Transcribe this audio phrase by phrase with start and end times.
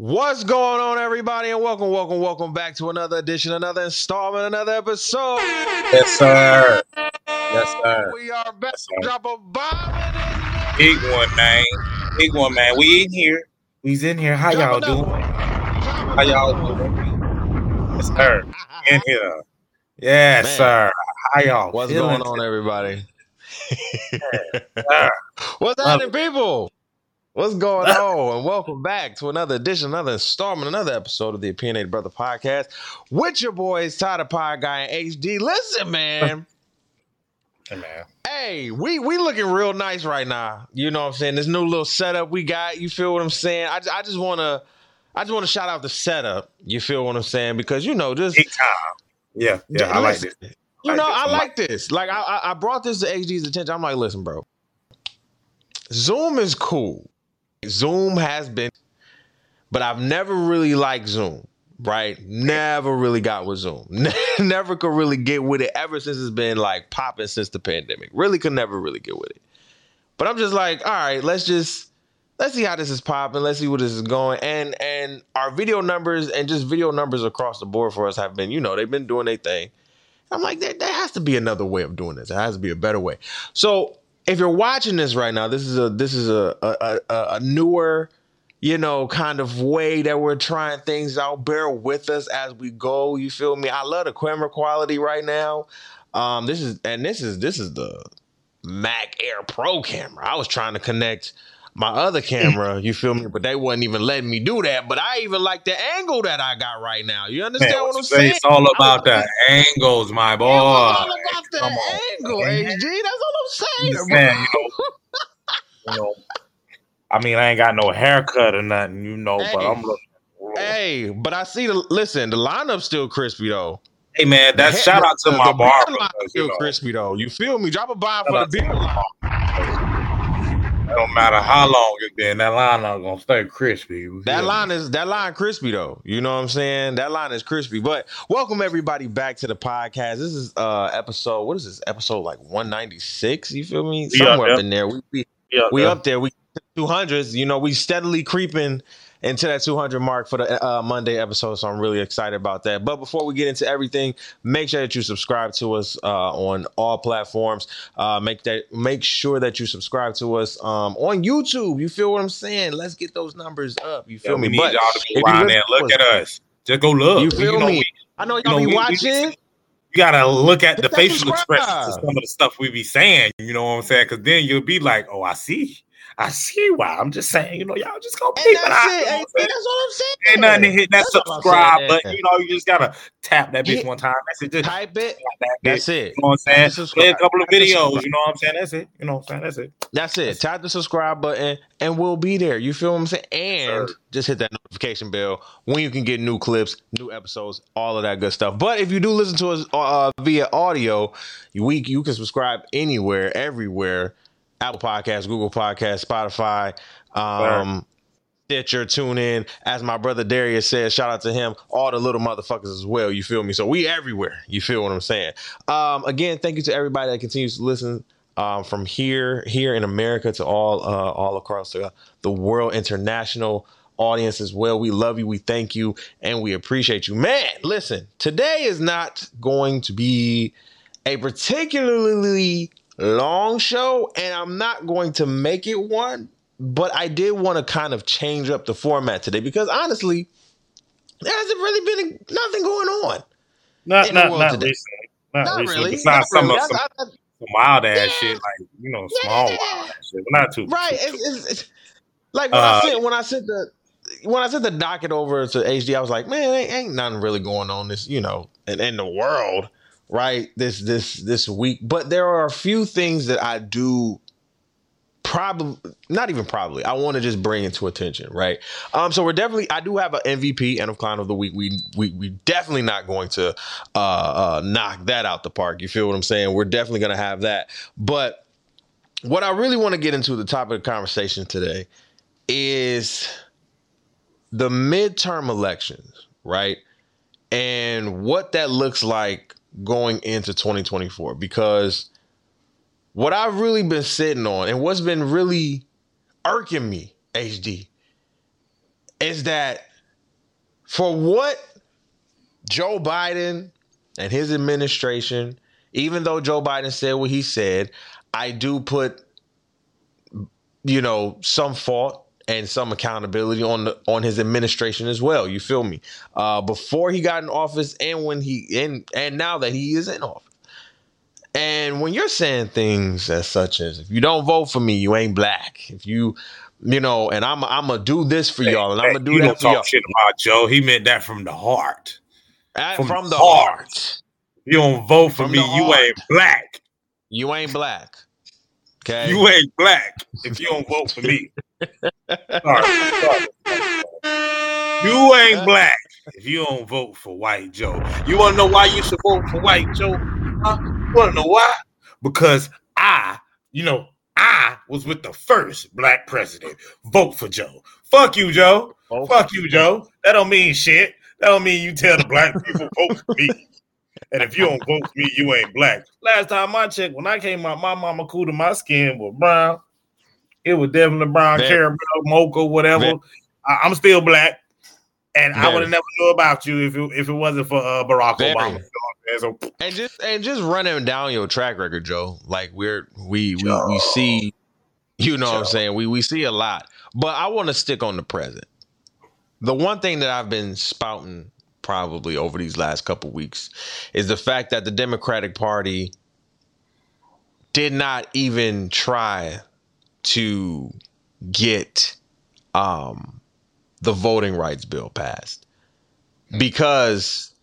[0.00, 4.72] What's going on, everybody, and welcome, welcome, welcome back to another edition, another installment, another
[4.72, 5.36] episode.
[5.92, 6.82] Yes, sir.
[6.96, 8.10] Yes, sir.
[8.14, 8.72] We are back.
[8.72, 9.02] Yes, sir.
[9.02, 10.78] Drop a bomb in it.
[11.02, 11.64] Big one, man.
[12.16, 12.78] Big one, man.
[12.78, 13.42] We in here.
[13.82, 14.38] We's in here.
[14.38, 15.04] How y'all doing?
[15.04, 15.20] one.
[15.20, 17.96] How y'all doing?
[17.96, 18.42] Yes, sir.
[18.90, 19.42] In here.
[19.98, 20.56] Yes, Man.
[20.56, 20.92] sir.
[21.34, 23.04] How y'all What's going on, everybody?
[24.10, 25.10] Sir?
[25.58, 26.72] What's happening, people?
[27.32, 28.36] What's going on?
[28.38, 32.66] And welcome back to another edition, another installment, another episode of the Opinionated Bruh Podcast
[33.10, 35.40] with your boys, Ty the Pod Guy and HD.
[35.40, 36.46] Listen, man.
[37.68, 38.04] Hey, man.
[38.26, 40.66] Hey, we we looking real nice right now.
[40.74, 41.36] You know what I'm saying?
[41.36, 42.80] This new little setup we got.
[42.80, 43.66] You feel what I'm saying?
[43.66, 44.64] I, I just want to
[45.14, 46.50] I just want to shout out the setup.
[46.64, 47.58] You feel what I'm saying?
[47.58, 48.66] Because you know, just Big time.
[49.36, 49.88] Yeah, yeah.
[49.88, 50.34] I like it.
[50.84, 51.06] You know.
[51.06, 51.92] I like this.
[51.92, 53.72] Like I I brought this to HD's attention.
[53.72, 54.44] I'm like, listen, bro.
[55.92, 57.09] Zoom is cool.
[57.66, 58.70] Zoom has been,
[59.70, 61.46] but I've never really liked Zoom.
[61.82, 62.20] Right?
[62.26, 63.86] Never really got with Zoom.
[64.38, 68.10] never could really get with it ever since it's been like popping since the pandemic.
[68.12, 69.40] Really could never really get with it.
[70.18, 71.90] But I'm just like, all right, let's just
[72.38, 73.40] let's see how this is popping.
[73.40, 74.40] Let's see where this is going.
[74.40, 78.34] And and our video numbers and just video numbers across the board for us have
[78.34, 79.70] been, you know, they've been doing their thing.
[80.30, 82.28] I'm like, there, there has to be another way of doing this.
[82.28, 83.16] There has to be a better way.
[83.54, 87.26] So if you're watching this right now, this is a this is a a, a,
[87.32, 88.10] a newer,
[88.60, 91.44] you know, kind of way that we're trying things out.
[91.44, 93.16] Bear with us as we go.
[93.16, 93.68] You feel me?
[93.68, 95.66] I love the camera quality right now.
[96.14, 98.04] Um, this is and this is this is the
[98.64, 100.26] Mac Air Pro camera.
[100.26, 101.32] I was trying to connect
[101.74, 103.26] my other camera, you feel me?
[103.26, 104.88] But they wasn't even letting me do that.
[104.88, 107.26] But I even like the angle that I got right now.
[107.26, 108.30] You understand Man, what I'm saying?
[108.30, 110.46] It's all about the angles, my boy.
[110.46, 111.72] It was all about the Come
[112.20, 112.64] angle, man.
[112.64, 113.02] HD.
[113.02, 116.14] That's all I'm saying, saying, you know, you know,
[117.10, 120.04] I mean, I ain't got no haircut or nothing, you know, but I'm looking.
[120.56, 122.30] Hey, but I see the listen.
[122.30, 123.80] The lineup's still crispy though.
[124.14, 125.92] Hey man, that's shout out to the- my the barber.
[126.26, 127.14] still You know, crispy though.
[127.14, 127.70] You feel me?
[127.70, 129.29] Drop a bomb for the out to beard line.
[130.90, 134.08] It don't matter how long it's been, that line not gonna stay crispy.
[134.24, 136.00] That feel line is that line crispy though.
[136.04, 136.96] You know what I'm saying?
[136.96, 137.80] That line is crispy.
[137.80, 140.16] But welcome everybody back to the podcast.
[140.16, 141.44] This is uh episode.
[141.44, 141.80] What is this?
[141.86, 143.52] Episode like 196.
[143.52, 144.08] You feel me?
[144.12, 144.64] We up Somewhere up there.
[144.64, 144.88] in there.
[144.88, 145.88] We we, yeah, we yeah.
[145.88, 146.20] up there.
[146.20, 146.30] We
[146.76, 147.34] 200s.
[147.34, 148.82] You know, we steadily creeping
[149.22, 151.56] into that 200 mark for the uh, Monday episode.
[151.56, 152.84] So I'm really excited about that.
[152.84, 156.66] But before we get into everything, make sure that you subscribe to us uh, on
[156.76, 157.66] all platforms.
[157.96, 161.80] Uh, make that make sure that you subscribe to us um, on YouTube.
[161.80, 162.72] You feel what I'm saying?
[162.72, 164.08] Let's get those numbers up.
[164.08, 164.48] You Yeah, feel we me?
[164.48, 166.40] need But y'all to go around there look at us.
[166.64, 167.22] Just go look.
[167.22, 167.78] You We- feel know, me?
[167.78, 169.24] we- I know you y'all know, be we- we- watching.
[169.30, 171.58] you gotta look at the Hit that facial subscribe.
[171.58, 173.32] expressions of some of the stuff we be saying.
[173.38, 174.06] You know what I'm saying?
[174.08, 175.78] Because then you'll be like, "Oh, I see,
[176.18, 178.86] I see why." I'm just saying, you know, y'all just go And peep it that's
[178.86, 179.08] it.
[179.08, 179.48] Hey, what I'm saying?
[179.48, 180.16] that's what I'm saying.
[180.32, 181.88] Ain't nothing to hit that That's subscribe saying.
[181.88, 182.12] button.
[182.16, 184.14] You know, you just gotta tap that bitch Hit- one time.
[184.28, 184.52] That's it.
[184.52, 185.08] Just Type it.
[185.16, 185.58] tap that.
[185.62, 186.14] That's it.
[186.16, 186.86] You know what I'm saying?
[186.86, 188.02] Tap Play a couple of videos.
[188.02, 188.54] You know what I'm saying?
[188.58, 188.88] That's it.
[188.98, 189.42] You know what I'm saying?
[189.42, 189.72] That's it.
[189.92, 190.40] That's it.
[190.40, 192.58] Tap the subscribe button and we'll be there.
[192.58, 193.24] You feel what I'm saying?
[193.32, 193.96] And Sure.
[194.12, 198.02] just hit that notification bell when you can get new clips, new episodes, all of
[198.04, 198.58] that good stuff.
[198.58, 201.12] But if you do listen to us uh, via audio,
[201.52, 204.14] you, we, you can subscribe anywhere, everywhere.
[204.60, 206.76] Apple Podcasts, Google Podcasts, Spotify,
[207.18, 207.86] um,
[208.46, 209.48] Stitcher, TuneIn.
[209.62, 213.10] As my brother Darius said, shout out to him, all the little motherfuckers as well.
[213.10, 213.52] You feel me?
[213.52, 214.40] So we everywhere.
[214.48, 215.32] You feel what I'm saying?
[215.68, 218.04] Um, again, thank you to everybody that continues to listen
[218.36, 221.92] um, from here, here in America to all, uh, all across the,
[222.22, 223.66] the world, international
[223.96, 224.80] audience as well.
[224.80, 227.14] We love you, we thank you, and we appreciate you.
[227.14, 230.54] Man, listen, today is not going to be
[231.06, 236.28] a particularly long show, and I'm not going to make it one,
[236.58, 240.28] but I did want to kind of change up the format today because honestly,
[241.20, 243.22] there hasn't really been nothing going on.
[243.86, 244.66] Not In the not world not today.
[244.68, 245.10] recently.
[245.34, 245.78] Not, Not recently.
[245.84, 245.90] really.
[245.92, 246.58] Besides Not some really.
[246.58, 247.04] of some, That's- I-
[247.40, 248.06] some wild ass Yeah.
[248.08, 249.20] shit, like you know, Yeah.
[249.22, 249.58] small wild
[249.90, 250.24] ass shit.
[250.30, 250.90] But not too right.
[250.90, 251.70] too- It's, it's, it's,
[252.32, 253.70] like when I uh, said when I said the
[254.24, 257.20] when I sent the docket over to HD, I was like, man, ain't, ain't nothing
[257.20, 259.68] really going on this, you know, in, in the world,
[260.10, 260.50] right?
[260.56, 261.78] This this this week.
[261.82, 264.20] But there are a few things that I do
[265.22, 265.76] probably
[266.08, 268.58] not even probably i want to just bring into attention right
[268.94, 271.52] um so we're definitely i do have an mvp and of clown of the week
[271.54, 273.54] we we we definitely not going to
[273.94, 277.16] uh uh knock that out the park you feel what i'm saying we're definitely gonna
[277.16, 278.46] have that but
[279.22, 281.86] what i really want to get into the topic of conversation today
[282.48, 283.28] is
[284.50, 286.78] the midterm elections right
[287.52, 289.54] and what that looks like
[289.84, 292.10] going into 2024 because
[293.12, 295.84] what I've really been sitting on and what's been really
[296.44, 297.88] irking me, HD,
[299.20, 299.86] is that
[300.86, 301.56] for what
[302.68, 303.70] Joe Biden
[304.18, 305.58] and his administration,
[305.92, 307.90] even though Joe Biden said what he said,
[308.32, 309.22] I do put,
[310.84, 315.46] you know, some fault and some accountability on the on his administration as well.
[315.46, 316.00] You feel me?
[316.34, 320.08] Uh, before he got in office and when he and and now that he is
[320.08, 320.48] in office.
[321.54, 325.14] And when you're saying things as such as if you don't vote for me, you
[325.14, 325.90] ain't black.
[325.90, 326.34] If you
[326.82, 329.42] you know, and I'm I'm gonna do this for y'all, and I'm gonna do you
[329.42, 330.66] that for talk y'all shit about Joe.
[330.66, 332.18] He meant that from the heart.
[332.74, 333.78] Uh, from from, the the heart.
[333.78, 334.22] heart.
[334.64, 335.58] You don't vote for From me.
[335.58, 335.98] You heart.
[335.98, 336.80] ain't black.
[337.28, 338.16] You ain't black.
[339.04, 339.30] Okay.
[339.30, 341.50] You ain't black if you don't vote for me.
[341.80, 342.84] Sorry,
[343.20, 343.46] sorry.
[345.02, 345.96] You ain't black
[346.34, 347.94] if you don't vote for White Joe.
[348.26, 350.14] You want to know why you should vote for White Joe?
[350.62, 350.78] Huh?
[350.80, 351.72] You want to know why?
[352.22, 353.38] Because I,
[353.72, 356.76] you know, I was with the first black president.
[357.06, 357.82] Vote for Joe.
[358.04, 358.94] Fuck you, Joe.
[359.28, 360.06] Fuck you, Joe.
[360.24, 361.14] That don't mean shit.
[361.40, 363.48] That don't mean you tell the black people vote for me.
[364.32, 366.04] And if you don't vote for me, you ain't black.
[366.22, 369.34] Last time I checked, when I came out, my mama cool to my skin was
[369.38, 369.80] brown.
[370.64, 373.04] It was definitely brown, Very- caramel, mocha, whatever.
[373.04, 373.20] Very-
[373.66, 374.60] I, I'm still black,
[375.34, 378.04] and I would have never knew about you if it, if it wasn't for uh,
[378.04, 378.54] Barack Very.
[378.54, 378.72] Obama.
[378.72, 379.58] You know what I'm saying?
[379.60, 382.38] So and just and just running down your track record, Joe.
[382.46, 383.86] Like we're we we, Joe.
[383.88, 384.54] we see,
[385.18, 385.94] you know what I'm saying.
[385.94, 388.64] We we see a lot, but I want to stick on the present.
[389.60, 391.50] The one thing that I've been spouting
[391.82, 393.70] probably over these last couple weeks
[394.14, 396.12] is the fact that the Democratic Party
[397.72, 399.60] did not even try
[400.22, 400.92] to
[401.50, 402.16] get
[402.74, 403.40] um,
[404.02, 405.66] the voting rights bill passed.
[406.58, 407.54] Because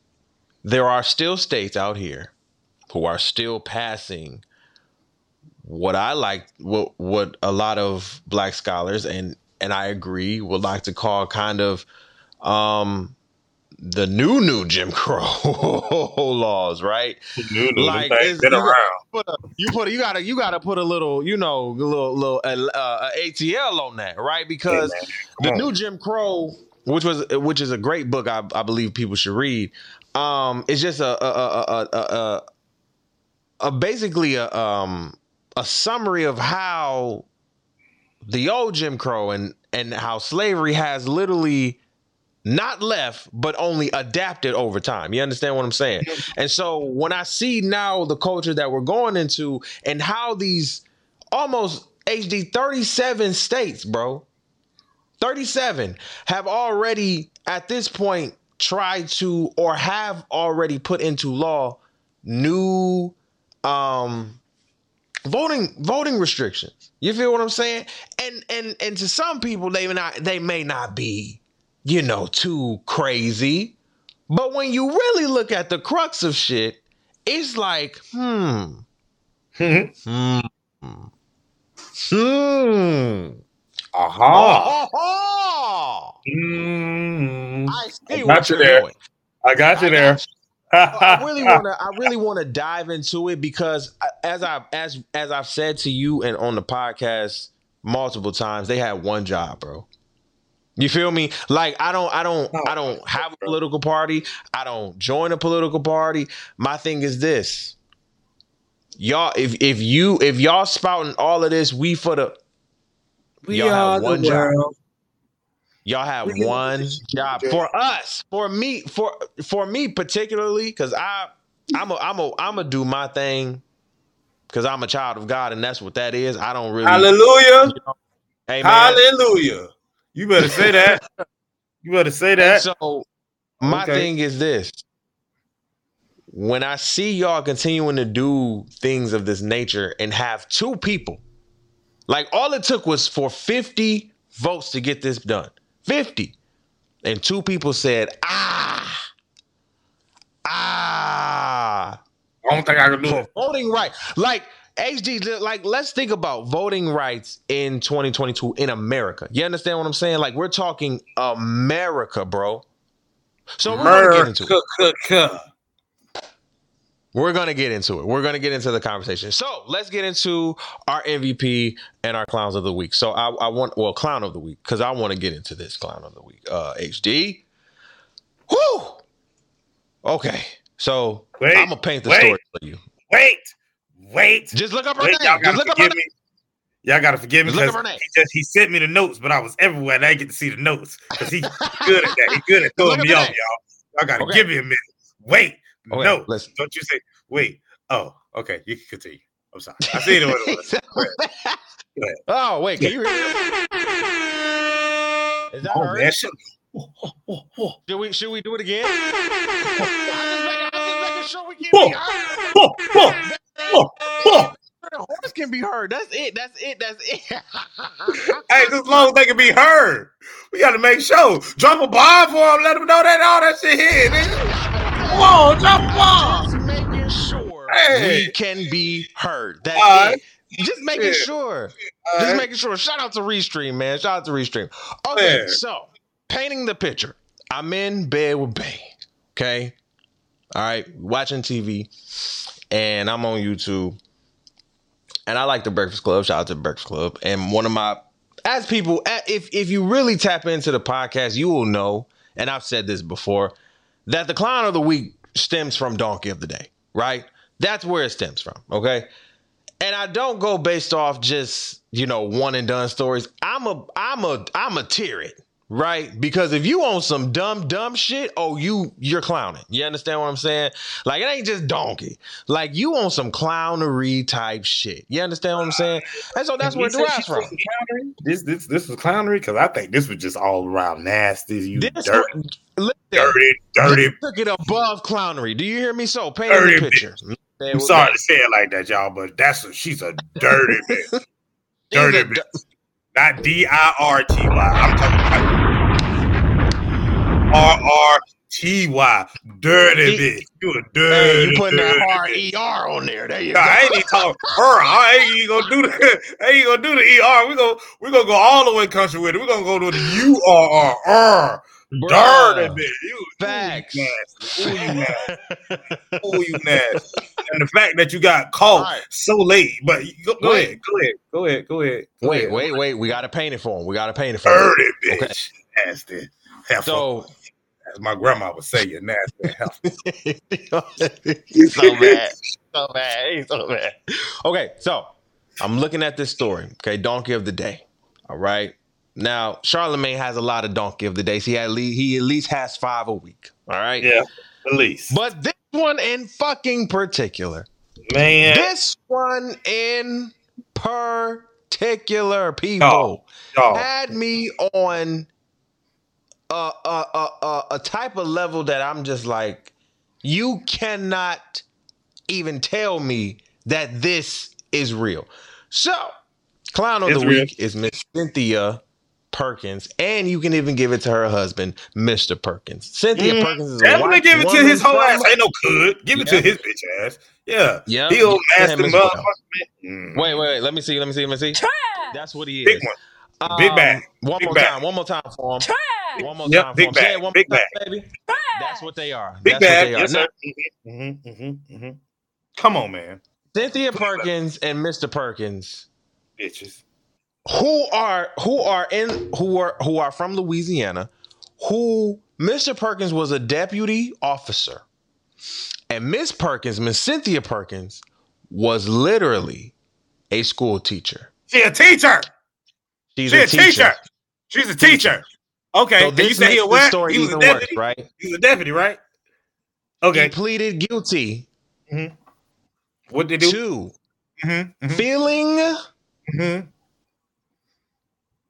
[0.64, 2.32] there are still states out here
[2.94, 4.44] who are still passing
[5.64, 10.62] what I like what what a lot of black scholars and and I agree would
[10.62, 11.86] like to call kind of
[12.40, 13.17] um
[13.80, 15.24] the new new Jim Crow
[16.18, 17.18] laws, right?
[17.52, 18.76] you know, Like, it's- been you- around.
[19.12, 21.72] Put a, you put a, you gotta you gotta put a little you know a
[21.72, 24.48] little little uh, uh, ATL on that, right?
[24.48, 24.92] Because
[25.40, 25.58] the on.
[25.58, 26.52] new Jim Crow,
[26.86, 29.72] which was which is a great book, I, I believe people should read.
[30.14, 32.42] Um, it's just a a a a, a, a,
[33.68, 35.14] a basically a um
[35.56, 37.26] a summary of how
[38.28, 41.80] the old Jim Crow and and how slavery has literally
[42.48, 45.14] not left but only adapted over time.
[45.14, 46.04] You understand what I'm saying?
[46.38, 50.82] And so when I see now the culture that we're going into and how these
[51.32, 54.26] almost HD 37 states, bro,
[55.20, 61.78] 37 have already at this point tried to or have already put into law
[62.24, 63.14] new
[63.64, 64.40] um
[65.26, 66.92] voting voting restrictions.
[67.00, 67.86] You feel what I'm saying?
[68.22, 71.42] And and and to some people they may not they may not be,
[71.88, 73.78] you know, too crazy.
[74.30, 76.76] But when you really look at the crux of shit,
[77.26, 78.74] it's like, hmm,
[79.58, 80.40] hmm,
[80.82, 83.30] hmm.
[83.94, 84.88] Aha.
[84.94, 87.70] Oh, Mm.
[87.70, 88.82] I see I got you there.
[88.82, 88.94] doing.
[89.46, 90.14] I got you I there.
[90.14, 90.28] got
[90.74, 91.82] I really want to.
[91.82, 95.90] I really want to dive into it because, as I as as I've said to
[95.90, 97.50] you and on the podcast
[97.82, 99.88] multiple times, they had one job, bro.
[100.78, 101.32] You feel me?
[101.50, 104.26] Like I don't, I don't, I don't have a political party.
[104.54, 106.28] I don't join a political party.
[106.58, 107.76] My thing is this,
[108.98, 109.34] y'all.
[109.36, 112.36] If if you if y'all spouting all of this, we for the
[113.46, 114.56] We Y'all have are the one job.
[114.56, 114.76] world.
[115.86, 121.28] Y'all have We- one job for us, for me, for for me particularly, because I
[121.74, 123.62] I'm a I'm a I'm a do my thing
[124.48, 126.38] because I'm a child of God, and that's what that is.
[126.38, 126.88] I don't really.
[126.88, 127.74] Hallelujah.
[128.52, 128.64] Amen.
[128.64, 129.70] Hallelujah.
[130.18, 131.08] You better say that.
[131.84, 132.62] You better say that.
[132.64, 133.04] So
[133.62, 133.94] my Okay.
[133.94, 134.72] thing is this:
[136.26, 141.20] when I see y'all continuing to do things of this nature and have two people,
[142.08, 145.52] like all it took was for 50 votes to get this done.
[145.84, 146.34] 50.
[147.04, 149.04] And two people said, ah,
[150.48, 152.04] ah,
[152.50, 153.30] I don't think I can do it.
[153.36, 153.92] voting right.
[154.16, 154.42] Like
[154.78, 159.28] HD, like let's think about voting rights in 2022 in America.
[159.32, 160.20] You understand what I'm saying?
[160.20, 162.64] Like we're talking America, bro.
[163.58, 164.62] So we're gonna get into
[165.10, 165.42] it.
[167.14, 168.06] We're gonna get into it.
[168.06, 169.32] We're gonna get into the conversation.
[169.32, 170.56] So let's get into
[170.88, 172.94] our MVP and our clowns of the week.
[172.94, 175.56] So I, I want well clown of the week because I want to get into
[175.56, 176.44] this clown of the week.
[176.52, 177.44] Uh HD.
[178.52, 178.84] Whoo.
[180.06, 180.42] Okay.
[180.78, 182.20] So Wait, I'm gonna paint the wait.
[182.20, 182.78] story for you.
[183.12, 183.56] Wait,
[184.12, 185.12] wait, Just look up her wait.
[185.12, 185.20] name.
[185.24, 185.98] Y'all Just gotta look up her forgive name.
[185.98, 186.04] me.
[186.84, 187.98] Y'all gotta forgive me Look because Renee.
[188.00, 190.30] he just he sent me the notes, but I was everywhere and I didn't get
[190.30, 191.42] to see the notes because he
[191.86, 192.30] good at that.
[192.32, 193.36] He good at throwing me off, y'all.
[194.00, 194.34] Y'all gotta Okay.
[194.40, 194.78] give me a minute.
[195.22, 195.58] Wait,
[195.92, 196.54] Okay, no, listen.
[196.58, 197.00] don't you say
[197.30, 197.62] wait.
[197.90, 199.20] Oh, okay, you can continue.
[199.54, 199.78] I'm sorry.
[199.94, 200.74] I see what it was.
[202.04, 202.16] ahead.
[202.28, 203.08] oh wait, can you hear?
[205.54, 205.96] Is that Oh her?
[205.96, 206.12] man,
[206.78, 206.90] oh,
[207.30, 208.86] oh, oh, Should we should we do it again?
[211.28, 211.88] Sure we can Whoa.
[211.90, 212.52] be heard.
[212.56, 213.14] oh, oh,
[213.60, 213.90] oh,
[214.26, 214.54] oh.
[214.90, 215.92] The horse can be heard.
[215.92, 216.34] That's it.
[216.34, 216.80] That's it.
[216.80, 217.22] That's it.
[218.50, 220.12] Hey, just as long as they can be heard,
[220.54, 221.40] we got to make sure.
[221.58, 222.64] Drop a bomb for them.
[222.64, 224.10] Let them know that all that shit here.
[224.10, 225.10] Nigga.
[225.10, 226.46] Come on, drop a bomb.
[226.54, 228.26] Just making sure Hey.
[228.28, 229.60] we can be heard.
[229.66, 230.22] That's All right.
[230.52, 230.60] it.
[230.66, 231.12] Just making Yeah.
[231.14, 231.72] sure.
[232.14, 232.78] All Just making sure.
[232.78, 234.00] Shout out to Restream, man.
[234.00, 234.70] Shout out to Restream.
[235.12, 235.46] Okay, Yeah.
[235.50, 235.88] so
[236.30, 237.16] painting the picture.
[237.52, 238.80] I'm in bed with Bay.
[239.34, 239.74] Okay.
[240.56, 240.88] All right.
[240.96, 241.88] Watching TV.
[242.72, 244.00] And I'm on YouTube.
[245.26, 246.26] And I like the Breakfast Club.
[246.26, 247.20] Shout out to Breakfast Club.
[247.22, 247.98] And one of my
[248.46, 252.64] as people, if if you really tap into the podcast, you will know, and I've
[252.64, 253.54] said this before,
[254.06, 257.26] that the clown of the week stems from Donkey of the Day, right?
[257.60, 258.62] That's where it stems from.
[258.72, 259.06] Okay.
[259.82, 263.28] And I don't go based off just, you know, one and done stories.
[263.42, 266.20] I'm a I'm a I'm a tier it, right?
[266.20, 269.64] Because if you on some dumb, dumb shit, oh, you you're clowning.
[269.70, 270.72] You understand what I'm saying?
[271.06, 272.18] Like it ain't just donkey.
[272.48, 275.06] Like you on some clownery type shit.
[275.10, 276.02] You understand what I'm saying?
[276.36, 277.44] And so that's where it derives from.
[277.44, 278.14] clownery?
[278.22, 281.56] This this this was clownery because I think this was just all around nasty.
[281.58, 284.10] You This dirty, listen, dirty, dirty.
[284.24, 285.56] Took it above clownery.
[285.58, 286.06] Do you hear me?
[286.06, 287.16] So painting Dirty the picture.
[287.60, 291.26] I'm sorry to say it like that, y'all, but that's a, she's a dirty bitch.
[291.92, 292.42] Dirty bitch.
[293.18, 294.74] Not D I R T Y.
[294.84, 295.42] I'm talking about
[297.54, 298.20] R R
[298.52, 299.28] T Y.
[299.60, 300.44] Dirty bitch.
[300.62, 301.42] You a Hey, dirty.
[301.42, 302.44] you putting that dirty hard bitch.
[302.56, 303.28] ER on there.
[303.28, 303.72] There you Nah, go.
[303.72, 304.82] I ain't even talking her.
[304.82, 306.22] I ain't even gonna do the.
[306.42, 307.48] I ain't gonna do the ER.
[307.50, 307.80] We go.
[308.02, 309.42] We gonna go all the way country with it.
[309.42, 311.64] We gonna go to the U R R R.
[312.08, 312.94] Dirty bitch.
[313.04, 313.96] You, Facts.
[313.96, 314.62] You nasty.
[314.62, 315.34] Ooh, you nasty.
[316.26, 317.22] Ooh, you nasty.
[317.52, 319.04] And the fact that you got caught Alright.
[319.10, 322.06] so late, but go, go ahead, go ahead, go ahead, go ahead.
[322.22, 322.52] go Wait, ahead.
[322.52, 322.94] wait, wait.
[322.96, 323.86] We got to paint it for him.
[323.86, 324.58] We got to paint it for him.
[324.58, 325.28] Dirty Okay.
[325.28, 325.52] bitch.
[325.86, 326.30] Nasty.
[326.68, 326.82] Heifer.
[326.84, 327.26] So
[327.94, 329.54] as my grandma would say, you nasty
[331.46, 332.32] he's so bad.
[332.74, 333.34] So bad.
[333.34, 333.94] He's so bad.
[334.46, 335.08] Okay, so
[335.62, 336.66] I'm looking at this story.
[336.84, 337.86] Okay, donkey of the day.
[338.30, 338.74] All right.
[339.16, 341.46] Now Charlemagne has a lot of donkey of the days.
[341.46, 343.50] He at least he at least has five a week.
[343.68, 344.04] All right.
[344.04, 344.22] Yeah,
[344.68, 345.16] at least.
[345.16, 347.66] But this one in fucking particular.
[348.14, 350.32] Man, This one in
[350.74, 353.76] particular, people, y'all.
[353.76, 355.28] had me on
[356.50, 356.54] a,
[356.86, 359.74] a, a, a, a type of level that I'm just like,
[360.22, 361.62] you cannot
[362.28, 365.28] even tell me that this is real.
[365.70, 365.94] So,
[366.74, 367.42] clown of It's the real.
[367.42, 368.82] week is Miss Cynthia
[369.32, 372.42] Perkins, and you can even give it to her husband, Mr.
[372.42, 372.98] Perkins.
[372.98, 375.24] Cynthia Mm, Perkins is a Definitely white give it to his whole ass.
[375.26, 376.06] Ain't no could.
[376.06, 376.34] Give it Yeah.
[376.34, 377.20] to his bitch ass.
[377.46, 377.82] Yeah.
[377.88, 379.12] Yeah, He old give it to him as well.
[379.12, 379.86] motherfucker.
[379.86, 380.16] Mm.
[380.16, 380.62] Wait, wait, wait.
[380.62, 381.00] Let me see.
[381.00, 381.26] Let me see.
[381.26, 381.62] Let me see.
[382.12, 382.66] That's what he is.
[382.66, 382.96] Big one.
[383.56, 384.04] Big bag.
[384.22, 384.72] One Big more bag.
[384.72, 384.82] time.
[384.84, 385.66] One more time for him.
[386.16, 386.76] One more Yep, time.
[386.76, 386.96] big for him.
[386.96, 388.06] Say bag, it one big more time, baby.
[388.56, 389.40] That's what they are.
[389.44, 389.80] Big That's what bag.
[389.80, 390.08] they are.
[390.08, 390.30] Yes, Now, sir.
[390.88, 391.92] Mm-hmm, mm-hmm, mm-hmm.
[392.58, 393.22] Come on, man.
[393.56, 395.12] Cynthia Perkins and Mr.
[395.12, 395.88] Perkins,
[396.40, 396.84] Bitches.
[397.50, 401.10] Who are who are in who are who are from Louisiana,
[401.68, 402.76] who Mr.
[402.76, 404.82] Perkins was a deputy officer,
[405.90, 408.02] and Miss Perkins, Miss Cynthia Perkins,
[408.50, 409.74] was literally
[410.32, 411.32] a school teacher.
[411.48, 412.22] She a teacher.
[413.18, 413.94] She's She a teacher.
[414.50, 415.24] She's a teacher.
[415.74, 416.00] Okay.
[416.00, 417.78] So this say he makes the story He was a even worse, deputy.
[417.78, 418.08] right?
[418.20, 419.00] He's a deputy, right?
[420.04, 420.24] Okay.
[420.24, 421.48] He pleaded guilty
[421.92, 422.14] mm-hmm.
[423.10, 423.52] What they do?
[423.52, 423.92] to
[424.46, 424.86] Mm-hmm.
[424.86, 424.88] mm-hmm.
[424.90, 425.48] feeling
[426.36, 426.68] mm-hmm.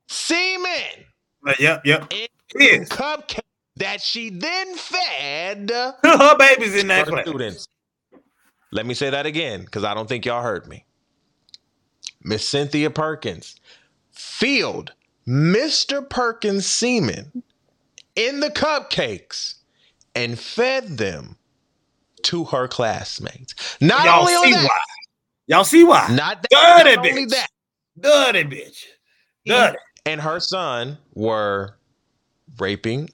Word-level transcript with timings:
Semen 0.08 1.06
uh, 1.48 1.54
Yep. 1.60 1.86
Yep. 1.86 2.14
in 2.14 2.28
Yes. 2.60 2.90
cupcake 2.90 3.40
that 3.78 4.02
she 4.02 4.30
then 4.30 4.76
fed 4.76 5.70
Her 6.04 6.38
babies 6.38 6.76
in 6.76 6.88
that 6.90 7.08
class. 7.08 7.28
students. 7.28 7.68
Let 8.72 8.86
me 8.86 8.94
say 8.94 9.10
that 9.10 9.26
again 9.26 9.64
because 9.66 9.84
I 9.84 9.94
don't 9.94 10.10
think 10.10 10.26
y'all 10.26 10.44
heard 10.44 10.68
me. 10.68 10.86
Miss 12.24 12.48
Cynthia 12.48 12.90
Perkins 12.90 13.56
filled 14.12 14.94
Mr. 15.28 16.08
Perkins 16.08 16.66
semen 16.66 17.32
in 18.16 18.40
the 18.42 18.50
cupcakes 18.50 19.56
and 20.16 20.40
fed 20.40 20.98
them 20.98 21.38
to 22.24 22.46
her 22.46 22.68
classmates. 22.68 23.56
Not 23.82 24.04
Y'all 24.04 24.22
only 24.22 24.34
see 24.34 24.54
on 24.54 24.54
that, 24.54 24.64
why? 24.64 24.80
Y'all 25.48 25.64
see 25.66 25.84
why? 25.84 26.12
not 26.12 26.44
that, 26.44 26.50
Dirty 26.52 26.96
not 26.96 26.98
only 26.98 27.26
bitch. 27.26 27.28
that, 27.28 27.48
Dirty 28.00 28.44
bitch. 28.44 28.86
Dirty. 29.48 29.78
And 30.08 30.22
her 30.22 30.40
son 30.40 30.98
were 31.14 31.76
raping 32.60 33.10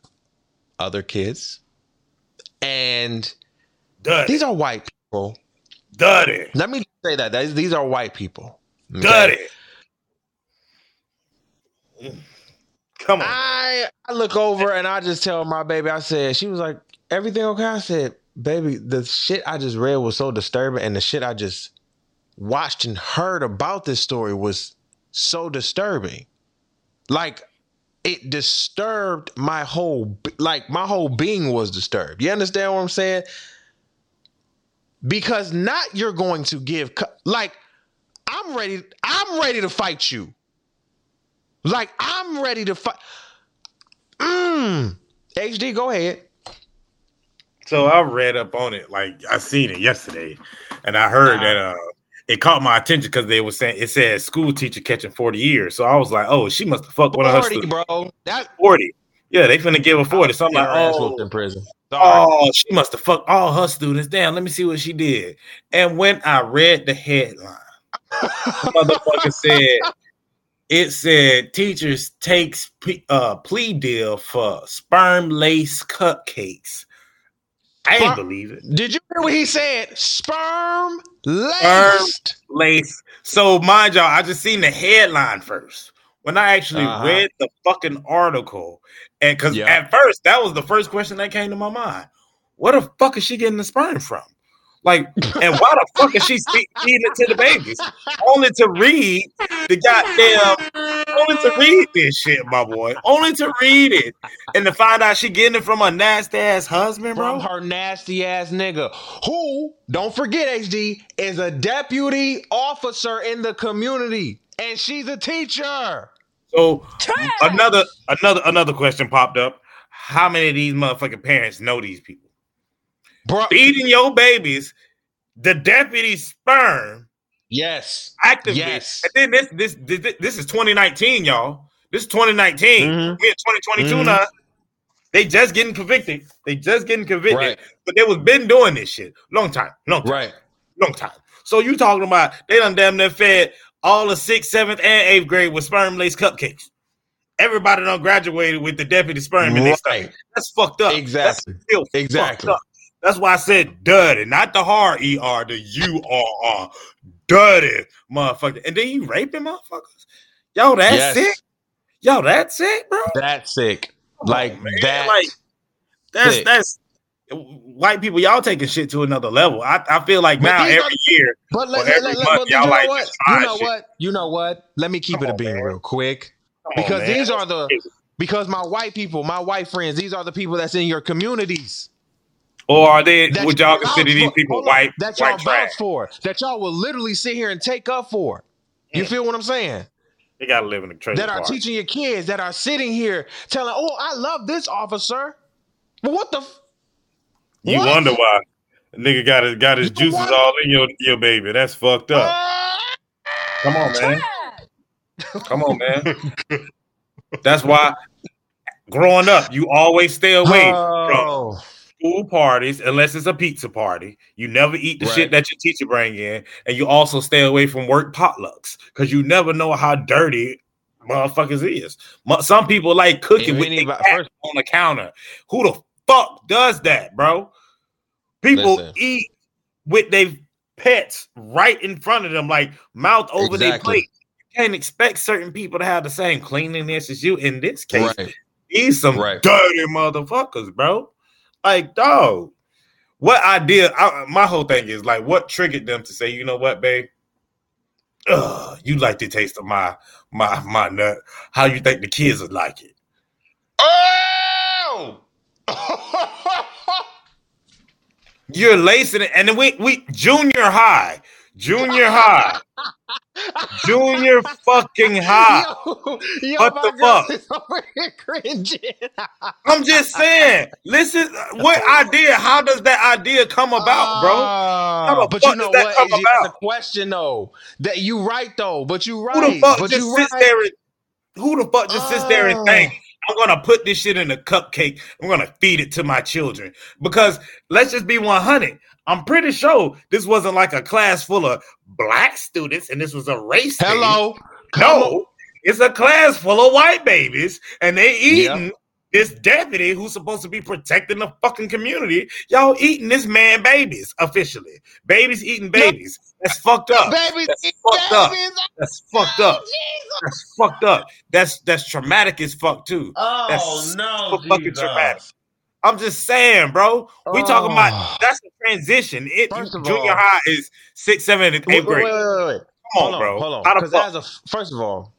other 0.80 1.02
kids. 1.02 1.60
And 2.62 3.34
these 4.28 4.44
are 4.44 4.54
white 4.54 4.88
people. 5.12 5.38
Dirty. 5.98 6.50
Let 6.54 6.70
me 6.70 6.84
say 7.06 7.16
that. 7.16 7.32
These- 7.32 7.54
are 7.74 7.86
white 7.86 8.14
people. 8.14 8.60
okay? 8.96 9.38
Come 13.00 13.22
on. 13.22 13.28
I 13.28 13.88
I 14.08 14.14
look 14.14 14.36
over 14.36 14.72
and 14.72 14.88
I 14.88 15.00
just 15.02 15.24
tell 15.24 15.44
my 15.46 15.64
baby, 15.64 15.90
I 15.90 16.00
said, 16.00 16.36
she 16.36 16.48
was 16.48 16.60
like, 16.60 16.80
everything 17.10 17.44
okay? 17.44 17.66
I 17.66 17.80
said, 17.80 18.16
baby, 18.42 18.78
the 18.78 19.04
shit 19.04 19.44
I 19.46 19.58
just 19.58 19.78
read 19.78 19.98
was 19.98 20.18
so 20.18 20.32
disturbing, 20.32 20.84
and 20.84 20.96
the 20.96 21.02
shit 21.02 21.24
I 21.24 21.34
just 21.34 21.72
watched 22.38 22.86
and 22.86 22.98
heard 22.98 23.44
about 23.44 23.86
this 23.86 24.00
story 24.00 24.34
was 24.34 24.76
so 25.12 25.50
disturbing. 25.50 26.26
Like 27.10 27.42
it 28.04 28.30
disturbed 28.30 29.32
my 29.38 29.64
whole 29.64 30.18
like 30.38 30.70
my 30.70 30.86
whole 30.86 31.10
being 31.10 31.52
was 31.52 31.72
disturbed. 31.72 32.22
You 32.22 32.32
understand 32.32 32.74
what 32.74 32.82
I'm 32.82 32.90
saying? 32.90 33.24
Because 35.08 35.54
not 35.54 35.86
you're 35.94 36.14
going 36.14 36.44
to 36.46 36.60
give 36.60 36.92
like 37.26 37.54
I'm 38.28 38.56
ready 38.56 38.84
I'm 39.04 39.40
ready 39.40 39.62
to 39.62 39.70
fight 39.70 40.12
you. 40.12 40.34
Like 41.64 41.92
I'm 42.00 42.42
ready 42.42 42.66
to 42.66 42.76
fight. 42.76 42.98
Mm. 44.20 44.98
HD, 45.36 45.74
go 45.74 45.90
ahead. 45.90 46.22
So 47.66 47.86
I 47.86 48.02
read 48.02 48.36
up 48.36 48.56
on 48.56 48.74
it, 48.74 48.90
like 48.90 49.24
I 49.30 49.38
seen 49.38 49.70
it 49.70 49.80
yesterday, 49.80 50.38
and 50.84 50.98
I 50.98 51.10
heard 51.10 51.38
uh-huh. 51.38 51.44
that 51.44 51.58
uh 51.58 51.76
it 52.28 52.38
caught 52.38 52.62
my 52.62 52.78
attention 52.78 53.10
because 53.10 53.26
they 53.26 53.42
were 53.42 53.52
saying 53.52 53.76
it 53.78 53.90
said 53.90 54.22
school 54.22 54.54
teacher 54.54 54.82
catching 54.82 55.12
40 55.12 55.38
years. 55.38 55.76
So 55.76 55.84
I 55.84 55.96
was 55.96 56.12
like, 56.12 56.28
oh, 56.30 56.50
she 56.50 56.66
must 56.66 56.86
have 56.86 56.94
fucked 56.94 57.16
one 57.16 57.26
of 57.26 57.34
her 57.34 57.42
students. 57.42 57.68
bro. 57.68 58.12
That 58.26 58.50
40. 58.58 58.96
Yeah, 59.30 59.48
they 59.48 59.58
finna 59.58 59.82
give 59.84 59.98
her 59.98 60.06
40. 60.06 60.34
So 60.34 60.46
I'm 60.46 60.54
like, 60.54 60.68
oh, 60.70 61.18
in 61.18 61.30
prison. 61.30 61.66
Oh, 61.92 62.52
she 62.54 62.72
must 62.72 62.92
have 62.92 63.02
fucked 63.02 63.28
all 63.30 63.52
her 63.54 63.68
students. 63.68 64.08
Damn, 64.08 64.36
let 64.36 64.44
me 64.44 64.50
see 64.50 64.66
what 64.66 64.80
she 64.80 64.94
did. 64.94 65.38
And 65.72 65.98
when 65.98 66.22
I 66.24 66.42
read 66.42 66.86
the 66.86 66.94
headline, 66.94 67.58
motherfucker 68.12 69.34
said 69.34 69.80
it 70.70 70.92
said 70.92 71.54
teachers 71.54 72.12
takes 72.22 72.72
uh, 73.10 73.36
plea 73.38 73.74
deal 73.74 74.18
for 74.18 74.66
sperm 74.66 75.30
lace 75.30 75.84
cupcakes. 75.84 76.86
I 77.86 77.98
ain't 77.98 78.16
believe 78.16 78.52
it. 78.52 78.64
Did 78.70 78.94
you 78.94 79.00
hear 79.14 79.22
what 79.22 79.34
he 79.34 79.46
said? 79.46 79.98
Sperm 79.98 81.02
laced. 81.26 82.28
Sperm 82.28 82.58
lace. 82.58 83.04
So 83.24 83.60
mind 83.60 83.96
y'all, 83.96 84.06
I 84.06 84.22
just 84.22 84.42
seen 84.42 84.62
the 84.62 84.72
headline 84.72 85.42
first. 85.42 85.92
When 86.22 86.38
I 86.38 86.56
actually 86.56 86.86
uh-huh. 86.86 87.06
read 87.06 87.32
the 87.40 87.50
fucking 87.66 88.04
article, 88.08 88.82
and 89.20 89.38
because 89.38 89.58
yep. 89.58 89.68
at 89.68 89.92
first 89.92 90.24
that 90.24 90.42
was 90.42 90.54
the 90.54 90.62
first 90.62 90.90
question 90.90 91.18
that 91.18 91.32
came 91.32 91.50
to 91.50 91.56
my 91.58 91.70
mind. 91.70 92.08
Where 92.56 92.80
the 92.80 92.90
fuck 92.98 93.18
is 93.18 93.24
she 93.24 93.36
getting 93.36 93.58
the 93.58 93.64
sperm 93.64 94.00
from? 94.00 94.24
Like, 94.84 95.08
and 95.16 95.56
why 95.56 95.76
the 95.76 95.88
fuck 95.96 96.14
is 96.16 96.24
she 96.26 96.38
feeding 96.84 97.02
it 97.04 97.16
to 97.16 97.26
the 97.28 97.36
babies? 97.36 97.80
Only 98.28 98.50
to 98.52 98.70
read 98.70 99.32
the 99.70 99.78
goddamn, 99.78 100.58
only 101.18 101.42
to 101.42 101.54
read 101.58 101.88
this 101.94 102.18
shit, 102.18 102.46
my 102.48 102.66
boy. 102.66 102.94
Only 103.06 103.34
to 103.34 103.54
read 103.62 103.94
it 103.94 104.14
and 104.54 104.66
to 104.66 104.74
find 104.74 105.02
out 105.02 105.18
she 105.18 105.30
getting 105.30 105.56
it 105.56 105.64
from 105.64 105.82
a 105.82 105.90
nasty 105.90 106.38
ass 106.38 106.68
husband, 106.68 107.16
bro. 107.16 107.40
From 107.40 107.50
her 107.50 107.62
nasty 107.62 108.26
ass 108.26 108.52
nigga, 108.52 108.94
who 109.26 109.74
don't 109.90 110.14
forget, 110.14 110.62
HD 110.62 111.02
is 111.18 111.40
a 111.40 111.50
deputy 111.50 112.44
officer 112.52 113.20
in 113.20 113.42
the 113.42 113.54
community, 113.54 114.42
and 114.60 114.78
she's 114.78 115.08
a 115.08 115.18
teacher. 115.18 116.10
So 116.56 116.86
Trash. 117.00 117.30
another, 117.42 117.84
another, 118.10 118.42
another 118.46 118.74
question 118.74 119.08
popped 119.08 119.38
up. 119.38 119.62
How 119.90 120.28
many 120.28 120.50
of 120.50 120.56
these 120.56 120.74
motherfucking 120.74 121.24
parents 121.24 121.60
know 121.62 121.80
these 121.80 122.02
people? 122.02 122.23
Bro, 123.28 123.48
feeding 123.50 123.88
your 123.88 124.14
babies 124.14 124.74
the 125.36 125.54
deputy 125.54 126.16
sperm. 126.16 127.08
Yes. 127.50 128.16
Actively. 128.24 128.60
Yes. 128.60 129.04
And 129.04 129.32
then 129.32 129.32
this, 129.32 129.76
this 129.78 130.02
this 130.02 130.16
this 130.20 130.38
is 130.38 130.46
2019, 130.46 131.26
y'all. 131.26 131.70
This 131.92 132.04
is 132.04 132.08
2019. 132.08 132.90
Mm-hmm. 132.90 132.98
We're 132.98 133.12
in 133.12 133.18
2022 133.18 133.96
mm-hmm. 133.96 134.06
now. 134.06 134.26
They 135.12 135.26
just 135.26 135.54
getting 135.54 135.76
convicted. 135.76 136.26
They 136.46 136.56
just 136.56 136.88
getting 136.88 137.06
convicted. 137.06 137.38
Right. 137.38 137.60
But 137.86 137.96
they 137.96 138.04
was 138.04 138.18
been 138.18 138.48
doing 138.48 138.74
this 138.74 138.90
shit 138.90 139.14
long 139.32 139.52
time. 139.52 139.70
Long 139.88 140.02
time. 140.02 140.12
Right. 140.12 140.34
Long 140.82 140.94
time. 140.94 141.12
So 141.44 141.60
you 141.60 141.78
talking 141.78 142.04
about 142.04 142.34
they 142.50 142.58
done 142.58 142.74
damn 142.74 142.98
near 142.98 143.12
fed 143.12 143.54
all 143.84 144.08
the 144.08 144.16
sixth, 144.16 144.50
seventh, 144.50 144.80
and 144.80 145.08
eighth 145.08 145.28
grade 145.28 145.54
with 145.54 145.66
sperm 145.66 145.98
lace 145.98 146.16
cupcakes. 146.16 146.64
Everybody 147.38 147.84
done 147.84 148.02
graduated 148.02 148.62
with 148.62 148.78
the 148.78 148.86
deputy 148.86 149.20
sperm 149.20 149.56
in 149.56 149.76
right. 149.86 150.12
That's 150.34 150.52
fucked 150.52 150.82
up. 150.82 150.96
Exactly. 150.96 151.56
exactly. 151.94 152.54
That's 153.04 153.18
why 153.18 153.34
I 153.34 153.36
said 153.36 153.84
dirty, 153.84 154.24
not 154.24 154.54
the 154.54 154.64
hard 154.64 155.02
ER, 155.02 155.46
the 155.46 155.60
U 155.60 156.02
R 156.10 156.26
R. 156.46 156.72
Dirty 157.28 157.86
motherfucker. 158.12 158.66
And 158.66 158.76
then 158.76 158.88
you 158.88 159.06
raping 159.06 159.44
motherfuckers. 159.44 160.06
Yo, 160.56 160.76
that's 160.76 160.96
yes. 160.96 161.14
sick. 161.14 161.38
Yo, 162.02 162.22
that's 162.22 162.58
sick, 162.58 162.90
bro. 162.90 163.02
That's 163.16 163.54
sick. 163.54 163.94
Like 164.22 164.58
that. 164.82 165.08
Like 165.08 165.28
that's 166.14 166.36
sick. 166.36 166.46
that's 166.46 166.80
white 167.32 168.02
people, 168.02 168.22
y'all 168.22 168.42
taking 168.42 168.68
shit 168.70 168.90
to 168.92 169.04
another 169.04 169.30
level. 169.30 169.62
I, 169.62 169.84
I 169.90 170.06
feel 170.06 170.22
like 170.22 170.40
but 170.40 170.46
now 170.46 170.66
every 170.66 170.96
year, 171.08 171.36
but 171.52 171.68
let, 171.70 171.88
every 171.88 172.02
let, 172.10 172.18
let, 172.18 172.38
month, 172.38 172.50
y'all 172.50 172.64
you 172.66 172.70
like 172.70 172.88
what? 172.88 173.10
You 173.28 173.40
know 173.40 173.58
shit. 173.58 173.62
what? 173.64 173.86
You 173.98 174.12
know 174.12 174.30
what? 174.30 174.72
Let 174.78 174.92
me 174.92 175.00
keep 175.02 175.20
Come 175.20 175.28
it 175.28 175.32
a 175.32 175.34
bean 175.34 175.58
real 175.58 175.80
quick. 175.80 176.34
Come 176.64 176.84
because 176.84 177.02
on, 177.02 177.08
these 177.08 177.30
are 177.30 177.46
the 177.46 177.68
because 178.18 178.48
my 178.48 178.62
white 178.62 178.94
people, 178.94 179.24
my 179.24 179.40
white 179.40 179.68
friends, 179.68 179.98
these 179.98 180.14
are 180.14 180.24
the 180.24 180.32
people 180.32 180.56
that's 180.56 180.76
in 180.76 180.88
your 180.88 181.02
communities. 181.02 181.90
Or 182.68 182.90
are 182.90 183.04
they? 183.04 183.30
That 183.30 183.46
would 183.46 183.60
y'all 183.60 183.78
consider 183.78 184.14
these 184.14 184.32
people 184.32 184.64
white? 184.64 184.94
That 185.00 185.20
y'all 185.20 185.32
white 185.32 185.42
vouch 185.44 185.76
for. 185.78 186.10
That 186.24 186.40
y'all 186.42 186.60
will 186.60 186.72
literally 186.72 187.14
sit 187.14 187.36
here 187.36 187.50
and 187.50 187.62
take 187.62 187.90
up 187.90 188.10
for. 188.10 188.44
You 188.94 189.04
mm. 189.04 189.08
feel 189.08 189.26
what 189.26 189.36
I'm 189.36 189.42
saying? 189.42 189.86
They 190.40 190.46
gotta 190.46 190.68
live 190.68 190.84
in 190.84 190.92
a 190.92 190.96
trailer. 190.96 191.18
That 191.18 191.30
are 191.30 191.42
teaching 191.42 191.74
your 191.74 191.84
kids. 191.84 192.28
That 192.28 192.40
are 192.40 192.54
sitting 192.54 192.92
here 192.92 193.28
telling, 193.50 193.74
"Oh, 193.76 193.96
I 194.00 194.16
love 194.16 194.48
this 194.48 194.68
officer." 194.68 195.36
But 196.02 196.12
what 196.14 196.32
the? 196.32 196.40
F- 196.40 196.60
you 197.64 197.78
what? 197.78 197.88
wonder 197.88 198.12
why 198.12 198.40
a 198.94 198.98
nigga 198.98 199.26
got 199.26 199.44
his 199.44 199.56
got 199.56 199.78
his 199.78 199.90
you 199.90 199.96
juices 199.96 200.20
wonder? 200.20 200.36
all 200.36 200.54
in 200.64 200.70
your 200.70 200.88
your 201.00 201.18
baby. 201.18 201.52
That's 201.52 201.76
fucked 201.76 202.12
up. 202.12 202.30
Uh, 202.34 202.78
Come 203.64 203.76
on, 203.78 203.94
man. 204.02 204.22
Come 205.46 205.64
on, 205.64 205.78
man. 205.78 206.34
That's 207.44 207.64
why 207.64 207.94
growing 208.90 209.30
up, 209.30 209.54
you 209.54 209.70
always 209.70 210.14
stay 210.14 210.34
away 210.34 210.72
oh. 210.74 211.54
from 211.54 211.73
school 212.04 212.26
parties 212.26 212.82
unless 212.82 213.16
it's 213.16 213.26
a 213.26 213.34
pizza 213.34 213.70
party. 213.70 214.18
You 214.36 214.48
never 214.48 214.76
eat 214.76 215.00
the 215.00 215.06
right. 215.06 215.16
shit 215.16 215.32
that 215.32 215.50
your 215.50 215.58
teacher 215.60 215.86
bring 215.86 216.16
in, 216.16 216.44
and 216.66 216.76
you 216.76 216.88
also 216.88 217.20
stay 217.20 217.44
away 217.44 217.68
from 217.68 217.88
work 217.88 218.14
potlucks 218.14 218.78
because 218.88 219.12
you 219.12 219.24
never 219.24 219.54
know 219.54 219.74
how 219.74 219.96
dirty 219.96 220.62
motherfuckers 221.10 221.68
is. 221.68 221.98
Some 222.46 222.68
people 222.68 222.96
like 222.96 223.22
cooking 223.22 223.58
with 223.58 223.70
the 223.70 223.86
first 224.12 224.30
on 224.44 224.52
the 224.56 224.64
counter. 224.64 225.12
Who 225.50 225.64
the 225.64 225.82
fuck 226.08 226.48
does 226.48 226.82
that, 226.82 227.16
bro? 227.16 227.52
People 228.42 228.76
Listen. 228.76 228.94
eat 228.98 229.32
with 229.86 230.12
their 230.12 230.34
pets 230.76 231.30
right 231.36 231.82
in 231.82 232.00
front 232.00 232.26
of 232.26 232.32
them, 232.32 232.48
like 232.48 232.72
mouth 232.94 233.30
over 233.32 233.56
exactly. 233.56 233.70
their 233.70 233.80
plate. 233.80 234.10
You 234.40 234.62
can't 234.62 234.76
expect 234.76 235.20
certain 235.20 235.52
people 235.52 235.80
to 235.80 235.86
have 235.86 236.04
the 236.04 236.10
same 236.10 236.42
cleanliness 236.42 237.10
as 237.10 237.24
you. 237.24 237.38
In 237.38 237.62
this 237.62 237.86
case, 237.86 238.14
right. 238.18 238.34
these 238.70 239.00
some 239.00 239.18
right. 239.18 239.42
dirty 239.42 239.86
motherfuckers, 239.88 240.74
bro. 240.74 241.13
Like, 241.64 241.96
dog, 241.96 242.52
what 243.20 243.44
idea? 243.44 243.94
I, 243.94 244.26
my 244.28 244.46
whole 244.46 244.66
thing 244.66 244.90
is 244.90 245.06
like, 245.06 245.26
what 245.26 245.48
triggered 245.48 245.86
them 245.86 246.04
to 246.04 246.14
say, 246.14 246.30
you 246.30 246.44
know 246.44 246.58
what, 246.58 246.82
babe? 246.82 247.06
Ugh, 248.28 248.80
you 248.84 248.98
like 248.98 249.20
the 249.20 249.28
taste 249.28 249.58
of 249.58 249.66
my 249.66 249.96
my 250.32 250.62
my 250.62 250.90
nut. 250.90 251.18
How 251.52 251.66
you 251.66 251.80
think 251.80 252.02
the 252.02 252.08
kids 252.08 252.42
would 252.42 252.54
like 252.54 252.82
it? 252.82 252.96
Oh, 253.80 255.20
you're 258.54 258.78
lacing 258.78 259.24
it, 259.24 259.32
and 259.36 259.48
then 259.48 259.58
we 259.58 259.76
we 259.78 260.06
junior 260.12 260.70
high, 260.70 261.22
junior 261.58 262.10
high. 262.10 262.60
Junior 263.86 264.42
fucking 264.66 265.22
high. 265.22 265.64
Yo, 265.86 266.20
yo, 266.42 266.56
what 266.58 266.74
the 267.30 267.40
fuck? 267.40 268.18
cringing 268.18 268.80
I'm 269.66 269.84
just 269.84 270.16
saying. 270.16 270.70
Listen, 270.86 271.28
what 271.54 271.82
idea? 272.08 272.36
How 272.36 272.62
does 272.62 272.82
that 272.84 273.18
idea 273.20 273.46
come 273.46 273.74
about, 273.74 274.22
bro? 274.22 275.24
Uh, 275.24 275.28
but 275.28 275.44
you 275.44 275.56
know 275.56 275.70
what? 275.70 275.96
Come 275.96 276.08
it's 276.12 276.48
a 276.48 276.52
question 276.52 277.10
though. 277.10 277.52
That 277.80 277.98
you 277.98 278.24
right 278.24 278.56
though, 278.58 278.86
but 278.86 279.06
you 279.06 279.26
right. 279.26 279.36
Who 279.36 279.54
the 279.54 279.60
fuck 279.60 279.80
but 279.80 279.92
just 279.92 280.16
sits 280.16 280.32
right. 280.32 280.40
there 280.40 280.62
and 280.62 280.72
who 281.36 281.64
the 281.64 281.70
fuck 281.72 281.90
just 281.90 282.06
uh, 282.06 282.10
sits 282.10 282.24
there 282.26 282.48
and 282.48 282.60
ah. 282.60 282.66
think 282.66 282.94
I'm 283.30 283.38
gonna 283.38 283.62
put 283.62 283.86
this 283.86 284.00
shit 284.00 284.18
in 284.18 284.32
a 284.32 284.38
cupcake. 284.38 285.00
I'm 285.22 285.30
gonna 285.30 285.54
feed 285.60 285.80
it 285.80 285.92
to 285.94 286.04
my 286.04 286.22
children 286.22 286.74
because 287.02 287.40
let's 287.70 287.92
just 287.92 288.08
be 288.08 288.18
100. 288.18 288.80
I'm 289.08 289.26
pretty 289.26 289.52
sure 289.52 289.98
this 290.12 290.26
wasn't 290.26 290.56
like 290.56 290.74
a 290.74 290.82
class 290.82 291.24
full 291.24 291.46
of 291.46 291.64
black 291.88 292.38
students 292.38 292.90
and 292.90 293.02
this 293.02 293.14
was 293.14 293.28
a 293.28 293.40
race. 293.40 293.78
Hello. 293.80 294.36
No, 294.78 295.26
it's 295.64 295.80
a 295.80 295.90
class 295.90 296.38
full 296.38 296.66
of 296.66 296.74
white 296.74 297.06
babies 297.06 297.60
and 297.82 297.98
they 297.98 298.18
eating 298.18 298.66
yep. 298.66 298.74
this 299.12 299.34
deputy 299.36 299.92
who's 299.92 300.14
supposed 300.14 300.42
to 300.44 300.50
be 300.50 300.62
protecting 300.62 301.20
the 301.20 301.34
fucking 301.42 301.70
community. 301.70 302.30
Y'all 302.50 302.76
eating 302.80 303.10
this 303.10 303.26
man 303.26 303.62
babies 303.62 304.16
officially. 304.20 304.82
Babies 305.06 305.44
eating 305.44 305.70
babies. 305.70 306.18
That's 306.42 306.60
fucked 306.60 306.92
up. 306.92 307.12
Babies 307.12 307.48
that's 307.48 307.72
fucked 307.82 308.32
babies. 308.32 308.52
up. 308.52 308.70
That's 308.78 309.04
fucked 309.12 309.40
up. 309.40 309.62
Oh, 309.66 310.20
that's 310.22 310.56
fucked 310.58 310.84
up. 310.84 311.08
That's 311.30 311.60
that's 311.62 311.88
traumatic 311.88 312.42
as 312.42 312.54
fuck 312.54 312.86
too. 312.86 313.14
Oh 313.16 313.46
that's 313.50 313.96
no, 313.96 314.40
fucking 314.48 314.74
traumatic. 314.74 315.24
I'm 315.84 315.98
just 315.98 316.26
saying, 316.26 316.72
bro. 316.72 317.10
We 317.34 317.42
oh. 317.42 317.46
talking 317.46 317.72
about 317.72 317.92
oh. 317.94 318.18
that's 318.22 318.40
a 318.46 318.50
transition. 318.66 319.28
It 319.32 319.52
junior 319.52 320.12
all, 320.12 320.18
high 320.18 320.40
is 320.48 320.72
six, 320.94 321.26
seven, 321.26 321.54
and 321.54 321.66
eight 321.70 321.86
grade. 321.86 322.04
Wait, 322.06 322.14
wait, 322.14 322.46
wait, 322.48 322.62
Come 322.96 323.14
on, 323.14 323.20
bro. 323.20 323.40
Hold 323.40 323.54
on. 323.54 323.64
How 323.66 323.74
the 323.74 323.80
Because 323.82 323.92
fuck? 323.92 324.08
as 324.08 324.16
a 324.16 324.48
first 324.50 324.74
of 324.74 324.80
all, 324.80 325.14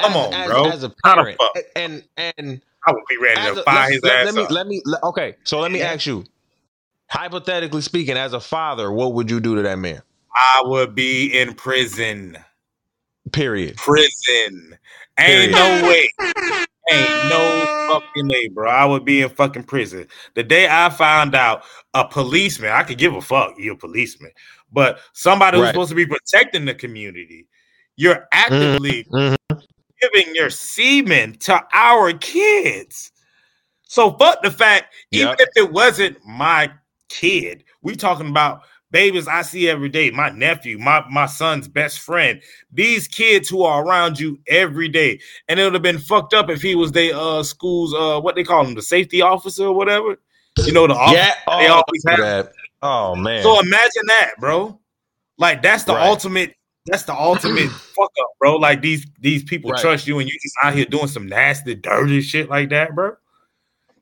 Come 0.00 0.12
as, 0.12 0.16
on, 0.16 0.34
as, 0.34 0.48
bro. 0.48 0.64
as 0.70 0.82
a 0.82 0.90
parent, 1.04 1.40
and 1.76 2.02
and 2.16 2.60
I 2.86 2.92
would 2.92 3.04
be 3.08 3.16
ready 3.18 3.40
to 3.54 3.60
a, 3.60 3.62
fire 3.62 3.90
his 3.90 4.02
let, 4.02 4.26
ass 4.26 4.26
let 4.26 4.34
me 4.34 4.42
up. 4.42 4.50
let 4.50 4.66
me 4.66 4.82
let- 4.84 5.02
okay. 5.04 5.36
So 5.44 5.60
let 5.60 5.70
me 5.70 5.82
ask 5.82 6.06
you, 6.06 6.24
hypothetically 7.08 7.82
speaking, 7.82 8.16
as 8.16 8.32
a 8.32 8.40
father, 8.40 8.90
what 8.90 9.14
would 9.14 9.30
you 9.30 9.40
do 9.40 9.54
to 9.54 9.62
that 9.62 9.78
man? 9.78 10.02
I 10.34 10.62
would 10.64 10.94
be 10.94 11.26
in 11.38 11.54
prison. 11.54 12.38
Period. 13.32 13.76
Prison. 13.76 14.76
Period. 15.16 15.50
Ain't 15.50 15.52
no 15.52 15.88
way. 15.88 16.64
Ain't 16.90 17.28
no 17.30 17.88
fucking 17.88 18.28
way, 18.28 18.48
bro. 18.48 18.70
I 18.70 18.84
would 18.84 19.04
be 19.04 19.22
in 19.22 19.28
fucking 19.28 19.64
prison. 19.64 20.06
The 20.34 20.42
day 20.42 20.68
I 20.70 20.90
found 20.90 21.34
out 21.34 21.62
a 21.94 22.06
policeman, 22.06 22.70
I 22.70 22.82
could 22.82 22.98
give 22.98 23.14
a 23.14 23.20
fuck, 23.20 23.54
you're 23.58 23.74
a 23.74 23.78
policeman, 23.78 24.30
but 24.72 25.00
somebody 25.12 25.58
who's 25.58 25.68
supposed 25.68 25.90
to 25.90 25.94
be 25.94 26.06
protecting 26.06 26.64
the 26.64 26.74
community, 26.74 27.46
you're 27.96 28.26
actively 28.32 29.04
mhm. 29.12 29.36
giving 30.00 30.34
your 30.34 30.50
semen 30.50 31.36
to 31.40 31.62
our 31.72 32.12
kids. 32.12 33.12
So 33.82 34.12
fuck 34.12 34.42
the 34.42 34.50
fact, 34.50 34.94
even 35.10 35.34
if 35.38 35.48
it 35.56 35.72
wasn't 35.72 36.18
my 36.26 36.70
kid, 37.08 37.64
we 37.82 37.96
talking 37.96 38.28
about 38.28 38.62
babies 38.90 39.28
I 39.28 39.42
see 39.42 39.68
every 39.68 39.88
day, 39.88 40.10
my 40.10 40.30
nephew, 40.30 40.78
my, 40.78 41.04
my 41.10 41.26
son's 41.26 41.68
best 41.68 42.00
friend, 42.00 42.40
these 42.72 43.06
kids 43.08 43.48
who 43.48 43.62
are 43.62 43.84
around 43.84 44.18
you 44.18 44.38
every 44.48 44.88
day. 44.88 45.20
And 45.48 45.58
it 45.60 45.64
would 45.64 45.74
have 45.74 45.82
been 45.82 45.98
fucked 45.98 46.34
up 46.34 46.50
if 46.50 46.62
he 46.62 46.74
was 46.74 46.92
the 46.92 47.16
uh 47.18 47.42
school's 47.42 47.94
uh 47.94 48.20
what 48.20 48.34
they 48.34 48.44
call 48.44 48.64
him, 48.66 48.74
the 48.74 48.82
safety 48.82 49.22
officer 49.22 49.64
or 49.66 49.74
whatever. 49.74 50.16
You 50.66 50.72
know, 50.72 50.86
the 50.86 50.94
officer 50.94 51.16
Yeah. 51.16 51.34
they 51.58 51.66
Oh, 51.68 51.82
always 51.86 52.04
have. 52.08 52.18
that. 52.18 52.52
Oh 52.82 53.16
man. 53.16 53.42
So 53.42 53.58
imagine 53.60 54.02
that, 54.08 54.32
bro. 54.38 54.78
Like 55.38 55.62
that's 55.62 55.84
the 55.84 55.94
Right. 55.94 56.08
ultimate. 56.08 56.54
That's 56.86 57.02
the 57.04 57.14
ultimate 57.14 57.70
fuck 57.96 58.10
up, 58.20 58.28
bro. 58.40 58.56
Like 58.56 58.80
these 58.82 59.06
these 59.20 59.44
people 59.44 59.70
Right. 59.70 59.80
trust 59.82 60.06
you, 60.06 60.18
and 60.18 60.28
you 60.28 60.36
just 60.42 60.54
out 60.62 60.74
here 60.74 60.84
doing 60.86 61.06
some 61.08 61.28
nasty, 61.28 61.74
dirty 61.74 62.20
shit 62.22 62.48
like 62.48 62.70
that, 62.70 62.94
bro. 62.94 63.16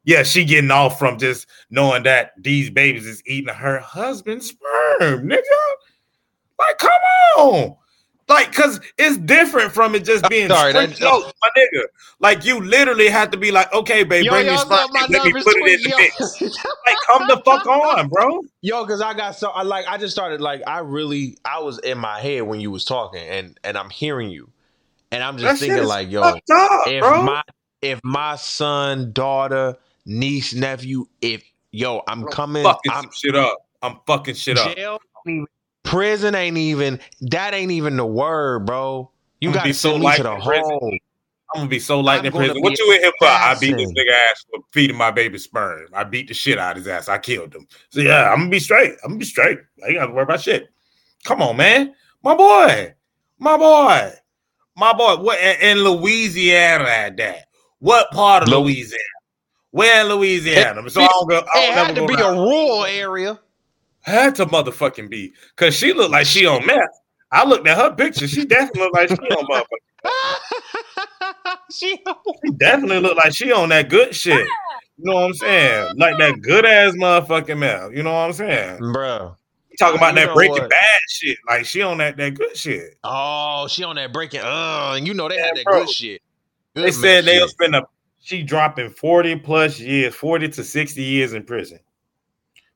Yeah, 0.06 0.22
she 0.22 0.44
getting 0.44 0.70
off 0.70 0.98
from 0.98 1.18
just 1.18 1.46
knowing 1.68 2.04
that 2.04 2.32
these 2.38 2.70
babies 2.70 3.06
is 3.06 3.22
eating 3.26 3.52
her 3.52 3.80
husband's 3.80 4.48
sperm, 4.48 5.28
nigga. 5.28 5.42
Like, 6.58 6.78
come 6.78 6.90
on. 7.38 7.76
Like, 8.28 8.52
cause 8.52 8.80
it's 8.98 9.18
different 9.18 9.72
from 9.72 9.94
it 9.94 10.04
just 10.04 10.28
being 10.28 10.48
sorry, 10.48 10.70
straight 10.70 10.90
that- 10.90 11.00
no, 11.00 11.32
my 11.42 11.50
nigga. 11.58 11.82
Like, 12.20 12.44
you 12.44 12.60
literally 12.60 13.08
have 13.08 13.30
to 13.32 13.36
be 13.36 13.50
like, 13.50 13.72
okay, 13.74 14.04
babe, 14.04 14.24
Yo, 14.24 14.32
bring 14.32 14.46
yo, 14.46 14.52
me 14.52 14.56
sperm. 14.58 14.80
and 14.96 15.12
Let 15.12 15.22
me 15.24 15.32
nervous 15.32 15.44
put 15.44 15.56
it 15.58 15.66
in 15.66 15.82
the 15.82 15.90
twitch, 15.90 15.96
mix. 15.98 16.40
Like, 16.86 16.96
come 17.06 17.26
the 17.28 17.42
fuck 17.44 17.66
on, 17.66 18.08
bro. 18.08 18.40
Yo, 18.62 18.84
because 18.84 19.00
I 19.00 19.14
got 19.14 19.36
so 19.36 19.50
I 19.50 19.62
like 19.62 19.86
I 19.88 19.98
just 19.98 20.12
started 20.14 20.40
like 20.40 20.62
I 20.66 20.78
really 20.80 21.36
I 21.44 21.60
was 21.60 21.78
in 21.80 21.98
my 21.98 22.20
head 22.20 22.42
when 22.44 22.60
you 22.60 22.70
was 22.70 22.84
talking 22.84 23.22
and 23.22 23.58
and 23.64 23.76
I'm 23.76 23.90
hearing 23.90 24.30
you, 24.30 24.50
and 25.12 25.22
I'm 25.22 25.36
just 25.36 25.60
That 25.60 25.66
thinking 25.66 25.84
like, 25.84 26.10
yo, 26.10 26.22
up, 26.22 26.38
if 26.86 27.00
bro. 27.02 27.22
my 27.22 27.42
if 27.82 28.00
my 28.02 28.36
son, 28.36 29.12
daughter, 29.12 29.76
niece, 30.06 30.54
nephew, 30.54 31.06
if 31.20 31.42
yo, 31.72 32.02
I'm 32.08 32.22
I'm 32.22 32.26
coming, 32.28 32.62
fucking 32.62 32.92
I'm 32.92 33.02
some 33.04 33.12
shit 33.12 33.36
up. 33.36 33.58
I'm 33.82 33.98
fucking 34.06 34.34
shit 34.34 34.56
up. 34.56 34.74
jail, 34.74 34.98
prison 35.82 36.34
ain't 36.34 36.56
even 36.56 37.00
that 37.22 37.52
ain't 37.52 37.72
even 37.72 37.96
the 37.96 38.06
word, 38.06 38.64
bro. 38.66 39.10
You 39.40 39.50
I'm 39.50 39.52
gonna 39.52 39.60
got 39.60 39.64
be 39.64 39.72
to 39.72 39.78
so 39.78 39.88
send 39.90 40.00
me 40.00 40.06
light 40.06 40.16
to 40.18 40.22
the 40.22 40.32
in 40.32 40.40
prison. 40.40 40.64
hole. 40.64 40.98
I'm 41.54 41.60
gonna 41.60 41.68
be 41.68 41.78
so 41.78 42.00
light 42.00 42.20
I'm 42.20 42.26
in 42.26 42.32
prison. 42.32 42.60
What 42.62 42.78
you 42.78 42.92
in 42.92 43.00
here 43.00 43.12
for? 43.18 43.28
I 43.28 43.56
beat 43.60 43.76
this 43.76 43.92
nigga 43.92 44.12
ass 44.30 44.44
for 44.50 44.60
feeding 44.72 44.96
my 44.96 45.10
baby 45.10 45.38
sperm. 45.38 45.86
I 45.94 46.04
beat 46.04 46.28
the 46.28 46.34
shit 46.34 46.58
out 46.58 46.72
of 46.72 46.78
his 46.78 46.88
ass. 46.88 47.08
I 47.08 47.18
killed 47.18 47.54
him. 47.54 47.66
So 47.90 48.00
yeah, 48.00 48.30
I'm 48.30 48.38
gonna 48.38 48.50
be 48.50 48.58
straight. 48.58 48.92
I'm 49.04 49.10
gonna 49.10 49.18
be 49.18 49.24
straight. 49.24 49.58
I 49.84 49.88
ain't 49.88 49.96
gotta 49.96 50.12
worry 50.12 50.24
about 50.24 50.40
shit. 50.40 50.68
Come 51.24 51.42
on, 51.42 51.56
man. 51.56 51.94
My 52.22 52.34
boy. 52.34 52.94
My 53.38 53.56
boy. 53.56 54.12
My 54.76 54.92
boy. 54.92 55.16
What 55.16 55.38
in 55.40 55.78
in 55.78 55.84
Louisiana 55.84 56.88
at 56.88 57.16
that? 57.18 57.46
What 57.78 58.10
part 58.10 58.42
of 58.42 58.48
Lou- 58.48 58.62
Louisiana? 58.62 59.02
Where 59.70 60.02
in 60.02 60.09
Louisiana? 60.09 60.88
So 60.90 61.02
I 61.02 61.09
don't 61.09 61.29
go. 61.29 61.38
I 61.38 61.40
It 61.40 61.66
don't 61.66 61.74
had 61.74 61.88
never 61.88 61.94
to 61.94 62.02
go 62.02 62.07
be 62.07 62.14
a 62.20 62.33
rural 62.33 62.85
area. 62.85 63.38
Had 64.02 64.37
to 64.37 64.46
motherfucking 64.46 65.11
be. 65.11 65.33
Cause 65.57 65.74
she 65.76 65.92
looked 65.92 66.12
like 66.12 66.26
she 66.26 66.46
on 66.46 66.64
meth. 66.66 66.88
I 67.33 67.44
looked 67.46 67.66
at 67.66 67.76
her 67.76 67.94
picture. 67.94 68.29
She 68.29 68.44
definitely 68.44 68.83
looked 68.83 68.94
like 68.94 69.09
she 69.09 69.14
on 69.16 69.46
motherfucking 69.46 69.94
she, 71.72 71.98
She 72.44 72.52
definitely 72.52 73.00
looked 73.00 73.16
like 73.16 73.35
she 73.35 73.52
on 73.52 73.68
that 73.70 73.88
good 73.88 74.14
shit. 74.14 74.46
You 74.98 75.05
know 75.11 75.14
what 75.14 75.24
I'm 75.24 75.35
saying? 75.35 75.94
Like 75.98 76.18
that 76.18 76.40
good 76.40 76.64
ass 76.64 76.94
motherfucking 76.94 77.59
mouth. 77.59 77.92
You 77.94 78.02
know 78.02 78.12
what 78.12 78.18
I'm 78.20 78.33
saying? 78.33 78.79
bro. 78.92 79.37
You 79.70 79.76
talking 79.79 79.96
about 79.96 80.14
You 80.16 80.26
that 80.26 80.35
Breaking 80.35 80.62
what? 80.62 80.70
Bad 80.70 80.98
shit. 81.09 81.37
Like 81.48 81.66
she 81.66 81.83
on 81.83 81.98
that 81.98 82.16
that 82.16 82.35
good 82.35 82.57
shit. 82.57 82.94
Oh, 83.05 83.66
she 83.68 83.85
on 83.85 83.96
that 83.96 84.12
breaking. 84.12 84.40
Uh, 84.42 84.94
and 84.96 85.07
you 85.07 85.14
know 85.14 85.29
they 85.29 85.37
Yeah, 85.37 85.46
had 85.46 85.57
that 85.57 85.64
bro. 85.64 85.81
good 85.81 85.90
shit. 85.90 86.22
They 86.74 86.90
said 86.92 87.24
they'll 87.24 87.42
shit. 87.42 87.50
spend 87.50 87.74
a 87.74 87.83
she 88.26 88.42
dropping 88.42 88.90
40 88.90 89.36
plus 89.36 89.78
years, 89.78 90.12
40 90.12 90.48
to 90.48 90.64
60 90.64 91.00
years 91.00 91.32
in 91.32 91.44
prison. 91.44 91.78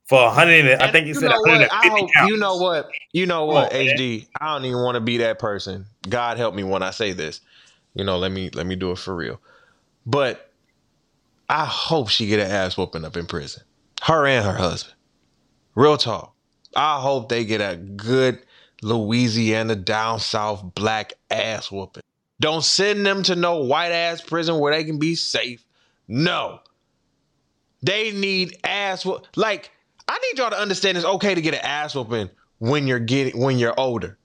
For 0.04 0.22
a 0.22 0.30
hundred, 0.30 0.64
and- 0.64 0.80
I 0.80 0.92
think 0.92 1.08
you 1.08 1.14
said 1.14 1.28
know 1.30 1.40
150 1.40 1.74
I 1.74 1.88
hope 1.90 2.08
you 2.28 2.36
know 2.36 2.56
what. 2.56 2.88
You 3.12 3.26
know 3.26 3.46
what, 3.46 3.72
on, 3.72 3.78
man. 3.84 3.96
HD. 3.96 4.28
I 4.40 4.54
don't 4.54 4.64
even 4.64 4.80
want 4.80 4.94
to 4.94 5.00
be 5.00 5.16
that 5.18 5.40
person. 5.40 5.86
God 6.08 6.36
help 6.38 6.54
me 6.54 6.62
when 6.62 6.84
I 6.84 6.90
say 6.90 7.12
this. 7.12 7.40
You 7.94 8.04
know, 8.04 8.16
let 8.16 8.30
me 8.30 8.50
let 8.54 8.64
me 8.64 8.76
do 8.76 8.92
it 8.92 8.98
for 8.98 9.14
real. 9.16 9.40
But 10.06 10.52
I 11.48 11.64
hope 11.64 12.10
she 12.10 12.28
get 12.28 12.38
an 12.38 12.48
ass 12.48 12.76
whooping 12.76 13.04
up 13.04 13.16
in 13.16 13.26
prison. 13.26 13.64
Her 14.02 14.28
and 14.28 14.44
her 14.44 14.54
husband. 14.54 14.94
Real 15.74 15.96
talk. 15.96 16.32
I 16.76 17.00
hope 17.00 17.28
they 17.28 17.44
get 17.44 17.60
a 17.60 17.76
good 17.76 18.38
Louisiana 18.82 19.74
down 19.74 20.20
south 20.20 20.76
black 20.76 21.14
ass 21.28 21.72
whooping. 21.72 22.02
Don't 22.40 22.64
send 22.64 23.06
them 23.06 23.22
to 23.24 23.36
no 23.36 23.58
white 23.58 23.92
ass 23.92 24.20
prison 24.20 24.58
where 24.58 24.74
they 24.74 24.82
can 24.82 24.98
be 24.98 25.14
safe. 25.14 25.64
No. 26.08 26.60
They 27.82 28.10
need 28.10 28.58
ass. 28.64 29.06
Like, 29.36 29.70
I 30.08 30.18
need 30.18 30.38
y'all 30.38 30.50
to 30.50 30.58
understand 30.58 30.96
it's 30.96 31.06
okay 31.06 31.34
to 31.34 31.40
get 31.40 31.54
an 31.54 31.60
ass 31.60 31.94
whooping 31.94 32.30
when 32.58 32.86
you're 32.86 32.98
getting 32.98 33.40
when 33.40 33.58
you're 33.58 33.78
older. 33.78 34.18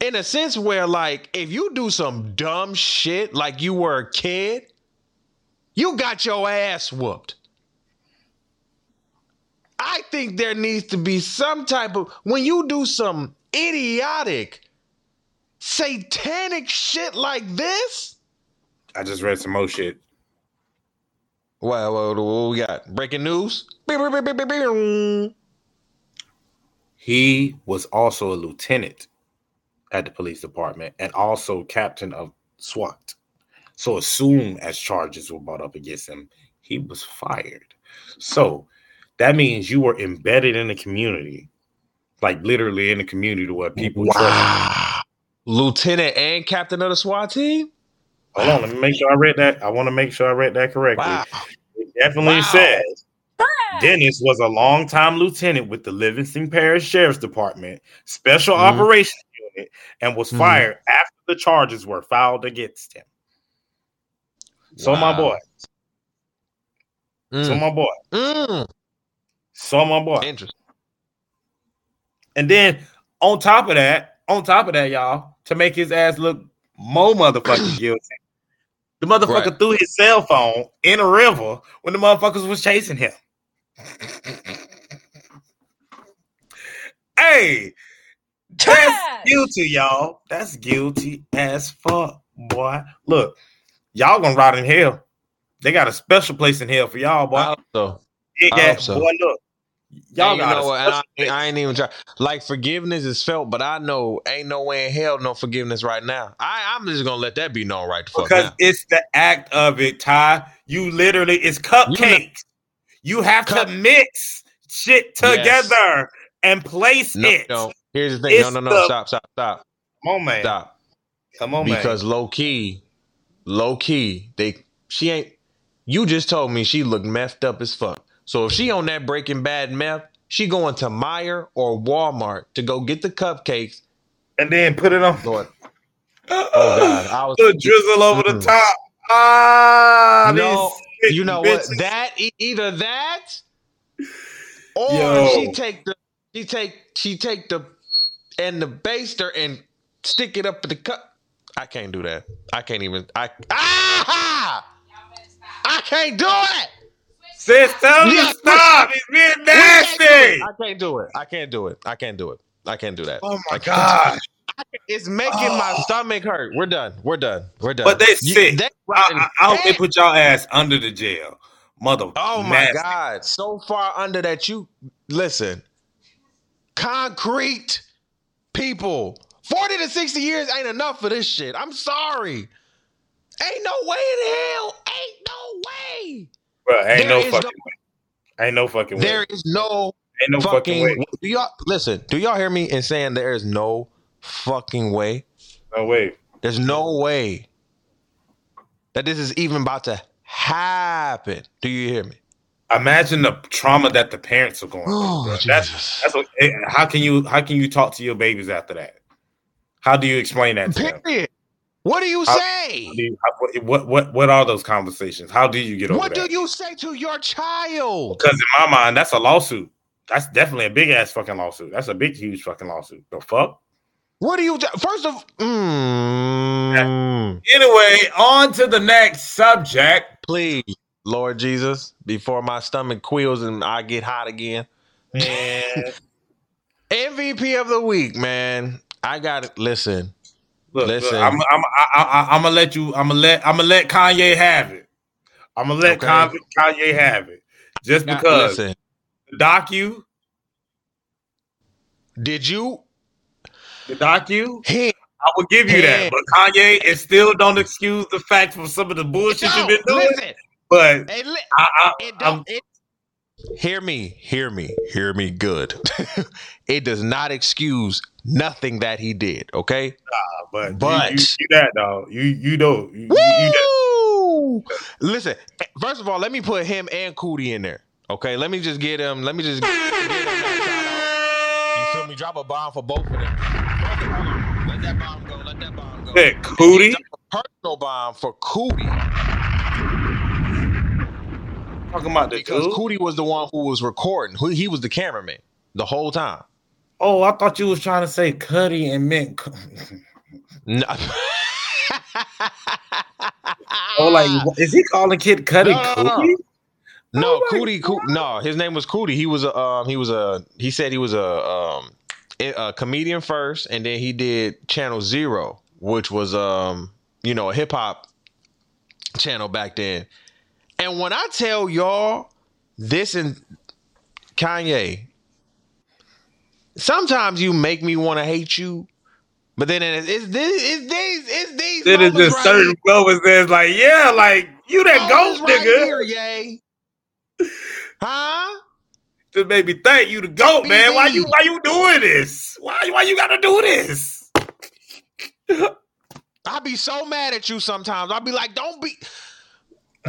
In 0.00 0.14
a 0.14 0.22
sense 0.22 0.56
where, 0.56 0.86
like, 0.86 1.30
if 1.32 1.50
you 1.50 1.72
do 1.74 1.90
some 1.90 2.34
dumb 2.34 2.74
shit 2.74 3.34
like 3.34 3.60
you 3.60 3.74
were 3.74 3.98
a 3.98 4.10
kid, 4.10 4.72
you 5.74 5.96
got 5.96 6.24
your 6.24 6.48
ass 6.48 6.92
whooped. 6.92 7.34
I 9.78 10.02
think 10.10 10.36
there 10.36 10.54
needs 10.54 10.86
to 10.88 10.96
be 10.96 11.20
some 11.20 11.66
type 11.66 11.96
of 11.96 12.12
when 12.22 12.44
you 12.44 12.66
do 12.66 12.86
some 12.86 13.34
idiotic, 13.54 14.65
satanic 15.66 16.68
shit 16.68 17.16
like 17.16 17.44
this. 17.56 18.16
I 18.94 19.02
just 19.02 19.20
read 19.20 19.38
some 19.40 19.52
more 19.52 19.66
shit. 19.66 19.98
Well, 21.60 21.92
what, 21.92 22.16
what 22.16 22.50
we 22.50 22.58
got? 22.58 22.94
Breaking 22.94 23.24
news. 23.24 23.66
He 26.96 27.56
was 27.66 27.86
also 27.86 28.32
a 28.32 28.36
lieutenant 28.36 29.08
at 29.90 30.04
the 30.04 30.12
police 30.12 30.40
department 30.40 30.94
and 31.00 31.12
also 31.14 31.64
captain 31.64 32.12
of 32.12 32.32
SWAT. 32.58 33.14
So 33.74 33.98
as 33.98 34.06
soon 34.06 34.60
as 34.60 34.78
charges 34.78 35.32
were 35.32 35.40
brought 35.40 35.60
up 35.60 35.74
against 35.74 36.08
him, 36.08 36.28
he 36.60 36.78
was 36.78 37.02
fired. 37.02 37.74
So 38.18 38.68
that 39.18 39.34
means 39.34 39.68
you 39.68 39.80
were 39.80 39.98
embedded 39.98 40.54
in 40.54 40.68
the 40.68 40.76
community, 40.76 41.50
like 42.22 42.40
literally 42.44 42.92
in 42.92 42.98
the 42.98 43.04
community 43.04 43.50
where 43.50 43.70
people 43.70 44.04
trust. 44.04 44.20
Wow. 44.20 44.75
Lieutenant 45.46 46.16
and 46.16 46.44
captain 46.44 46.82
of 46.82 46.90
the 46.90 46.96
SWAT 46.96 47.30
team? 47.30 47.70
Hold 48.34 48.48
on, 48.48 48.60
let 48.62 48.70
me 48.70 48.78
make 48.78 48.94
sure 48.94 49.10
I 49.10 49.14
read 49.14 49.36
that. 49.38 49.62
I 49.62 49.70
want 49.70 49.86
to 49.86 49.92
make 49.92 50.12
sure 50.12 50.28
I 50.28 50.32
read 50.32 50.54
that 50.54 50.72
correctly. 50.72 51.04
Wow. 51.06 51.24
It 51.76 51.94
definitely 51.98 52.34
Wow. 52.34 52.42
says 52.42 53.06
Dennis 53.80 54.20
was 54.22 54.40
a 54.40 54.46
longtime 54.46 55.16
lieutenant 55.16 55.68
with 55.68 55.84
the 55.84 55.92
Livingston 55.92 56.50
Parish 56.50 56.84
Sheriff's 56.86 57.18
Department 57.18 57.80
Special 58.04 58.56
Mhm. 58.56 58.60
Operations 58.60 59.24
Unit 59.54 59.70
and 60.00 60.16
was 60.16 60.32
Mhm. 60.32 60.38
fired 60.38 60.78
after 60.88 61.14
the 61.28 61.36
charges 61.36 61.86
were 61.86 62.02
filed 62.02 62.44
against 62.44 62.94
him. 62.94 63.04
So 64.76 64.94
my 64.96 65.12
Wow. 65.12 65.16
boy, 65.16 65.38
so 67.32 67.54
Mm. 67.54 67.60
my 67.60 67.70
boy, 67.70 67.94
Mm. 68.12 68.68
so 69.52 69.84
my 69.84 70.00
boy. 70.00 70.20
Interesting. 70.22 70.60
And 72.34 72.50
then 72.50 72.86
on 73.20 73.38
top 73.38 73.68
of 73.68 73.76
that, 73.76 74.15
on 74.28 74.42
top 74.44 74.66
of 74.66 74.72
that, 74.74 74.90
y'all, 74.90 75.36
to 75.46 75.54
make 75.54 75.74
his 75.74 75.92
ass 75.92 76.18
look 76.18 76.42
more 76.78 77.14
motherfucking 77.14 77.78
guilty, 77.78 78.00
the 79.00 79.06
motherfucker 79.06 79.46
Right. 79.50 79.58
threw 79.58 79.70
his 79.72 79.94
cell 79.94 80.22
phone 80.22 80.64
in 80.82 81.00
a 81.00 81.06
river 81.06 81.60
when 81.82 81.92
the 81.92 81.98
motherfuckers 82.00 82.48
was 82.48 82.62
chasing 82.62 82.96
him. 82.96 83.12
hey, 87.18 87.72
that's 88.50 88.64
Trash. 88.64 89.22
guilty, 89.26 89.68
y'all. 89.70 90.20
That's 90.28 90.56
guilty 90.56 91.24
as 91.32 91.70
fuck, 91.70 92.22
boy. 92.36 92.80
Look, 93.06 93.36
y'all 93.92 94.20
gonna 94.20 94.34
rot 94.34 94.58
in 94.58 94.64
hell. 94.64 95.02
They 95.62 95.72
got 95.72 95.88
a 95.88 95.92
special 95.92 96.36
place 96.36 96.60
in 96.60 96.68
hell 96.68 96.86
for 96.86 96.98
y'all, 96.98 97.26
boy. 97.26 97.36
I 97.36 97.44
hope 97.44 97.60
so. 97.74 98.00
You 98.38 98.50
I 98.52 98.56
got, 98.56 98.74
hope 98.76 98.80
so. 98.80 98.94
boy, 99.00 99.10
look, 99.20 99.40
Y'all 100.14 100.30
And 100.32 100.38
you 100.38 100.42
got 100.44 100.60
know 100.60 100.66
what? 100.66 100.80
I, 100.80 101.02
ain't- 101.18 101.30
I 101.30 101.44
ain't 101.46 101.58
even 101.58 101.74
try. 101.74 101.88
Like 102.18 102.42
forgiveness 102.42 103.04
is 103.04 103.22
felt, 103.22 103.50
but 103.50 103.62
I 103.62 103.78
know 103.78 104.20
ain't 104.28 104.48
no 104.48 104.62
way 104.62 104.86
in 104.86 104.92
hell 104.92 105.18
no 105.18 105.34
forgiveness 105.34 105.82
right 105.82 106.04
now. 106.04 106.34
I 106.40 106.76
I'm 106.78 106.86
just 106.86 107.04
gonna 107.04 107.16
let 107.16 107.34
that 107.36 107.52
be 107.52 107.64
known 107.64 107.88
right 107.88 108.04
the 108.04 108.10
fuck 108.12 108.24
because 108.24 108.44
now. 108.46 108.54
it's 108.58 108.84
the 108.86 109.02
act 109.14 109.52
of 109.52 109.80
it, 109.80 110.00
Ty. 110.00 110.46
You 110.66 110.90
literally 110.90 111.36
it's 111.38 111.58
cupcakes. 111.58 112.44
You 113.02 113.22
have 113.22 113.46
Cup- 113.46 113.68
to 113.68 113.72
mix 113.74 114.42
shit 114.68 115.16
Yes. 115.22 115.36
together 115.66 116.08
and 116.42 116.64
place 116.64 117.14
No, 117.16 117.28
it. 117.28 117.48
no. 117.48 117.72
Here's 117.92 118.20
the 118.20 118.28
thing. 118.28 118.38
It's 118.40 118.50
no, 118.52 118.60
no, 118.60 118.68
no. 118.70 118.76
the- 118.76 118.84
Stop, 118.84 119.08
stop, 119.08 119.26
stop, 119.32 119.62
Come 120.04 120.14
on, 120.16 120.24
man. 120.24 120.42
stop. 120.42 120.80
Come 121.38 121.54
on, 121.54 121.66
man. 121.66 121.76
because 121.76 122.02
low 122.02 122.28
key, 122.28 122.82
low 123.44 123.76
key, 123.76 124.30
they 124.36 124.64
she 124.88 125.10
ain't. 125.10 125.32
You 125.84 126.04
just 126.06 126.28
told 126.28 126.50
me 126.50 126.64
she 126.64 126.82
looked 126.84 127.06
messed 127.06 127.44
up 127.44 127.60
as 127.60 127.74
fuck. 127.74 128.04
So 128.26 128.46
if 128.46 128.52
she 128.52 128.70
on 128.70 128.86
that 128.86 129.06
Breaking 129.06 129.42
Bad 129.42 129.72
meth, 129.72 130.04
she 130.28 130.46
going 130.48 130.74
to 130.76 130.86
Meijer 130.88 131.46
or 131.54 131.80
Walmart 131.80 132.44
to 132.54 132.62
go 132.62 132.80
get 132.80 133.00
the 133.02 133.10
cupcakes. 133.10 133.80
and 134.38 134.50
then 134.50 134.74
put 134.74 134.92
it 134.92 135.02
on. 135.02 135.18
Lord, 135.24 135.46
oh 136.28 136.76
God, 136.76 137.06
I 137.06 137.24
was 137.26 137.36
the 137.38 137.56
drizzle 137.58 138.02
over 138.02 138.22
the 138.24 138.34
Mm. 138.38 138.44
top. 138.44 138.76
Ah, 139.08 140.32
No, 140.34 140.72
you 141.10 141.24
know 141.24 141.42
bitches. 141.42 141.70
what? 141.70 141.78
That 141.78 142.10
either 142.38 142.72
that 142.72 143.20
or 144.74 144.92
Yo. 144.92 145.26
she 145.28 145.52
take 145.52 145.84
the 145.84 145.94
she 146.34 146.44
take 146.44 146.74
she 146.96 147.16
take 147.16 147.48
the 147.48 147.64
and 148.38 148.60
the 148.60 148.66
baster 148.66 149.30
and 149.34 149.62
stick 150.02 150.36
it 150.36 150.44
up 150.44 150.64
in 150.64 150.70
the 150.70 150.76
cup. 150.76 151.16
I 151.56 151.66
can't 151.66 151.92
do 151.92 152.02
that. 152.02 152.24
I 152.52 152.62
can't 152.62 152.82
even. 152.82 153.06
I 153.14 153.30
ah! 153.50 154.72
I 155.64 155.80
can't 155.82 156.18
do 156.18 156.26
it. 156.28 156.68
Sis, 157.46 157.72
tell 157.80 158.12
Yeah. 158.12 158.22
to 158.32 158.34
stop. 158.38 158.90
He's 158.92 159.02
being 159.08 159.44
nasty. 159.44 160.04
I 160.42 160.48
can't 160.60 160.78
do 160.80 160.98
it. 160.98 161.10
I 161.14 161.24
can't 161.24 161.48
do 161.48 161.68
it. 161.68 161.78
I 161.86 161.94
can't 161.94 162.16
do 162.18 162.30
it. 162.32 162.40
I 162.66 162.76
can't 162.76 162.96
do 162.96 163.04
that. 163.04 163.20
Oh 163.22 163.38
my 163.50 163.58
god. 163.58 164.18
It's 164.88 165.06
making 165.06 165.48
my 165.56 165.74
Oh. 165.78 165.82
stomach 165.82 166.24
hurt. 166.24 166.54
We're 166.56 166.66
done. 166.66 166.94
We're 167.04 167.16
done. 167.18 167.44
We're 167.60 167.74
done. 167.74 167.84
But 167.84 168.00
they 168.00 168.16
You- 168.22 168.34
sick. 168.34 168.58
they 168.58 168.68
I, 168.92 169.28
I, 169.40 169.44
I 169.44 169.54
hope 169.54 169.62
they 169.64 169.74
put 169.74 169.94
y'all 169.94 170.12
ass 170.14 170.46
under 170.50 170.76
the 170.78 170.90
jail, 170.90 171.38
mother. 171.80 172.10
Oh 172.16 172.42
my 172.42 172.64
nasty. 172.64 172.72
God. 172.82 173.24
So 173.24 173.60
far 173.60 173.92
under 173.96 174.20
that 174.22 174.48
you 174.48 174.66
listen. 175.08 175.62
Concrete 176.74 177.82
people. 178.54 179.18
40 179.44 179.76
to 179.78 179.88
60 179.88 180.20
years 180.20 180.48
ain't 180.56 180.66
enough 180.66 180.98
for 181.00 181.08
this 181.08 181.26
shit. 181.28 181.54
I'm 181.54 181.72
sorry. 181.72 182.48
Ain't 183.44 183.64
no 183.64 183.72
way 183.84 183.96
in 183.98 184.34
hell. 184.34 184.82
Ain't 184.88 185.28
no 185.28 185.62
way. 185.68 186.28
Bro, 186.66 186.86
ain't 186.86 187.08
no 187.08 187.22
fucking 187.22 187.50
way. 187.50 188.44
Ain't 188.46 188.54
no 188.54 188.68
fucking 188.68 188.98
way. 188.98 189.04
There 189.04 189.26
is 189.30 189.42
no 189.46 189.94
ain't 190.20 190.30
no 190.30 190.40
fucking, 190.40 190.82
fucking 190.82 190.98
way. 190.98 191.04
do 191.20 191.28
y'all 191.28 191.50
listen, 191.66 192.04
do 192.08 192.18
y'all 192.18 192.36
hear 192.36 192.50
me 192.50 192.64
in 192.70 192.82
saying 192.82 193.14
there 193.14 193.32
is 193.32 193.44
no 193.44 193.88
fucking 194.20 194.92
way? 194.92 195.24
No 195.76 195.84
way. 195.84 196.14
There's 196.42 196.58
no 196.58 196.98
way 196.98 197.46
that 198.92 199.04
this 199.04 199.18
is 199.18 199.32
even 199.34 199.62
about 199.62 199.84
to 199.84 200.02
happen. 200.22 201.42
Do 201.60 201.68
you 201.68 201.88
hear 201.88 202.04
me? 202.04 202.16
Imagine 202.74 203.22
the 203.22 203.32
trauma 203.50 203.90
that 203.90 204.10
the 204.10 204.18
parents 204.18 204.62
are 204.62 204.66
going 204.66 204.84
through. 204.84 204.94
Oh, 204.94 205.24
bro. 205.24 205.36
That's 205.46 206.02
that's 206.02 206.14
what, 206.14 206.26
eh, 206.40 206.50
how 206.66 206.84
can 206.86 207.00
you 207.00 207.24
how 207.24 207.40
can 207.40 207.56
you 207.56 207.70
talk 207.70 207.94
to 207.94 208.04
your 208.04 208.16
babies 208.16 208.48
after 208.48 208.74
that? 208.74 208.96
How 209.80 209.96
do 209.96 210.08
you 210.08 210.18
explain 210.18 210.56
that 210.56 210.72
to 210.72 210.82
them? 210.82 211.26
Period. 211.86 211.94
What 211.94 212.00
do 212.00 212.06
you 212.08 212.24
How- 212.24 212.36
say? 212.38 212.84
How 212.86 212.92
do 212.92 213.02
you- 213.02 213.18
how- 213.24 213.60
what 213.62 213.86
what 213.86 214.12
what 214.12 214.30
are 214.30 214.44
those 214.44 214.62
conversations? 214.62 215.30
How 215.30 215.46
do 215.46 215.58
you 215.58 215.76
get 215.76 215.90
over 215.90 215.98
What 215.98 216.14
that? 216.14 216.26
do 216.28 216.32
you 216.32 216.46
say 216.48 216.74
to 216.76 216.94
your 216.94 217.18
child? 217.18 218.18
Because 218.18 218.34
in 218.40 218.64
my 218.66 218.70
mind, 218.70 218.96
that's 218.96 219.12
a 219.12 219.18
lawsuit. 219.18 219.70
That's 220.08 220.26
definitely 220.28 220.66
a 220.66 220.70
big 220.70 220.90
ass 220.90 221.12
fucking 221.12 221.36
lawsuit. 221.36 221.72
That's 221.72 221.88
a 221.88 221.94
big, 221.94 222.16
huge 222.16 222.42
fucking 222.42 222.68
lawsuit. 222.68 223.04
The 223.10 223.20
fuck? 223.20 223.60
What 224.18 224.36
do 224.38 224.42
you 224.44 224.58
first 224.78 225.04
of 225.04 225.26
mm, 225.36 227.40
Anyway, 227.54 227.98
on 228.16 228.52
to 228.54 228.66
the 228.66 228.80
next 228.80 229.34
subject. 229.34 230.26
please, 230.26 230.64
Lord 231.04 231.38
Jesus, 231.38 231.94
before 232.04 232.42
my 232.42 232.60
stomach 232.60 233.02
quills 233.02 233.42
and 233.42 233.62
I 233.62 233.82
get 233.82 234.02
hot 234.02 234.26
again. 234.28 234.66
Man, 235.14 235.62
MVP 236.90 237.60
of 237.60 237.68
the 237.68 237.80
week, 237.80 238.16
man. 238.16 238.80
I 239.02 239.18
got 239.18 239.44
it. 239.44 239.58
Listen, 239.58 240.14
look, 240.76 240.88
Listen. 240.88 241.18
look, 241.18 241.22
I'm, 241.22 241.34
I'm, 241.34 241.62
I, 241.94 242.02
I, 242.02 242.26
I'm 242.36 242.42
gonna 242.42 242.54
let 242.54 242.76
you. 242.76 242.94
I'm 242.94 243.08
gonna 243.08 243.20
let. 243.20 243.46
I'm 243.46 243.56
gonna 243.58 243.68
let 243.68 243.88
Kanye 243.88 244.36
have 244.36 244.72
it. 244.72 244.88
I'm 245.56 245.68
gonna 245.68 245.80
let 245.80 246.00
Okay. 246.02 246.30
Kanye 246.58 246.94
have 246.94 247.28
it, 247.30 247.42
just 247.84 248.06
now, 248.06 248.18
because 248.18 248.28
listen. 248.30 248.74
docu, 249.40 250.02
Did 252.22 252.48
you 252.48 252.80
the 253.88 253.96
docu. 253.96 254.64
hear? 254.66 254.92
I 255.22 255.30
will 255.36 255.46
give 255.50 255.70
you 255.70 255.82
that, 255.82 256.08
but 256.10 256.20
Kanye, 256.34 256.80
it 256.84 256.98
still 256.98 257.34
don't 257.34 257.58
excuse 257.58 258.06
the 258.12 258.20
fact 258.20 258.54
for 258.54 258.68
some 258.68 258.90
of 258.90 258.96
the 258.96 259.04
bullshit 259.04 259.56
you've 259.56 259.68
been 259.68 259.82
doing. 259.86 260.16
listen. 260.18 260.34
But 260.70 261.08
li- 261.26 261.38
I, 261.58 261.66
I, 261.78 261.92
it 261.98 262.18
don't. 262.18 262.42
It, 262.46 262.62
hear 263.58 263.80
me. 263.80 264.16
Hear 264.18 264.50
me. 264.50 264.74
Hear 264.92 265.12
me. 265.14 265.30
Good. 265.30 265.74
it 266.66 266.84
does 266.84 267.02
not 267.02 267.30
excuse 267.32 268.02
nothing 268.24 268.80
that 268.80 268.98
he 269.00 269.14
did. 269.14 269.50
Okay. 269.54 269.90
Nah, 269.90 270.46
but, 270.52 270.78
But- 270.78 271.10
you, 271.12 271.16
you, 271.18 271.26
you 271.40 271.46
that 271.50 271.72
dog. 271.74 272.12
You 272.12 272.22
you 272.22 272.56
know 272.56 272.90
you, 272.92 273.00
you, 273.00 273.02
you 273.02 273.08
that. 273.08 273.66
Woo! 274.18 274.64
Listen, 275.00 275.36
first 275.80 276.00
of 276.00 276.08
all, 276.08 276.18
let 276.18 276.32
me 276.32 276.40
put 276.40 276.66
him 276.66 276.88
and 276.92 277.14
Coodie 277.16 277.48
in 277.54 277.62
there. 277.62 277.82
Okay, 278.08 278.36
let 278.36 278.50
me 278.50 278.60
just 278.60 278.80
get 278.80 279.00
him. 279.00 279.22
Let 279.22 279.34
me 279.34 279.42
just 279.42 279.62
get 279.62 279.70
him. 279.70 280.10
You 281.78 281.84
feel 281.92 282.06
me? 282.06 282.14
Drop 282.14 282.36
a 282.36 282.44
bomb 282.44 282.72
for 282.72 282.82
both 282.82 283.00
of 283.06 283.12
them. 283.12 283.20
Let 283.22 284.82
that 284.82 284.96
bomb 284.98 285.24
go. 285.26 285.36
Let 285.44 285.58
that 285.60 285.74
bomb 285.76 286.04
go. 286.04 286.12
That 286.14 286.42
Coodie. 286.42 286.94
A 286.94 287.16
personal 287.42 287.76
bomb 287.76 288.14
for 288.14 288.34
Coodie 288.34 289.35
Talking 291.96 292.10
about 292.10 292.30
the 292.30 292.36
because 292.36 292.64
dude. 292.64 292.74
Coodie 292.74 293.00
was 293.00 293.16
the 293.16 293.24
one 293.24 293.48
who 293.52 293.64
was 293.64 293.82
recording. 293.82 294.36
Who 294.36 294.48
he 294.48 294.68
was 294.68 294.80
the 294.82 294.88
cameraman 294.88 295.38
the 295.74 295.86
whole 295.86 296.10
time. 296.10 296.42
Oh, 297.00 297.22
I 297.22 297.32
thought 297.32 297.58
you 297.58 297.66
was 297.68 297.80
trying 297.80 298.02
to 298.02 298.08
say 298.08 298.32
Cudi 298.32 298.94
and 298.94 299.08
Mint. 299.08 299.40
No. 300.66 300.84
Oh, 303.98 304.08
like 304.08 304.28
is 304.58 304.72
he 304.72 304.82
calling 304.84 305.18
Kid 305.18 305.46
Cudi 305.46 305.70
No, 305.70 305.94
no, 305.96 306.02
no. 306.02 306.16
Coodie? 306.18 306.34
No, 307.14 307.40
Oh 307.42 307.48
Coodie, 307.50 307.82
Coo- 307.82 308.00
no, 308.08 308.40
his 308.40 308.56
name 308.56 308.74
was 308.74 308.84
Coodie. 308.84 309.14
He 309.14 309.24
was 309.24 309.42
a, 309.44 309.56
um, 309.56 309.88
he 309.88 309.96
was 309.96 310.10
a, 310.10 310.44
he 310.58 310.70
said 310.70 310.92
he 310.92 310.98
was 310.98 311.14
a, 311.14 311.24
um, 311.24 311.90
a 312.40 312.74
comedian 312.76 313.22
first, 313.22 313.66
and 313.70 313.86
then 313.86 313.98
he 313.98 314.12
did 314.12 314.68
Channel 314.68 315.00
Zero, 315.00 315.62
which 315.78 316.10
was, 316.10 316.34
um, 316.34 316.90
you 317.22 317.32
know, 317.34 317.48
a 317.48 317.54
hip 317.54 317.72
hop 317.72 318.06
channel 319.16 319.48
back 319.48 319.76
then. 319.76 320.06
And 320.78 321.00
when 321.00 321.12
I 321.12 321.26
tell 321.32 321.68
y'all 321.68 322.30
this 322.76 323.14
and 323.14 323.40
Kanye, 324.36 325.06
sometimes 326.76 327.40
you 327.40 327.52
make 327.52 327.82
me 327.82 327.96
want 327.96 328.18
to 328.18 328.24
hate 328.24 328.58
you, 328.58 328.86
but 329.56 329.68
then 329.68 329.82
it's, 329.82 330.08
it's 330.08 330.26
this, 330.28 330.62
it's 330.62 330.92
these, 330.92 331.24
it's 331.28 331.52
these. 331.52 331.84
Then 331.84 332.02
it's 332.02 332.16
just 332.16 332.36
right 332.36 332.44
certain 332.44 332.74
moments 332.84 333.22
that's 333.24 333.50
like, 333.50 333.74
yeah, 333.74 334.12
like 334.14 334.48
you 334.68 334.84
that 334.84 335.08
goat 335.08 335.40
right 335.48 335.60
nigga. 335.60 335.84
here, 335.84 336.02
yay. 336.02 336.62
Huh? 338.00 338.60
Just 339.32 339.48
made 339.48 339.66
me 339.66 339.74
think 339.74 340.10
you 340.10 340.20
the 340.20 340.28
goat, 340.28 340.66
man. 340.66 340.94
Why 340.94 341.06
you 341.08 341.24
why 341.24 341.42
you 341.44 341.60
doing 341.62 342.00
this? 342.00 342.56
Why 342.60 342.78
why 342.90 343.02
you 343.02 343.16
gotta 343.16 343.38
do 343.40 343.60
this? 343.62 344.30
I 346.46 346.60
be 346.60 346.76
so 346.76 347.04
mad 347.04 347.34
at 347.34 347.48
you 347.48 347.60
sometimes. 347.60 348.12
I'll 348.12 348.20
be 348.20 348.32
like, 348.32 348.54
don't 348.54 348.80
be 348.80 348.96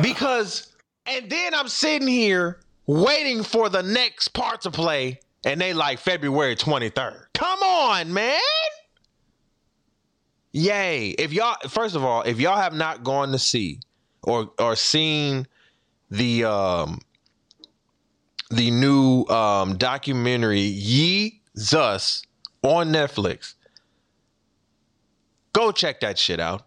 because 0.02 0.74
and 1.06 1.30
then 1.30 1.54
I'm 1.54 1.68
sitting 1.68 2.08
here 2.08 2.60
waiting 2.86 3.44
for 3.44 3.70
the 3.70 3.84
next 3.84 4.30
part 4.30 4.62
to 4.62 4.72
play, 4.72 5.20
and 5.46 5.60
they 5.60 5.74
like 5.74 6.00
February 6.00 6.56
23rd. 6.56 7.26
Come 7.34 7.60
on, 7.60 8.14
man. 8.14 8.40
Yay. 10.52 11.10
If 11.10 11.34
y'all 11.34 11.56
first 11.70 11.96
of 11.96 12.04
all, 12.04 12.24
if 12.24 12.40
y'all 12.40 12.58
have 12.58 12.74
not 12.74 13.04
gone 13.04 13.32
to 13.32 13.40
see 13.40 13.80
or 14.24 14.52
or 14.58 14.76
seen 14.76 15.48
the 16.10 16.46
um 16.46 17.00
the 18.50 18.72
new 18.72 19.26
um 19.26 19.78
documentary 19.78 20.62
Ye 20.62 21.42
Zus 21.58 22.24
on 22.64 22.90
Netflix, 22.90 23.56
go 25.54 25.72
check 25.72 26.00
that 26.00 26.18
shit 26.18 26.40
out. 26.40 26.67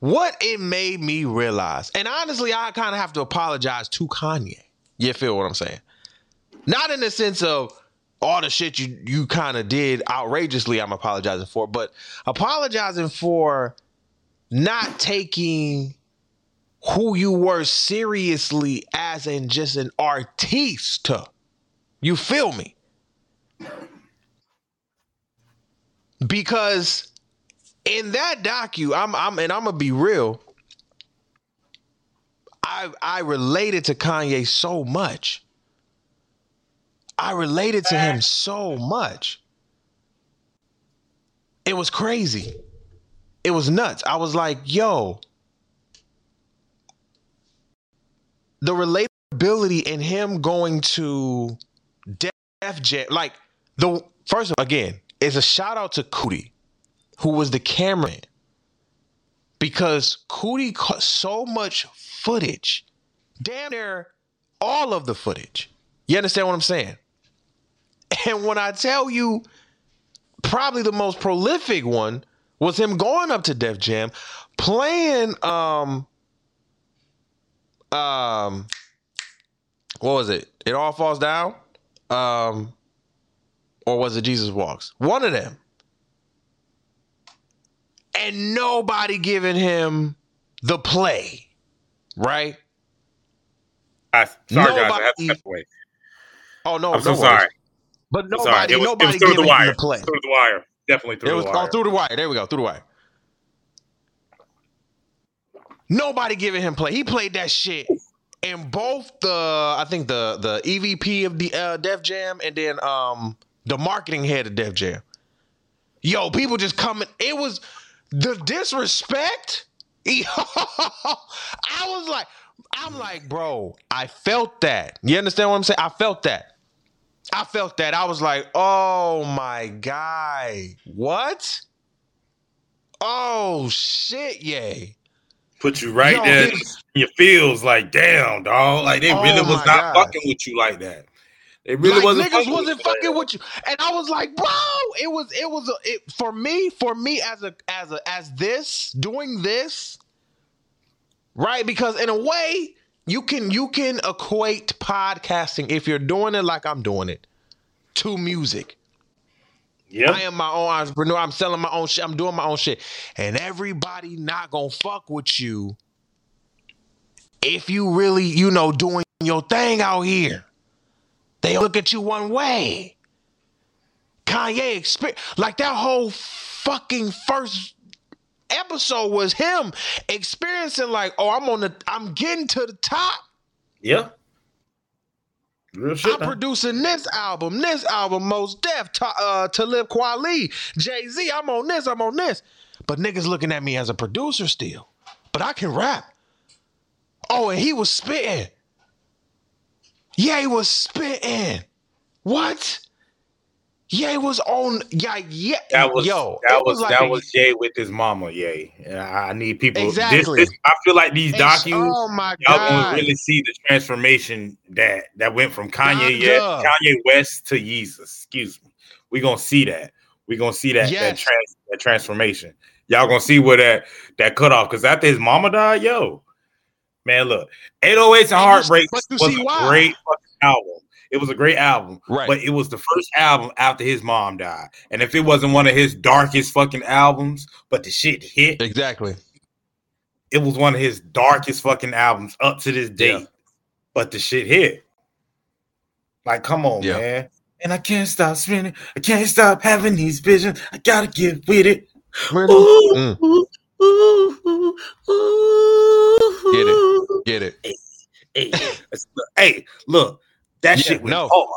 What 0.00 0.36
it 0.40 0.60
made 0.60 1.00
me 1.00 1.24
realize, 1.24 1.90
and 1.90 2.06
honestly, 2.06 2.54
I 2.54 2.70
kind 2.70 2.94
of 2.94 3.00
have 3.00 3.12
to 3.14 3.20
apologize 3.20 3.88
to 3.90 4.06
Kanye. 4.06 4.62
You 4.96 5.12
feel 5.12 5.36
what 5.36 5.44
I'm 5.44 5.54
saying? 5.54 5.80
Not 6.66 6.90
in 6.90 7.00
the 7.00 7.10
sense 7.10 7.42
of 7.42 7.72
all 8.20 8.40
the 8.40 8.50
shit 8.50 8.78
you 8.78 8.98
you 9.06 9.26
kind 9.26 9.56
of 9.56 9.68
did 9.68 10.02
outrageously. 10.08 10.80
I'm 10.80 10.92
apologizing 10.92 11.46
for, 11.46 11.66
but 11.66 11.92
apologizing 12.26 13.08
for 13.08 13.74
not 14.50 14.98
taking 14.98 15.94
who 16.94 17.16
you 17.16 17.32
were 17.32 17.64
seriously 17.64 18.84
as 18.94 19.26
in 19.26 19.48
just 19.48 19.76
an 19.76 19.90
artiste. 19.98 21.10
You 22.00 22.16
feel 22.16 22.52
me? 22.52 22.76
Because 26.24 27.08
in 27.88 28.12
that 28.12 28.42
docu, 28.42 28.94
I'm 28.94 29.14
I'm 29.14 29.38
and 29.38 29.50
I'm 29.50 29.64
gonna 29.64 29.76
be 29.76 29.92
real. 29.92 30.40
I 32.62 32.90
I 33.00 33.20
related 33.20 33.86
to 33.86 33.94
Kanye 33.94 34.46
so 34.46 34.84
much. 34.84 35.44
I 37.18 37.32
related 37.32 37.84
to 37.86 37.98
him 37.98 38.20
so 38.20 38.76
much. 38.76 39.42
It 41.64 41.74
was 41.76 41.90
crazy. 41.90 42.54
It 43.42 43.50
was 43.50 43.68
nuts. 43.68 44.02
I 44.06 44.16
was 44.16 44.34
like, 44.34 44.58
yo, 44.64 45.20
the 48.60 48.72
relatability 48.72 49.82
in 49.82 50.00
him 50.00 50.40
going 50.40 50.80
to 50.80 51.56
Def 52.18 52.82
Jam, 52.82 53.06
like 53.10 53.32
the 53.76 54.02
first 54.26 54.52
again, 54.58 55.00
is 55.20 55.36
a 55.36 55.42
shout 55.42 55.76
out 55.76 55.92
to 55.92 56.02
Coodie, 56.04 56.50
who 57.18 57.30
was 57.30 57.50
the 57.50 57.58
cameraman. 57.58 58.20
Because 59.58 60.18
Coodie 60.28 60.74
caught 60.74 61.02
so 61.02 61.44
much 61.44 61.84
footage, 61.94 62.86
damn 63.42 63.70
near 63.70 64.08
all 64.60 64.94
of 64.94 65.06
the 65.06 65.14
footage. 65.14 65.70
You 66.06 66.16
understand 66.16 66.46
what 66.46 66.54
I'm 66.54 66.60
saying? 66.60 66.96
And 68.26 68.46
when 68.46 68.56
I 68.56 68.72
tell 68.72 69.10
you, 69.10 69.42
probably 70.42 70.80
the 70.80 70.92
most 70.92 71.20
prolific 71.20 71.84
one 71.84 72.24
was 72.58 72.78
him 72.78 72.96
going 72.96 73.30
up 73.30 73.44
to 73.44 73.54
Def 73.54 73.78
Jam, 73.78 74.10
playing 74.56 75.34
um 75.42 76.06
um 77.92 78.66
what 80.00 80.12
was 80.14 80.30
it? 80.30 80.48
It 80.64 80.72
all 80.72 80.92
falls 80.92 81.18
down? 81.18 81.54
Um 82.08 82.72
or 83.86 83.98
was 83.98 84.16
it 84.16 84.22
Jesus 84.22 84.50
Walks? 84.50 84.94
One 84.96 85.22
of 85.22 85.32
them. 85.32 85.58
And 88.18 88.54
nobody 88.54 89.18
giving 89.18 89.56
him 89.56 90.16
the 90.62 90.78
play, 90.78 91.46
right? 92.16 92.56
I, 94.12 94.24
sorry, 94.24 94.36
guys, 94.50 94.90
I 94.90 95.02
have 95.02 95.14
to 95.14 95.24
Nobody- 95.26 95.40
away. 95.46 95.64
Oh 96.64 96.76
no, 96.78 96.94
I'm 96.94 97.00
so 97.02 97.10
worries. 97.10 97.20
sorry. 97.20 97.48
But 98.10 98.28
nobody, 98.28 98.50
sorry. 98.50 98.72
It 98.72 98.76
was, 98.76 98.84
it 98.86 98.88
nobody 98.90 99.06
was 99.06 99.16
through 99.16 99.28
giving 99.28 99.36
the 99.36 99.42
him 99.42 99.48
wire. 99.48 99.66
the 99.66 99.74
play. 99.74 99.98
Through 99.98 100.20
the 100.22 100.28
wire. 100.30 100.64
Definitely 100.88 101.16
through 101.16 101.30
It 101.30 101.34
was 101.34 101.44
the 101.44 101.50
wire. 101.52 101.64
oh, 101.66 101.70
through 101.70 101.84
the 101.84 101.90
wire. 101.90 102.08
There 102.16 102.28
we 102.28 102.34
go, 102.34 102.46
through 102.46 102.56
the 102.58 102.62
wire. 102.62 102.82
Nobody 105.88 106.36
giving 106.36 106.62
him 106.62 106.74
play. 106.74 106.92
He 106.92 107.04
played 107.04 107.34
that 107.34 107.50
shit 107.50 107.86
in 108.42 108.70
both 108.70 109.10
the 109.20 109.74
I 109.78 109.84
think 109.88 110.08
the 110.08 110.38
the 110.40 110.60
EVP 110.64 111.26
of 111.26 111.38
the 111.38 111.52
uh, 111.54 111.76
Def 111.78 112.02
Jam 112.02 112.40
and 112.44 112.54
then 112.54 112.82
um 112.82 113.36
the 113.66 113.78
marketing 113.78 114.24
head 114.24 114.46
of 114.46 114.54
Def 114.54 114.74
Jam. 114.74 115.02
Yo, 116.02 116.30
people 116.30 116.56
just 116.56 116.76
coming. 116.76 117.08
It 117.18 117.36
was 117.36 117.60
the 118.10 118.34
disrespect. 118.36 119.66
Yo, 120.04 120.22
I 120.36 121.84
was 121.86 122.08
like, 122.08 122.26
I'm 122.74 122.96
like, 122.98 123.28
bro, 123.28 123.76
I 123.90 124.06
felt 124.06 124.60
that. 124.62 124.98
You 125.02 125.18
understand 125.18 125.50
what 125.50 125.56
I'm 125.56 125.64
saying? 125.64 125.78
I 125.78 125.88
felt 125.90 126.22
that. 126.24 126.52
I 127.32 127.44
felt 127.44 127.76
that. 127.76 127.94
I 127.94 128.04
was 128.06 128.22
like, 128.22 128.46
oh 128.54 129.24
my 129.24 129.68
guy, 129.68 130.76
what? 130.84 131.60
Oh 133.00 133.68
shit, 133.68 134.42
yay. 134.42 134.96
Put 135.60 135.82
you 135.82 135.92
right 135.92 136.14
Yo, 136.14 136.24
there 136.24 136.48
in 136.48 136.60
your 136.94 137.08
feels 137.16 137.64
like, 137.64 137.90
damn, 137.92 138.44
dog. 138.44 138.84
Like 138.84 139.02
they 139.02 139.12
Oh 139.12 139.22
really 139.22 139.42
was 139.42 139.64
not 139.66 139.84
God. 139.84 139.94
fucking 139.94 140.22
with 140.24 140.46
you 140.46 140.56
like 140.56 140.80
that. 140.80 141.06
They 141.68 141.76
really 141.76 141.96
like 141.96 142.04
wasn't 142.04 142.28
niggas 142.28 142.32
fucking 142.32 142.50
wasn't 142.50 142.78
with 142.78 142.86
you 142.86 142.90
like 142.90 142.96
fucking 142.96 143.14
with 143.18 143.34
you, 143.34 143.40
and 143.66 143.76
I 143.78 143.92
was 143.92 144.08
like, 144.08 144.34
bro, 144.34 144.46
it 145.02 145.12
was 145.12 145.30
it 145.32 145.50
was 145.50 145.68
a, 145.68 145.74
it 145.84 146.00
for 146.10 146.32
me 146.32 146.70
for 146.70 146.94
me 146.94 147.20
as 147.20 147.42
a 147.42 147.54
as 147.68 147.92
a 147.92 148.00
as 148.08 148.32
this 148.32 148.90
doing 148.92 149.42
this, 149.42 149.98
right? 151.34 151.66
Because 151.66 152.00
in 152.00 152.08
a 152.08 152.16
way, 152.18 152.74
you 153.06 153.20
can 153.20 153.50
you 153.50 153.68
can 153.68 153.98
equate 153.98 154.78
podcasting 154.78 155.70
if 155.70 155.86
you're 155.86 155.98
doing 155.98 156.34
it 156.34 156.42
like 156.42 156.64
I'm 156.64 156.80
doing 156.80 157.10
it 157.10 157.26
to 157.96 158.16
music. 158.16 158.78
Yeah. 159.90 160.12
I 160.12 160.22
am 160.22 160.36
my 160.36 160.50
own 160.50 160.70
entrepreneur. 160.70 161.18
I'm 161.18 161.32
selling 161.32 161.60
my 161.60 161.70
own 161.70 161.86
shit. 161.86 162.02
I'm 162.02 162.16
doing 162.16 162.34
my 162.34 162.44
own 162.44 162.56
shit. 162.56 162.80
And 163.14 163.36
everybody 163.36 164.16
not 164.16 164.50
gonna 164.50 164.70
fuck 164.70 165.10
with 165.10 165.38
you 165.38 165.76
if 167.42 167.68
you 167.68 167.90
really, 167.90 168.24
you 168.24 168.50
know, 168.50 168.72
doing 168.72 169.04
your 169.22 169.42
thing 169.42 169.82
out 169.82 170.00
here. 170.02 170.46
They 171.40 171.58
look 171.58 171.76
at 171.76 171.92
you 171.92 172.00
one 172.00 172.30
way. 172.30 172.96
Kanye 174.26 174.76
experience 174.76 175.18
like 175.36 175.56
that 175.58 175.74
whole 175.74 176.10
fucking 176.10 177.12
first 177.26 177.74
episode 178.50 179.10
was 179.10 179.32
him 179.32 179.72
experiencing 180.08 180.90
like, 180.90 181.14
oh, 181.18 181.30
I'm 181.30 181.48
on 181.48 181.60
the 181.60 181.74
I'm 181.86 182.12
getting 182.14 182.46
to 182.48 182.66
the 182.66 182.74
top. 182.74 183.20
Yeah. 183.80 184.08
I'm 185.76 185.96
producing 185.96 186.82
this 186.82 187.06
album, 187.12 187.60
this 187.60 187.84
album, 187.84 188.24
Mos 188.24 188.54
Def, 188.56 188.92
Ta- 188.92 189.14
uh, 189.20 189.48
Talib 189.48 189.88
Kweli, 189.88 190.52
Jay 190.76 191.06
Z. 191.08 191.30
I'm 191.32 191.48
on 191.48 191.68
this, 191.68 191.86
I'm 191.86 192.02
on 192.02 192.16
this. 192.16 192.42
But 192.86 192.98
niggas 192.98 193.26
looking 193.26 193.52
at 193.52 193.62
me 193.62 193.76
as 193.76 193.88
a 193.88 193.94
producer 193.94 194.48
still. 194.48 194.88
But 195.32 195.42
I 195.42 195.52
can 195.52 195.74
rap. 195.74 196.04
Oh, 197.30 197.50
and 197.50 197.58
he 197.58 197.72
was 197.72 197.90
spitting. 197.90 198.48
He 200.18 200.48
was 200.48 200.68
spitting. 200.68 201.62
What? 202.24 202.80
He 203.86 204.18
was 204.18 204.40
on. 204.40 204.82
Yeah, 204.90 205.18
yeah. 205.30 205.60
That 205.70 205.94
was 205.94 206.04
yo. 206.04 206.40
that 206.48 206.60
was, 206.64 206.80
like 206.80 206.90
that 206.90 207.04
a- 207.04 207.08
was 207.08 207.30
Jay 207.30 207.54
with 207.54 207.70
his 207.76 207.88
mama. 207.88 208.30
Yay! 208.30 208.74
I 208.92 209.32
need 209.32 209.60
people. 209.60 209.86
Exactly. 209.86 210.40
this- 210.40 210.50
I 210.64 210.72
feel 210.84 210.96
like 210.96 211.14
these 211.14 211.32
documents, 211.34 211.94
Oh 211.96 212.08
my 212.08 212.34
y'all 212.40 212.58
god. 212.58 212.68
gonna 212.68 212.96
really 212.96 213.14
see 213.14 213.42
the 213.42 213.54
transformation 213.68 214.58
that 214.70 215.04
that 215.16 215.34
went 215.36 215.52
from 215.52 215.70
Kanye, 215.70 216.18
yeah, 216.20 216.62
Kanye 216.64 216.96
West 217.04 217.46
to 217.46 217.54
Yeezus. 217.54 218.00
Excuse 218.00 218.60
me. 218.64 218.70
We 219.10 219.20
gonna 219.20 219.38
see 219.38 219.64
that. 219.66 219.92
We 220.26 220.36
gonna 220.36 220.52
see 220.52 220.72
that 220.72 220.90
that, 220.90 221.16
trans, 221.16 221.56
that 221.70 221.78
transformation. 221.78 222.54
Y'all 222.88 223.06
gonna 223.06 223.20
see 223.20 223.38
where 223.38 223.56
that 223.56 223.84
that 224.18 224.34
cut 224.34 224.50
off 224.50 224.68
because 224.68 224.84
after 224.84 225.06
his 225.06 225.20
mama 225.20 225.48
died, 225.50 225.82
yo, 225.82 226.24
man, 227.08 227.24
look, 227.26 227.48
808s 227.82 228.20
and 228.20 228.22
And 228.22 228.30
you- 228.30 228.36
Heartbreaks 228.36 228.88
but 228.92 229.02
you 229.10 229.16
was 229.26 229.36
a 229.38 229.42
why. 229.44 229.68
great 229.68 229.96
fucking 229.96 230.36
album. 230.42 230.74
It 231.10 231.16
was 231.16 231.30
a 231.30 231.34
great 231.34 231.56
album, 231.56 232.00
Right. 232.08 232.28
but 232.28 232.38
it 232.38 232.50
was 232.50 232.68
the 232.68 232.76
first 232.78 233.08
album 233.16 233.50
after 233.56 233.82
his 233.82 234.02
mom 234.02 234.36
died. 234.36 234.68
And 234.90 235.02
if 235.02 235.14
it 235.14 235.20
wasn't 235.22 235.54
one 235.54 235.66
of 235.66 235.74
his 235.74 235.94
darkest 235.94 236.52
fucking 236.52 236.82
albums, 236.84 237.46
but 237.70 237.82
the 237.82 237.90
shit 237.90 238.22
hit, 238.22 238.60
exactly. 238.62 239.16
it 240.30 240.38
was 240.42 240.56
one 240.58 240.74
of 240.74 240.80
his 240.80 241.00
darkest 241.00 241.62
fucking 241.62 241.94
albums 241.94 242.36
up 242.40 242.58
to 242.60 242.72
this 242.72 242.90
date. 242.90 243.20
Yeah. 243.20 243.26
But 243.94 244.10
the 244.10 244.18
shit 244.18 244.46
hit. 244.46 244.84
Like, 246.26 246.42
come 246.42 246.66
on, 246.66 246.82
Yeah. 246.82 246.98
man. 246.98 247.28
And 247.62 247.72
I 247.72 247.78
can't 247.78 248.06
stop 248.06 248.36
spinning. 248.36 248.74
I 248.94 249.00
can't 249.00 249.26
stop 249.26 249.62
having 249.62 249.96
these 249.96 250.20
visions. 250.20 250.60
I 250.72 250.76
gotta 250.78 251.06
get 251.06 251.48
with 251.48 251.66
it. 251.66 251.88
Ooh, 252.32 252.92
Mm. 252.94 253.18
ooh, 253.22 253.46
ooh, 253.82 254.38
ooh, 254.46 254.76
ooh. 255.10 256.17
Get 256.52 256.68
it. 256.68 257.24
Get 257.24 257.42
it. 257.42 257.76
Hey, 258.34 258.52
hey, 259.36 259.64
look, 259.86 260.20
that 260.60 260.78
Yeah, 260.78 260.82
shit 260.84 261.02
was 261.02 261.10
no. 261.10 261.28
hard. 261.28 261.48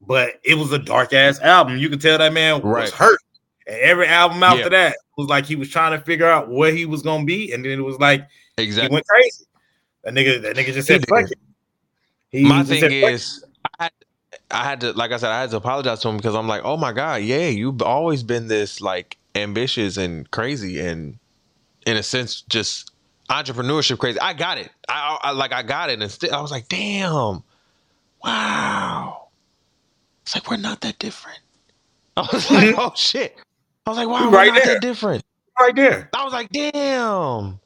But 0.00 0.40
it 0.44 0.54
was 0.54 0.72
a 0.72 0.78
dark 0.78 1.12
ass 1.12 1.40
album. 1.40 1.78
You 1.78 1.88
could 1.88 2.00
tell 2.00 2.18
that 2.18 2.32
man 2.32 2.60
Right. 2.62 2.84
was 2.84 2.92
hurt. 2.92 3.18
And 3.66 3.76
every 3.80 4.06
album 4.06 4.42
after 4.42 4.62
Yeah. 4.64 4.68
that 4.68 4.96
was 5.16 5.28
like 5.28 5.44
he 5.46 5.56
was 5.56 5.68
trying 5.68 5.98
to 5.98 6.04
figure 6.04 6.26
out 6.26 6.48
where 6.48 6.72
he 6.72 6.86
was 6.86 7.02
gonna 7.02 7.24
be, 7.24 7.52
and 7.52 7.64
then 7.64 7.72
it 7.78 7.82
was 7.82 7.98
like 7.98 8.26
he 8.56 8.62
Exactly. 8.62 8.94
went 8.94 9.06
crazy. 9.06 9.44
That 10.04 10.14
nigga, 10.14 10.40
that 10.42 10.56
nigga 10.56 10.72
just 10.72 10.88
said, 10.88 11.04
"Fuck 11.08 11.30
it." 11.30 11.38
He 12.30 12.44
my 12.44 12.62
thing 12.62 12.80
said, 12.80 12.92
is 12.92 13.44
I 13.78 13.84
had, 13.84 13.92
I 14.50 14.64
had 14.64 14.80
to 14.82 14.92
like 14.92 15.12
I 15.12 15.16
said 15.16 15.30
I 15.30 15.40
had 15.40 15.50
to 15.50 15.56
apologize 15.56 16.00
to 16.00 16.08
him 16.08 16.16
because 16.18 16.34
I'm 16.34 16.46
like 16.46 16.62
oh 16.64 16.76
my 16.76 16.92
god 16.92 17.22
yeah 17.22 17.48
you've 17.48 17.80
always 17.82 18.22
been 18.22 18.48
this 18.48 18.80
like 18.80 19.16
ambitious 19.34 19.96
and 19.96 20.30
crazy 20.30 20.78
and 20.78 21.18
in 21.86 21.96
a 21.96 22.02
sense 22.02 22.42
just 22.42 22.90
entrepreneurship 23.28 23.98
crazy 23.98 24.18
I 24.20 24.32
got 24.32 24.58
it 24.58 24.70
I, 24.88 25.18
I 25.22 25.30
like 25.32 25.52
I 25.52 25.62
got 25.62 25.90
it 25.90 26.00
and 26.00 26.10
still 26.10 26.34
I 26.34 26.40
was 26.40 26.50
like 26.50 26.68
damn 26.68 27.42
wow 28.24 29.28
it's 30.22 30.34
like 30.34 30.50
we're 30.50 30.56
not 30.56 30.80
that 30.82 30.98
different 30.98 31.40
I 32.16 32.28
was 32.32 32.50
like 32.50 32.74
oh 32.78 32.92
shit 32.96 33.36
I 33.86 33.90
was 33.90 33.98
like 33.98 34.08
wow 34.08 34.20
You 34.24 34.30
we're 34.30 34.46
not 34.46 34.54
there. 34.54 34.74
that 34.74 34.82
different 34.82 35.24
right 35.60 35.74
there. 35.74 36.08
I 36.14 36.24
was 36.24 36.32
like, 36.32 36.50
damn. 36.50 37.58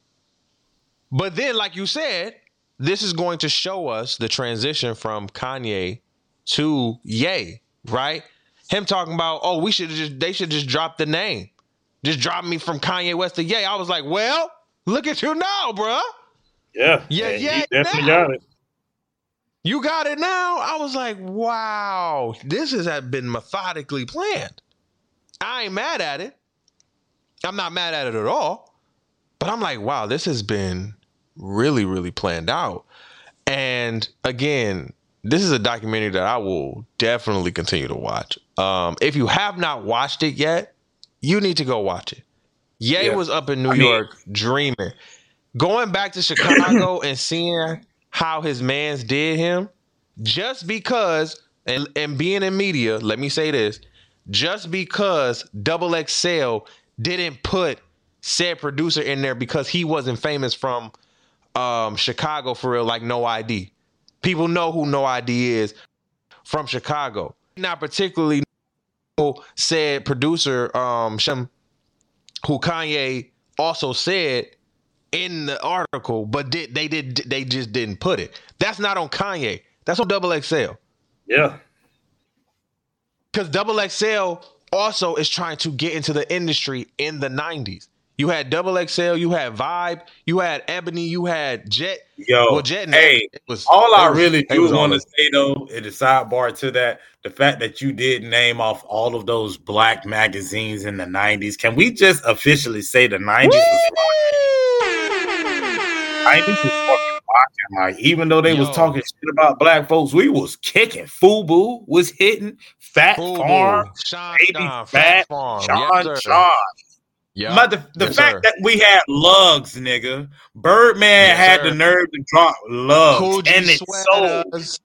But 1.10 1.36
then, 1.36 1.56
like 1.56 1.76
you 1.76 1.86
said, 1.86 2.36
this 2.78 3.02
is 3.02 3.12
going 3.12 3.38
to 3.38 3.48
show 3.48 3.88
us 3.88 4.16
the 4.16 4.28
transition 4.28 4.94
from 4.94 5.28
Kanye 5.28 6.00
to 6.46 6.96
Ye, 7.04 7.60
right? 7.88 8.22
Him 8.70 8.86
talking 8.86 9.14
about, 9.14 9.40
oh, 9.42 9.58
we 9.58 9.72
should 9.72 9.90
just 9.90 10.18
they 10.18 10.32
should 10.32 10.50
just 10.50 10.66
drop 10.66 10.96
the 10.96 11.06
name. 11.06 11.50
Just 12.02 12.18
drop 12.20 12.44
me 12.44 12.58
from 12.58 12.80
Kanye 12.80 13.14
West 13.14 13.34
to 13.36 13.44
Ye. 13.44 13.62
I 13.64 13.76
was 13.76 13.88
like, 13.88 14.04
well, 14.06 14.50
look 14.86 15.06
at 15.06 15.22
you 15.22 15.34
now, 15.34 15.72
bruh. 15.72 16.00
Yeah, 16.74 17.04
Yeah, 17.08 17.30
yeah, 17.30 17.64
definitely 17.70 18.02
now. 18.02 18.26
got 18.26 18.34
it. 18.34 18.42
You 19.64 19.82
got 19.82 20.06
it 20.06 20.18
now. 20.18 20.58
I 20.58 20.76
was 20.80 20.94
like, 20.94 21.18
wow, 21.20 22.34
this 22.44 22.72
has 22.72 22.88
been 23.02 23.30
methodically 23.30 24.04
planned. 24.04 24.60
I 25.40 25.64
ain't 25.64 25.72
mad 25.72 26.00
at 26.00 26.20
it. 26.20 26.36
I'm 27.44 27.56
not 27.56 27.72
mad 27.72 27.94
at 27.94 28.06
it 28.06 28.14
at 28.14 28.26
all. 28.26 28.74
But 29.38 29.50
I'm 29.50 29.60
like, 29.60 29.80
wow, 29.80 30.06
this 30.06 30.24
has 30.24 30.42
been 30.42 30.94
really, 31.36 31.84
really 31.84 32.10
planned 32.10 32.50
out. 32.50 32.84
And 33.46 34.08
again, 34.24 34.92
this 35.24 35.42
is 35.42 35.52
a 35.52 35.58
documentary 35.58 36.10
that 36.10 36.22
I 36.22 36.36
will 36.38 36.86
definitely 36.98 37.52
continue 37.52 37.88
to 37.88 37.94
watch. 37.94 38.38
Um, 38.58 38.96
if 39.00 39.16
you 39.16 39.26
have 39.26 39.58
not 39.58 39.84
watched 39.84 40.22
it 40.22 40.34
yet, 40.34 40.74
you 41.20 41.40
need 41.40 41.56
to 41.58 41.64
go 41.64 41.80
watch 41.80 42.12
it. 42.12 42.22
Ye 42.82 43.06
Yeah. 43.06 43.14
was 43.14 43.30
up 43.30 43.48
in 43.48 43.62
New 43.62 43.70
I 43.70 43.72
mean- 43.76 43.80
York 43.88 44.16
dreaming. 44.32 44.92
Going 45.56 45.92
back 45.92 46.12
to 46.14 46.22
Chicago 46.22 47.00
and 47.04 47.16
seeing 47.16 47.84
how 48.10 48.40
his 48.40 48.60
mans 48.60 49.04
did 49.04 49.38
him, 49.38 49.68
just 50.22 50.66
because 50.66 51.40
and 51.66 51.88
and 51.94 52.18
being 52.18 52.42
in 52.42 52.56
media, 52.56 52.98
let 52.98 53.20
me 53.20 53.28
say 53.28 53.52
this, 53.52 53.78
just 54.30 54.70
because 54.72 55.44
Double 55.62 55.94
XL 55.94 56.58
didn't 57.00 57.40
put 57.44 57.78
said 58.20 58.58
producer 58.58 59.00
in 59.02 59.22
there 59.22 59.34
because 59.36 59.68
he 59.68 59.84
wasn't 59.84 60.18
famous 60.18 60.52
from 60.52 60.90
um 61.54 61.94
Chicago 61.94 62.52
for 62.54 62.72
real, 62.72 62.84
like 62.84 63.02
no 63.02 63.24
ID. 63.24 63.70
People 64.22 64.48
know 64.48 64.72
who 64.72 64.86
No 64.86 65.04
I.D. 65.04 65.50
is 65.52 65.74
from 66.44 66.66
Chicago. 66.66 67.34
Not 67.56 67.78
particularly 67.78 68.42
said 69.54 70.04
producer 70.04 70.76
um 70.76 71.18
Shem, 71.18 71.48
who 72.46 72.58
Kanye 72.58 73.30
also 73.58 73.92
said 73.92 74.50
in 75.12 75.46
the 75.46 75.62
article, 75.62 76.26
but 76.26 76.50
did 76.50 76.74
they 76.74 76.88
did 76.88 77.16
they 77.26 77.44
just 77.44 77.72
didn't 77.72 78.00
put 78.00 78.18
it. 78.18 78.40
That's 78.58 78.78
not 78.78 78.96
on 78.96 79.08
Kanye. 79.08 79.62
That's 79.84 80.00
on 80.00 80.08
Double 80.08 80.38
XL. 80.40 80.72
Yeah. 81.26 81.58
Because 83.30 83.48
Double 83.48 83.78
XL 83.88 84.44
also 84.72 85.14
is 85.16 85.28
trying 85.28 85.56
to 85.58 85.70
get 85.70 85.92
into 85.94 86.12
the 86.12 86.30
industry 86.32 86.86
in 86.98 87.20
the 87.20 87.28
90s. 87.28 87.88
You 88.22 88.28
had 88.28 88.50
Double 88.50 88.76
XL, 88.86 89.16
you 89.16 89.32
had 89.32 89.56
Vibe, 89.56 90.02
you 90.26 90.38
had 90.38 90.62
Ebony, 90.68 91.02
you 91.08 91.24
had 91.24 91.68
Jet. 91.68 91.98
Yo. 92.16 92.52
well, 92.52 92.62
Jet 92.62 92.84
and 92.84 92.94
hey, 92.94 93.26
was 93.48 93.66
all 93.66 93.92
I 93.96 94.10
was- 94.10 94.16
really 94.16 94.44
do 94.44 94.72
want 94.72 94.92
to 94.92 95.00
say 95.00 95.28
though, 95.32 95.66
in 95.72 95.82
the 95.82 95.88
sidebar 95.88 96.56
to 96.58 96.70
that, 96.70 97.00
the 97.24 97.30
fact 97.30 97.58
that 97.58 97.80
you 97.80 97.90
did 97.90 98.22
name 98.22 98.60
off 98.60 98.84
all 98.86 99.16
of 99.16 99.26
those 99.26 99.56
black 99.56 100.06
magazines 100.06 100.84
in 100.84 100.98
the 100.98 101.04
'90s, 101.04 101.58
can 101.58 101.74
we 101.74 101.90
just 101.90 102.22
officially 102.24 102.80
say 102.80 103.08
the 103.08 103.16
'90s 103.18 103.48
was 103.48 103.90
'90s 106.24 106.46
was 106.46 106.56
fucking 106.58 107.20
rocking? 107.28 107.76
Like, 107.76 107.98
even 107.98 108.28
though 108.28 108.40
they 108.40 108.54
was 108.54 108.70
talking 108.70 109.02
shit 109.02 109.30
about 109.32 109.58
black 109.58 109.88
folks, 109.88 110.14
we 110.14 110.28
was 110.28 110.54
kicking. 110.54 111.06
Fubu 111.06 111.82
was 111.88 112.10
hitting. 112.10 112.56
Fat 112.78 113.16
Fubu, 113.16 113.36
Farm, 113.38 113.90
Sean 114.06 114.36
Baby 114.38 114.52
Don, 114.52 114.86
Fat, 114.86 115.26
Farm. 115.26 115.62
Sean, 115.64 116.06
yes. 116.06 116.20
Sean. 116.22 116.50
Yeah. 117.34 117.54
But 117.54 117.70
the, 117.70 117.76
the 117.94 118.06
Yes, 118.06 118.16
fact 118.16 118.34
sir. 118.34 118.40
that 118.42 118.54
we 118.62 118.78
had 118.78 119.00
Lugz, 119.08 119.74
nigga, 119.80 120.28
Birdman 120.54 121.28
Yes, 121.28 121.38
had 121.38 121.60
sir. 121.60 121.70
the 121.70 121.74
nerve 121.76 122.10
to 122.12 122.24
drop 122.26 122.54
Lugz, 122.70 123.18
Coogi 123.20 123.56
and 123.56 123.64
it 123.66 123.78
sold. 123.78 124.44
sweaters. 124.50 124.80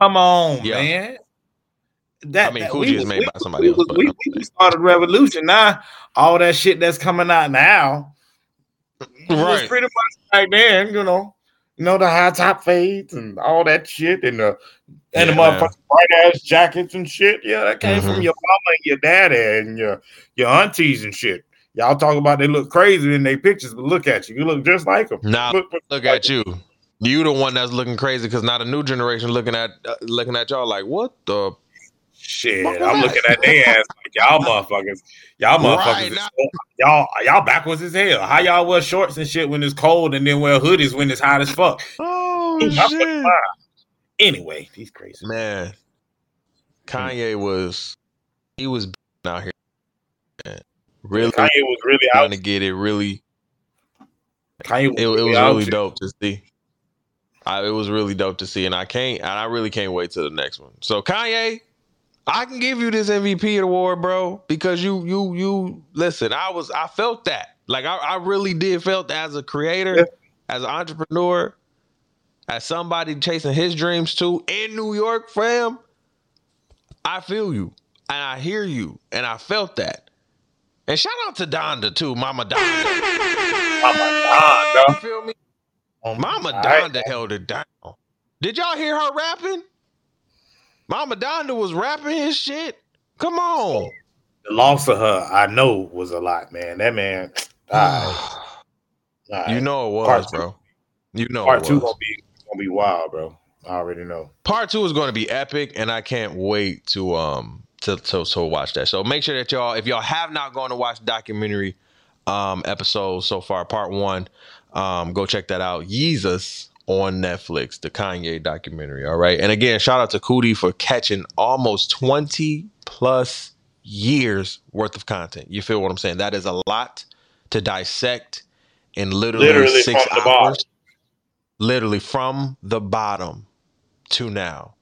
Come 0.00 0.16
on, 0.16 0.64
Yeah. 0.64 0.74
man. 0.76 1.16
That, 2.22 2.50
I 2.50 2.54
mean, 2.54 2.62
that- 2.64 2.72
Coogi 2.72 2.94
is 2.94 3.04
made 3.04 3.18
we- 3.20 3.24
by 3.26 3.32
somebody 3.38 3.64
we 3.64 3.68
else, 3.70 3.78
was- 3.78 3.86
but 3.88 3.98
We, 3.98 4.12
we 4.34 4.44
started 4.44 4.78
revolution. 4.80 5.44
Now, 5.44 5.80
all 6.16 6.38
that 6.38 6.56
shit 6.56 6.80
that's 6.80 6.96
coming 6.98 7.30
out 7.30 7.50
now, 7.50 8.14
was 9.28 9.38
Right. 9.60 9.68
pretty 9.68 9.84
much 9.86 9.92
like 10.32 10.50
then, 10.50 10.94
you 10.94 11.02
know, 11.04 11.34
you 11.76 11.84
know 11.84 11.98
the 11.98 12.08
high 12.08 12.30
top 12.30 12.62
fades 12.64 13.12
and 13.14 13.38
all 13.38 13.64
that 13.64 13.86
shit, 13.88 14.22
and 14.24 14.38
the 14.38 14.56
and 15.14 15.28
the 15.28 15.34
Yeah, 15.34 15.38
man. 15.40 15.60
motherfucking 15.60 15.78
bright 15.90 16.26
ass 16.26 16.40
jackets 16.42 16.94
and 16.94 17.08
shit. 17.10 17.40
Yeah, 17.44 17.64
that 17.64 17.80
came 17.80 18.00
from 18.00 18.16
Mhm. 18.16 18.22
your 18.22 18.34
mama 18.40 18.68
and 18.68 18.78
your 18.84 18.96
daddy 18.98 19.36
and 19.58 19.76
your 19.78 20.00
your 20.36 20.48
aunties 20.48 21.02
and 21.04 21.14
shit. 21.14 21.44
Y'all 21.74 21.96
talk 21.96 22.16
about 22.16 22.38
they 22.38 22.46
look 22.46 22.70
crazy 22.70 23.14
in 23.14 23.22
their 23.22 23.38
pictures, 23.38 23.74
but 23.74 23.84
look 23.84 24.06
at 24.06 24.28
you, 24.28 24.36
you 24.36 24.44
look 24.44 24.64
just 24.64 24.86
like 24.86 25.08
them. 25.08 25.20
Now 25.22 25.52
Look, 25.52 25.72
look 25.72 25.82
look 25.90 26.04
like 26.04 26.16
at 26.16 26.28
you. 26.28 26.44
You 27.00 27.24
the 27.24 27.32
one 27.32 27.54
that's 27.54 27.72
looking 27.72 27.96
crazy 27.96 28.28
because 28.28 28.42
not 28.42 28.60
a 28.62 28.64
new 28.64 28.82
generation 28.82 29.30
looking 29.30 29.54
at 29.56 29.70
uh, 29.86 29.94
looking 30.02 30.36
at 30.36 30.50
y'all 30.50 30.66
like 30.68 30.84
what 30.86 31.12
the 31.26 31.52
Shit, 32.14 32.62
Fuck 32.64 32.74
I'm 32.74 32.80
that. 32.80 33.06
looking 33.06 33.22
at 33.28 33.42
their 33.42 33.68
ass 33.68 33.84
like 33.96 34.14
y'all 34.14 34.38
motherfuckers. 34.38 35.02
Y'all 35.38 35.58
motherfuckers, 35.58 35.86
Right, 35.86 36.12
is 36.12 36.18
y'all 36.78 37.08
y'all 37.24 37.44
backwards 37.44 37.82
as 37.82 37.94
hell. 37.94 38.22
How 38.22 38.38
y'all 38.38 38.64
wear 38.66 38.80
shorts 38.80 39.16
and 39.16 39.26
shit 39.26 39.48
when 39.48 39.60
it's 39.64 39.74
cold, 39.74 40.14
and 40.14 40.24
then 40.24 40.38
wear 40.40 40.60
hoodies 40.60 40.92
when 40.94 41.10
it's 41.10 41.20
hot 41.20 41.40
as 41.40 41.50
fuck? 41.50 41.82
oh 41.98 42.58
I'm 42.62 42.70
fucking. 42.70 43.24
Anyway, 44.20 44.68
he's 44.72 44.90
crazy. 44.92 45.26
man 45.26 45.72
Kanye 46.86 47.34
was 47.34 47.96
he 48.56 48.68
was 48.68 48.86
out 49.24 49.42
here 49.42 49.52
man. 50.44 50.60
Really 51.02 51.30
Kanye 51.32 51.48
was 51.62 51.78
really 51.84 52.08
trying 52.12 52.24
out. 52.26 52.32
to 52.32 52.36
get 52.38 52.62
it 52.62 52.74
really 52.74 53.22
Kanye 54.64 54.90
was 54.90 55.00
it, 55.00 55.20
it 55.20 55.22
was 55.24 55.36
out 55.36 55.48
really 55.50 55.62
here. 55.64 55.70
dope 55.70 55.94
to 55.96 56.12
see. 56.22 56.42
I, 57.44 57.64
it 57.66 57.70
was 57.70 57.90
really 57.90 58.14
dope 58.14 58.38
to 58.38 58.46
see, 58.46 58.66
and 58.66 58.74
I 58.74 58.84
can't, 58.84 59.18
and 59.20 59.28
I 59.28 59.44
really 59.46 59.70
can't 59.70 59.92
wait 59.92 60.12
to 60.12 60.22
the 60.22 60.30
next 60.30 60.60
one. 60.60 60.70
So 60.80 61.02
Kanye, 61.02 61.60
I 62.28 62.44
can 62.44 62.60
give 62.60 62.78
you 62.78 62.92
this 62.92 63.10
MVP 63.10 63.60
award, 63.60 64.00
bro, 64.00 64.40
because 64.46 64.82
you, 64.82 65.04
you, 65.04 65.34
you. 65.34 65.84
Listen, 65.92 66.32
I 66.32 66.50
was, 66.50 66.70
I 66.70 66.86
felt 66.86 67.24
that, 67.24 67.56
like 67.66 67.84
I, 67.84 67.96
I 67.96 68.16
really 68.18 68.54
did 68.54 68.80
felt 68.84 69.08
that 69.08 69.24
as 69.28 69.34
a 69.34 69.42
creator, 69.42 69.96
Yeah. 69.96 70.04
as 70.48 70.62
an 70.62 70.68
entrepreneur, 70.70 71.52
as 72.48 72.64
somebody 72.64 73.16
chasing 73.16 73.54
his 73.54 73.74
dreams 73.74 74.14
too 74.14 74.44
in 74.46 74.76
New 74.76 74.94
York, 74.94 75.28
fam. 75.30 75.80
I 77.04 77.20
feel 77.20 77.52
you, 77.52 77.72
and 78.08 78.18
I 78.22 78.38
hear 78.38 78.62
you, 78.62 79.00
and 79.10 79.26
I 79.26 79.36
felt 79.38 79.74
that. 79.76 80.10
And 80.88 80.98
shout 80.98 81.12
out 81.26 81.36
to 81.36 81.46
Donda 81.46 81.94
too, 81.94 82.14
Mama 82.14 82.44
Donda. 82.44 82.84
Mama 83.82 83.98
my 83.98 84.74
god, 84.74 84.88
You 84.88 84.94
feel 85.08 85.22
me? 85.24 85.34
Oh 86.02 86.14
Mama 86.14 86.50
my 86.52 86.62
God. 86.62 86.92
Donda 86.92 87.02
held 87.06 87.32
it 87.32 87.46
down. 87.46 87.64
Did 88.40 88.58
y'all 88.58 88.76
hear 88.76 88.98
her 88.98 89.12
rapping? 89.14 89.62
Mama 90.88 91.16
Donda 91.16 91.56
was 91.56 91.72
rapping 91.72 92.16
his 92.16 92.36
shit. 92.36 92.78
Come 93.18 93.38
on. 93.38 93.90
The 94.44 94.54
loss 94.54 94.88
of 94.88 94.98
her, 94.98 95.28
I 95.32 95.46
know, 95.46 95.88
was 95.92 96.10
a 96.10 96.18
lot, 96.18 96.50
man. 96.52 96.78
That 96.78 96.94
man, 96.94 97.32
died. 97.70 98.40
you 99.48 99.60
know 99.60 99.88
it 99.88 99.92
was, 99.92 100.06
Part 100.08 100.28
two. 100.28 100.36
bro. 100.36 100.54
You 101.14 101.28
know 101.30 101.44
part 101.44 101.62
it 101.62 101.66
two 101.66 101.74
was. 101.74 101.82
gonna 101.84 101.94
be 102.00 102.22
gonna 102.50 102.58
be 102.58 102.68
wild, 102.68 103.10
bro. 103.12 103.38
I 103.64 103.74
already 103.76 104.02
know. 104.02 104.30
Part 104.42 104.70
two 104.70 104.84
is 104.84 104.92
going 104.92 105.06
to 105.06 105.12
be 105.12 105.30
epic, 105.30 105.72
and 105.76 105.88
I 105.90 106.00
can't 106.00 106.34
wait 106.34 106.84
to 106.88 107.14
um 107.14 107.61
to, 107.82 107.96
to 107.96 108.24
to 108.24 108.42
watch 108.42 108.72
that. 108.74 108.88
So 108.88 109.04
make 109.04 109.22
sure 109.22 109.36
that 109.36 109.52
y'all, 109.52 109.74
if 109.74 109.86
y'all 109.86 110.00
have 110.00 110.32
not 110.32 110.54
gone 110.54 110.70
to 110.70 110.76
watch 110.76 111.00
the 111.00 111.04
documentary 111.04 111.76
um 112.26 112.62
episodes 112.64 113.26
so 113.26 113.40
far, 113.40 113.64
part 113.64 113.90
one, 113.90 114.28
um, 114.72 115.12
go 115.12 115.26
check 115.26 115.48
that 115.48 115.60
out. 115.60 115.86
Jesus 115.88 116.70
on 116.86 117.20
Netflix, 117.20 117.80
the 117.80 117.90
Kanye 117.90 118.42
documentary. 118.42 119.06
All 119.06 119.16
right. 119.16 119.38
And 119.38 119.52
again, 119.52 119.78
shout 119.78 120.00
out 120.00 120.10
to 120.10 120.18
Coodie 120.18 120.56
for 120.56 120.72
catching 120.72 121.24
almost 121.36 121.90
20 121.90 122.66
plus 122.84 123.52
years 123.82 124.60
worth 124.72 124.96
of 124.96 125.06
content. 125.06 125.50
You 125.50 125.62
feel 125.62 125.80
what 125.80 125.90
I'm 125.90 125.98
saying? 125.98 126.18
That 126.18 126.34
is 126.34 126.44
a 126.44 126.60
lot 126.66 127.04
to 127.50 127.60
dissect 127.60 128.42
in 128.94 129.10
literally, 129.10 129.46
Literally 129.46 129.82
six 129.82 130.06
hours. 130.10 130.64
Literally 131.58 132.00
from 132.00 132.56
the 132.62 132.80
bottom 132.80 133.46
to 134.10 134.28
now. 134.30 134.74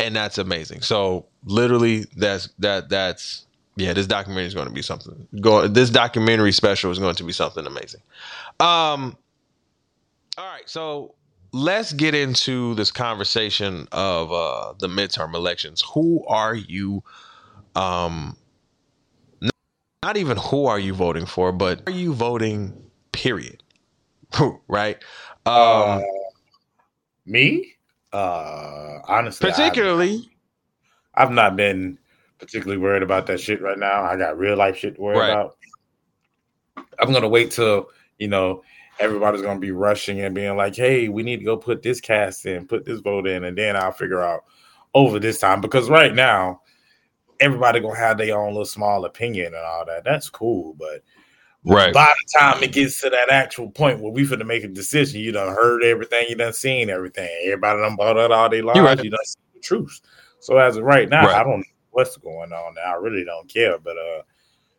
And 0.00 0.14
that's 0.14 0.38
amazing. 0.38 0.82
So 0.82 1.26
literally 1.44 2.06
that's 2.16 2.48
that 2.58 2.88
that's 2.88 3.46
yeah, 3.76 3.92
this 3.92 4.06
documentary 4.06 4.46
is 4.46 4.54
going 4.54 4.68
to 4.68 4.72
be 4.72 4.82
something. 4.82 5.26
Go 5.40 5.66
this 5.68 5.90
documentary 5.90 6.52
special 6.52 6.90
is 6.90 6.98
going 6.98 7.14
to 7.16 7.24
be 7.24 7.32
something 7.32 7.66
amazing. 7.66 8.00
Um 8.60 9.16
all 10.36 10.46
right, 10.46 10.68
so 10.68 11.14
let's 11.52 11.92
get 11.92 12.14
into 12.14 12.74
this 12.74 12.90
conversation 12.90 13.86
of 13.92 14.32
uh 14.32 14.74
the 14.78 14.88
midterm 14.88 15.34
elections. 15.34 15.82
Who 15.94 16.24
are 16.26 16.54
you 16.54 17.02
um 17.76 18.36
not 20.02 20.16
even 20.16 20.36
who 20.36 20.66
are 20.66 20.78
you 20.78 20.92
voting 20.92 21.24
for, 21.24 21.50
but 21.52 21.82
are 21.86 21.92
you 21.92 22.12
voting 22.14 22.90
period? 23.12 23.62
right? 24.68 24.98
Uh, 25.46 25.96
Um 25.96 26.02
me, 27.26 27.73
uh, 28.14 29.00
honestly, 29.08 29.48
I've- 29.50 29.56
particularly 29.60 30.30
I've 31.14 31.30
not 31.30 31.56
been 31.56 31.98
particularly 32.38 32.80
worried 32.80 33.02
about 33.02 33.26
that 33.26 33.40
shit 33.40 33.60
right 33.62 33.78
now. 33.78 34.02
I 34.02 34.16
got 34.16 34.38
real 34.38 34.56
life 34.56 34.76
shit 34.76 34.96
to 34.96 35.00
worry 35.00 35.18
Right. 35.18 35.30
about. 35.30 35.56
I'm 36.98 37.12
gonna 37.12 37.28
wait 37.28 37.50
till 37.50 37.88
you 38.18 38.28
know 38.28 38.62
everybody's 39.00 39.42
gonna 39.42 39.60
be 39.60 39.70
rushing 39.72 40.20
and 40.20 40.34
being 40.34 40.56
like, 40.56 40.76
"Hey, 40.76 41.08
we 41.08 41.22
need 41.22 41.38
to 41.38 41.44
go 41.44 41.56
put 41.56 41.82
this 41.82 42.00
cast 42.00 42.46
in, 42.46 42.66
put 42.66 42.84
this 42.84 43.00
vote 43.00 43.26
in," 43.26 43.44
and 43.44 43.56
then 43.58 43.76
I'll 43.76 43.92
figure 43.92 44.22
out 44.22 44.44
over 44.94 45.18
this 45.18 45.38
time 45.40 45.60
because 45.60 45.90
right 45.90 46.14
now 46.14 46.60
everybody 47.40 47.80
gonna 47.80 47.96
have 47.98 48.16
their 48.18 48.38
own 48.38 48.48
little 48.52 48.64
small 48.64 49.04
opinion 49.04 49.46
and 49.46 49.56
all 49.64 49.84
that. 49.86 50.04
That's 50.04 50.30
cool, 50.30 50.74
but 50.74 51.02
Right. 51.64 51.94
By 51.94 52.12
the 52.12 52.38
time 52.38 52.62
it 52.62 52.72
gets 52.72 53.00
to 53.00 53.10
that 53.10 53.30
actual 53.30 53.70
point 53.70 54.00
where 54.00 54.12
we 54.12 54.26
finna 54.26 54.46
make 54.46 54.64
a 54.64 54.68
decision, 54.68 55.20
you 55.20 55.32
done 55.32 55.48
heard 55.48 55.82
everything, 55.82 56.26
you 56.28 56.36
done 56.36 56.52
seen 56.52 56.90
everything. 56.90 57.28
Everybody 57.44 57.80
done 57.80 57.96
bought 57.96 58.18
out 58.18 58.32
all 58.32 58.48
day 58.48 58.60
long. 58.60 58.78
right. 58.78 59.02
you 59.02 59.10
done 59.10 59.24
seen 59.24 59.42
the 59.54 59.60
truth. 59.60 60.00
So 60.40 60.58
as 60.58 60.76
of 60.76 60.84
right 60.84 61.08
now, 61.08 61.26
Right. 61.26 61.36
I 61.36 61.42
don't 61.42 61.60
know 61.60 61.64
what's 61.90 62.16
going 62.18 62.52
on. 62.52 62.74
Now 62.74 62.92
I 62.92 62.96
really 62.96 63.24
don't 63.24 63.48
care. 63.48 63.78
But 63.78 63.96
uh 63.96 64.22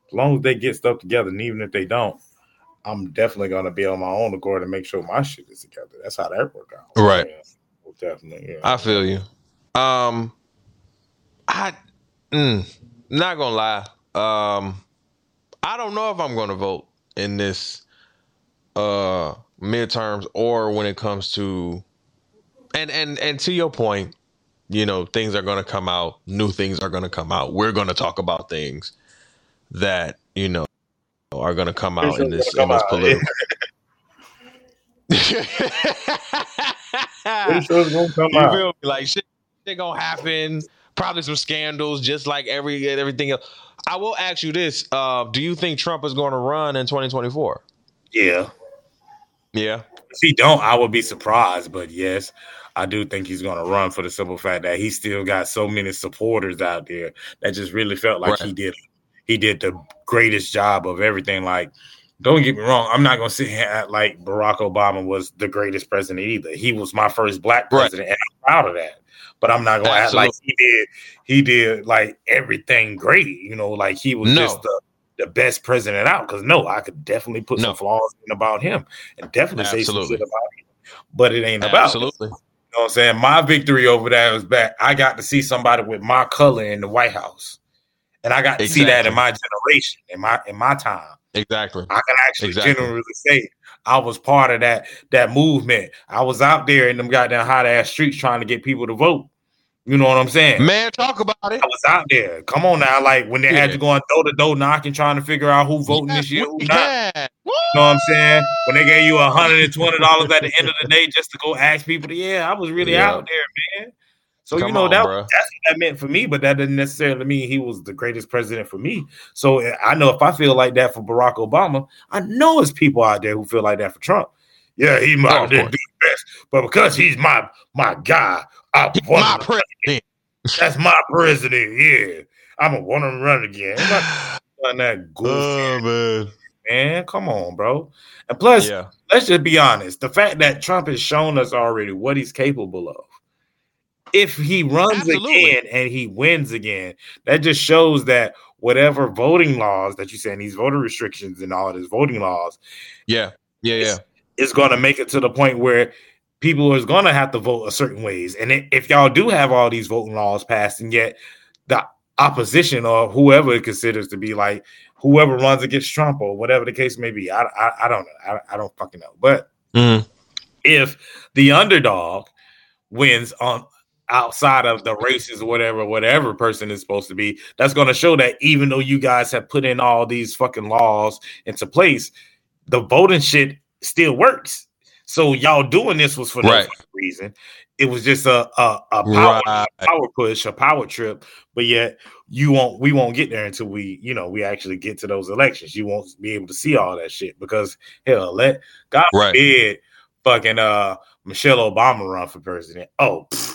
as 0.08 0.14
long 0.14 0.36
as 0.36 0.42
they 0.44 0.54
get 0.54 0.76
stuff 0.76 1.00
together, 1.00 1.30
and 1.30 1.42
even 1.42 1.62
if 1.62 1.72
they 1.72 1.86
don't, 1.86 2.22
I'm 2.86 3.12
definitely 3.12 3.50
gonna 3.50 3.72
be 3.72 3.88
on 3.88 4.00
my 4.00 4.08
own 4.08 4.36
accord 4.36 4.62
and 4.62 4.70
make 4.70 4.86
sure 4.86 5.02
my 5.02 5.24
shit 5.24 5.50
is 5.50 5.62
together. 5.62 5.90
That's 6.04 6.18
how 6.18 6.30
that 6.30 6.54
work 6.54 6.72
out. 6.78 7.02
Right. 7.02 7.26
Yeah. 7.28 7.42
Well, 7.84 7.96
definitely. 8.00 8.54
Yeah. 8.54 8.60
I 8.64 8.78
feel 8.78 9.04
you. 9.04 9.20
Um, 9.74 10.32
I 11.48 11.74
mm, 12.32 12.78
not 13.10 13.38
gonna 13.38 13.56
lie. 13.56 13.86
Um, 14.14 14.85
I 15.66 15.78
don't 15.78 15.96
know 15.96 16.12
if 16.12 16.20
I'm 16.20 16.36
gonna 16.36 16.54
vote 16.54 16.86
in 17.18 17.38
this 17.38 17.82
uh 18.76 19.34
midterms 19.60 20.28
or 20.36 20.72
when 20.72 20.86
it 20.86 20.96
comes 20.96 21.32
to 21.32 21.84
and 22.76 22.92
and 22.92 23.18
and 23.18 23.40
to 23.40 23.52
your 23.52 23.72
point, 23.72 24.16
you 24.70 24.86
know, 24.86 25.06
things 25.06 25.34
are 25.34 25.42
gonna 25.42 25.64
come 25.64 25.90
out. 25.90 26.20
New 26.28 26.52
things 26.52 26.80
are 26.82 26.90
gonna 26.90 27.10
come 27.10 27.32
out. 27.32 27.54
We're 27.54 27.72
gonna 27.72 27.96
talk 27.96 28.20
about 28.20 28.48
things 28.48 28.92
that 29.72 30.20
you 30.36 30.50
know 30.50 30.68
are 31.32 31.56
gonna 31.56 31.74
come 31.74 31.98
out 31.98 32.20
in 32.20 32.30
this 32.30 32.54
in 32.54 32.70
this 32.70 32.84
political. 32.88 33.28
Pretty 35.10 35.26
sure 37.66 37.82
it's 37.82 37.90
gonna 37.90 38.14
come 38.14 38.28
You 38.30 38.40
out. 38.40 38.52
feel 38.52 38.68
me? 38.68 38.74
Like 38.84 39.08
shit, 39.08 39.26
shit 39.66 39.80
gonna 39.80 40.00
happen. 40.00 40.62
Probably 40.96 41.22
some 41.22 41.36
scandals, 41.36 42.02
just 42.02 42.26
like 42.28 42.48
every 42.48 42.88
everything 42.88 43.32
else. 43.32 43.50
I 43.88 43.98
will 43.98 44.16
ask 44.18 44.44
you 44.44 44.52
this: 44.54 44.88
uh, 44.92 45.26
Do 45.26 45.42
you 45.42 45.54
think 45.56 45.78
Trump 45.80 46.04
is 46.06 46.14
going 46.14 46.32
to 46.32 46.38
run 46.38 46.76
in 46.76 46.86
2024? 46.88 47.62
Yeah. 48.14 48.50
Yeah, 49.54 49.84
If 50.12 50.18
he 50.22 50.34
don't, 50.34 50.62
I 50.62 50.76
would 50.76 50.92
be 50.92 51.02
surprised. 51.02 51.72
But 51.72 51.90
yes, 51.90 52.34
I 52.76 52.86
do 52.86 53.06
think 53.06 53.26
he's 53.26 53.42
going 53.42 53.58
to 53.58 53.64
run 53.72 53.90
for 53.90 54.02
the 54.02 54.10
simple 54.10 54.38
fact 54.38 54.64
that 54.64 54.78
he 54.80 54.90
still 54.90 55.24
got 55.24 55.48
so 55.48 55.66
many 55.70 55.94
supporters 55.94 56.62
out 56.62 56.88
there 56.88 57.14
that 57.42 57.52
just 57.54 57.72
really 57.72 57.96
felt 57.96 58.20
like 58.20 58.32
Right. 58.32 58.48
he 58.50 58.54
did 58.54 58.76
he 59.26 59.38
did 59.38 59.62
the 59.62 59.72
greatest 60.06 60.52
job 60.52 60.86
of 60.86 61.00
everything. 61.00 61.44
Like, 61.46 61.72
don't 62.22 62.44
get 62.44 62.56
me 62.58 62.64
wrong, 62.64 62.90
I'm 62.92 63.02
not 63.02 63.18
going 63.18 63.30
to 63.30 63.36
sit 63.36 63.48
here 63.48 63.66
act 63.66 63.90
like 63.92 64.20
Barack 64.26 64.58
Obama 64.58 65.06
was 65.06 65.32
the 65.38 65.48
greatest 65.48 65.90
president 65.90 66.26
either. 66.28 66.52
He 66.54 66.74
was 66.74 66.94
my 66.94 67.08
first 67.08 67.42
black 67.42 67.72
Right. 67.72 67.80
president, 67.90 68.10
and 68.10 68.18
I'm 68.18 68.44
proud 68.44 68.68
of 68.68 68.76
that. 68.76 69.00
But 69.40 69.52
I'm 69.52 69.64
not 69.64 69.78
going 69.84 69.92
to 69.92 69.98
act 69.98 70.14
like 70.14 70.32
he 70.42 70.56
did. 70.58 70.88
He 71.26 71.42
did 71.42 71.86
like 71.86 72.20
everything 72.28 72.96
great. 72.96 73.28
You 73.28 73.56
know, 73.56 73.70
like 73.72 73.98
he 73.98 74.16
was 74.16 74.34
No. 74.34 74.42
just 74.42 74.62
the 74.62 74.82
the 75.18 75.28
best 75.28 75.64
president 75.64 76.08
out. 76.08 76.28
Because 76.28 76.44
no, 76.44 76.68
I 76.68 76.82
could 76.82 77.06
definitely 77.06 77.42
put 77.42 77.60
No. 77.60 77.70
some 77.70 77.76
flaws 77.78 78.14
in 78.28 78.32
about 78.36 78.62
him 78.62 78.86
and 79.18 79.32
definitely 79.32 79.66
say 79.66 79.84
some 79.84 79.96
shit 80.08 80.20
about 80.20 80.50
him. 80.58 80.66
But 81.14 81.34
it 81.34 81.44
ain't 81.46 81.64
about. 81.64 81.86
absolutely. 81.86 82.28
You 82.28 82.32
know 82.32 82.38
what 82.80 82.84
I'm 82.84 82.90
saying? 82.90 83.18
My 83.18 83.42
victory 83.42 83.88
over 83.88 84.10
that 84.10 84.34
was 84.34 84.44
back. 84.44 84.76
I 84.80 84.94
got 84.94 85.16
to 85.18 85.24
see 85.24 85.42
somebody 85.42 85.84
with 85.84 86.02
my 86.02 86.26
color 86.26 86.64
in 86.66 86.82
the 86.82 86.88
White 86.90 87.14
House. 87.14 87.60
And 88.24 88.34
I 88.34 88.42
got 88.42 88.60
to 88.60 88.68
see 88.68 88.84
that 88.84 89.06
in 89.06 89.14
my 89.14 89.32
generation, 89.32 90.02
in 90.10 90.20
my 90.20 90.42
in 90.48 90.56
my 90.56 90.76
time. 90.76 91.16
Exactly. 91.36 91.86
I 91.90 92.02
can 92.08 92.16
actually 92.28 92.48
Exactly. 92.50 92.74
genuinely 92.74 93.04
say 93.14 93.50
I 93.86 93.98
was 94.00 94.18
part 94.18 94.52
of 94.52 94.62
that 94.62 94.88
that 95.12 95.32
movement. 95.32 95.92
I 96.10 96.22
was 96.24 96.42
out 96.42 96.68
there 96.68 96.90
in 96.90 96.98
them 96.98 97.08
goddamn 97.08 97.46
hot 97.46 97.66
ass 97.66 97.90
streets 97.90 98.18
trying 98.18 98.40
to 98.40 98.46
get 98.46 98.64
people 98.64 98.88
to 98.88 98.94
vote. 98.96 99.28
You 99.88 99.98
know 99.98 100.08
what 100.08 100.18
I'm 100.18 100.30
saying? 100.30 100.66
Man, 100.66 100.92
talk 100.92 101.20
about 101.20 101.36
it. 101.44 101.62
I 101.62 101.66
was 101.68 101.82
out 101.88 102.08
there. 102.10 102.42
Come 102.44 102.66
on 102.66 102.80
now, 102.80 103.04
like 103.04 103.28
when 103.28 103.42
they 103.44 103.50
had 103.50 103.70
Yeah. 103.70 103.74
you 103.74 103.78
going 103.78 104.02
door 104.10 104.24
to 104.24 104.32
door 104.34 104.56
knocking, 104.56 104.94
trying 104.94 105.16
to 105.18 105.22
figure 105.22 105.48
out 105.50 105.68
who 105.68 105.84
voting 105.84 106.08
this 106.08 106.32
year, 106.32 106.46
who 106.46 106.58
not. 106.62 106.70
Yeah. 106.72 107.28
You 107.46 107.52
know 107.76 107.82
what 107.82 107.94
I'm 107.94 108.00
saying? 108.10 108.44
When 108.68 108.78
they 108.78 108.86
gave 108.86 109.06
you 109.06 109.18
hundred 109.20 109.64
and 109.64 109.72
twenty 109.74 110.00
dollars 110.00 110.32
at 110.32 110.42
the 110.42 110.52
end 110.60 110.70
of 110.70 110.74
the 110.82 110.88
day 110.88 111.06
just 111.08 111.30
to 111.32 111.38
go 111.44 111.56
ask 111.56 111.86
people, 111.86 112.08
to, 112.08 112.16
yeah, 112.16 112.50
I 112.50 112.58
was 112.58 112.72
really 112.72 112.94
Yeah. 112.94 113.12
out 113.12 113.28
there, 113.30 113.84
man. 113.86 113.92
So 114.46 114.58
you 114.60 114.72
know 114.72 114.86
on, 114.86 114.92
that 114.92 115.06
bruh. 115.06 115.28
that's 115.32 115.50
what 115.52 115.72
that 115.72 115.80
meant 115.80 116.00
for 116.00 116.08
me, 116.08 116.28
but 116.28 116.40
that 116.42 116.58
didn't 116.58 116.76
necessarily 116.76 117.26
mean 117.26 117.50
he 117.50 117.58
was 117.58 117.82
the 117.84 117.94
greatest 117.94 118.30
president 118.30 118.70
for 118.70 118.78
me. 118.78 119.04
So 119.34 119.62
I 119.84 119.96
know 119.96 120.10
if 120.12 120.22
I 120.22 120.32
feel 120.32 120.56
like 120.56 120.76
that 120.76 120.94
for 120.94 121.04
Barack 121.04 121.36
Obama, 121.38 121.88
I 122.12 122.20
know 122.22 122.62
it's 122.62 122.72
people 122.72 123.04
out 123.04 123.24
there 123.24 123.34
who 123.36 123.44
feel 123.46 123.64
like 123.64 123.80
that 123.80 123.94
for 123.96 124.00
Trump. 124.00 124.30
Yeah, 124.78 125.00
he 125.00 125.16
might 125.16 125.36
Oh, 125.42 125.48
didn't 125.48 125.72
do 125.72 125.78
the 125.78 126.08
best, 126.08 126.26
but 126.52 126.62
because 126.62 126.96
he's 126.96 127.18
my 127.18 127.50
my 127.74 127.96
guy, 128.04 128.44
I 128.74 128.92
want 129.08 129.26
My 129.26 129.38
president. 129.42 130.04
that's 130.60 130.78
my 130.78 131.02
president. 131.10 131.80
Yeah, 131.82 132.22
I'm 132.60 132.74
gonna 132.74 132.84
want 132.84 133.04
him 133.04 133.12
to 133.18 133.26
run 133.26 133.44
again. 133.46 133.78
I'm 133.80 133.90
not 134.62 134.78
that 134.78 135.14
goofy, 135.16 135.30
Oh 135.32 135.80
man. 135.82 136.28
man. 136.70 137.06
Come 137.08 137.30
on, 137.30 137.56
bro. 137.56 137.92
And 138.30 138.40
plus, 138.40 138.68
Yeah. 138.70 138.90
let's 139.12 139.26
just 139.28 139.42
be 139.44 139.58
honest. 139.58 140.02
The 140.02 140.10
fact 140.10 140.38
that 140.40 140.62
Trump 140.62 140.88
has 140.88 141.00
shown 141.02 141.38
us 141.40 141.52
already 141.54 141.94
what 141.94 142.16
he's 142.18 142.32
capable 142.32 142.90
of. 142.90 143.05
If 144.16 144.38
he 144.38 144.64
runs 144.64 145.00
Absolutely. 145.00 145.52
again 145.52 145.64
and 145.72 145.90
he 145.92 146.08
wins 146.08 146.52
again, 146.52 146.96
that 147.26 147.38
just 147.38 147.62
shows 147.62 148.06
that 148.06 148.34
whatever 148.60 149.08
voting 149.10 149.60
laws 149.60 149.96
that 149.98 150.12
you 150.12 150.18
saying 150.18 150.40
these 150.40 150.56
voter 150.56 150.80
restrictions 150.80 151.42
and 151.42 151.52
all 151.54 151.70
of 151.70 151.76
these 151.76 151.88
voting 151.88 152.20
laws 152.22 152.58
Yeah. 153.08 153.32
Yeah. 153.62 153.76
Yeah. 153.76 153.98
is 154.38 154.54
going 154.54 154.72
to 154.72 154.78
make 154.78 155.00
it 155.00 155.10
to 155.10 155.20
the 155.20 155.30
point 155.30 155.60
where 155.60 155.92
people 156.40 156.74
is 156.76 156.86
going 156.86 157.06
to 157.06 157.14
have 157.14 157.32
to 157.32 157.40
vote 157.40 157.66
a 157.66 157.72
certain 157.72 158.02
ways. 158.04 158.36
And 158.36 158.52
if 158.72 158.90
y'all 158.90 159.10
do 159.10 159.30
have 159.30 159.52
all 159.52 159.70
these 159.70 159.88
voting 159.88 160.16
laws 160.16 160.44
passed, 160.44 160.80
and 160.82 160.94
yet 160.94 161.18
the 161.68 161.86
opposition 162.18 162.86
or 162.86 163.10
whoever 163.10 163.54
it 163.54 163.64
considers 163.64 164.08
to 164.08 164.18
be 164.18 164.34
like 164.34 164.66
whoever 164.96 165.36
runs 165.38 165.62
against 165.62 165.94
Trump 165.94 166.22
or 166.22 166.38
whatever 166.38 166.64
the 166.66 166.72
case 166.72 166.98
may 166.98 167.12
be, 167.12 167.30
I 167.30 167.44
I, 167.44 167.72
I 167.84 167.88
don't 167.90 168.06
know, 168.06 168.34
I, 168.34 168.54
I 168.54 168.58
don't 168.58 168.76
fucking 168.78 169.02
know. 169.02 169.14
But 169.20 169.50
Mhm. 169.76 170.08
if 170.64 170.98
the 171.34 171.52
underdog 171.52 172.28
wins 172.90 173.34
on 173.42 173.66
outside 174.10 174.66
of 174.66 174.84
the 174.84 174.96
races 174.98 175.44
whatever 175.44 175.84
whatever 175.86 176.34
person 176.34 176.70
is 176.72 176.80
supposed 176.82 177.08
to 177.08 177.16
be 177.16 177.38
that's 177.58 177.74
going 177.74 177.88
to 177.88 177.94
show 177.94 178.16
that 178.16 178.36
even 178.42 178.70
though 178.70 178.80
you 178.80 179.00
guys 179.00 179.32
have 179.32 179.50
put 179.50 179.66
in 179.66 179.80
all 179.80 180.06
these 180.06 180.36
fucking 180.36 180.70
laws 180.70 181.20
into 181.46 181.66
place 181.66 182.12
the 182.68 182.82
voting 182.82 183.20
shit 183.20 183.58
still 183.82 184.16
works 184.16 184.68
so 185.06 185.34
y'all 185.34 185.64
doing 185.64 185.98
this 185.98 186.18
was 186.18 186.32
for 186.32 186.44
no 186.44 186.52
Right. 186.52 186.70
reason 186.94 187.34
it 187.78 187.86
was 187.86 188.04
just 188.04 188.26
a 188.26 188.50
a, 188.60 188.80
a 188.92 189.04
power, 189.04 189.42
Right. 189.46 189.68
power 189.80 190.08
push 190.16 190.46
a 190.46 190.52
power 190.54 190.86
trip 190.86 191.26
but 191.56 191.66
yet 191.66 191.98
you 192.30 192.52
won't 192.52 192.80
we 192.80 192.92
won't 192.92 193.16
get 193.16 193.30
there 193.30 193.46
until 193.46 193.68
we 193.68 194.00
you 194.02 194.14
know 194.14 194.30
we 194.30 194.44
actually 194.44 194.78
get 194.78 194.98
to 195.00 195.08
those 195.08 195.30
elections 195.30 195.76
you 195.76 195.86
won't 195.86 196.10
be 196.22 196.32
able 196.32 196.48
to 196.48 196.54
see 196.54 196.78
all 196.78 196.96
that 196.96 197.12
shit 197.12 197.40
because 197.40 197.78
hell 198.06 198.34
let 198.34 198.62
god 198.92 199.06
Right. 199.14 199.36
forbid 199.36 199.80
fucking 200.24 200.58
uh 200.60 200.96
michelle 201.26 201.58
obama 201.72 202.08
run 202.12 202.28
for 202.28 202.40
president 202.40 202.90
oh 203.00 203.28
pfft, 203.32 203.55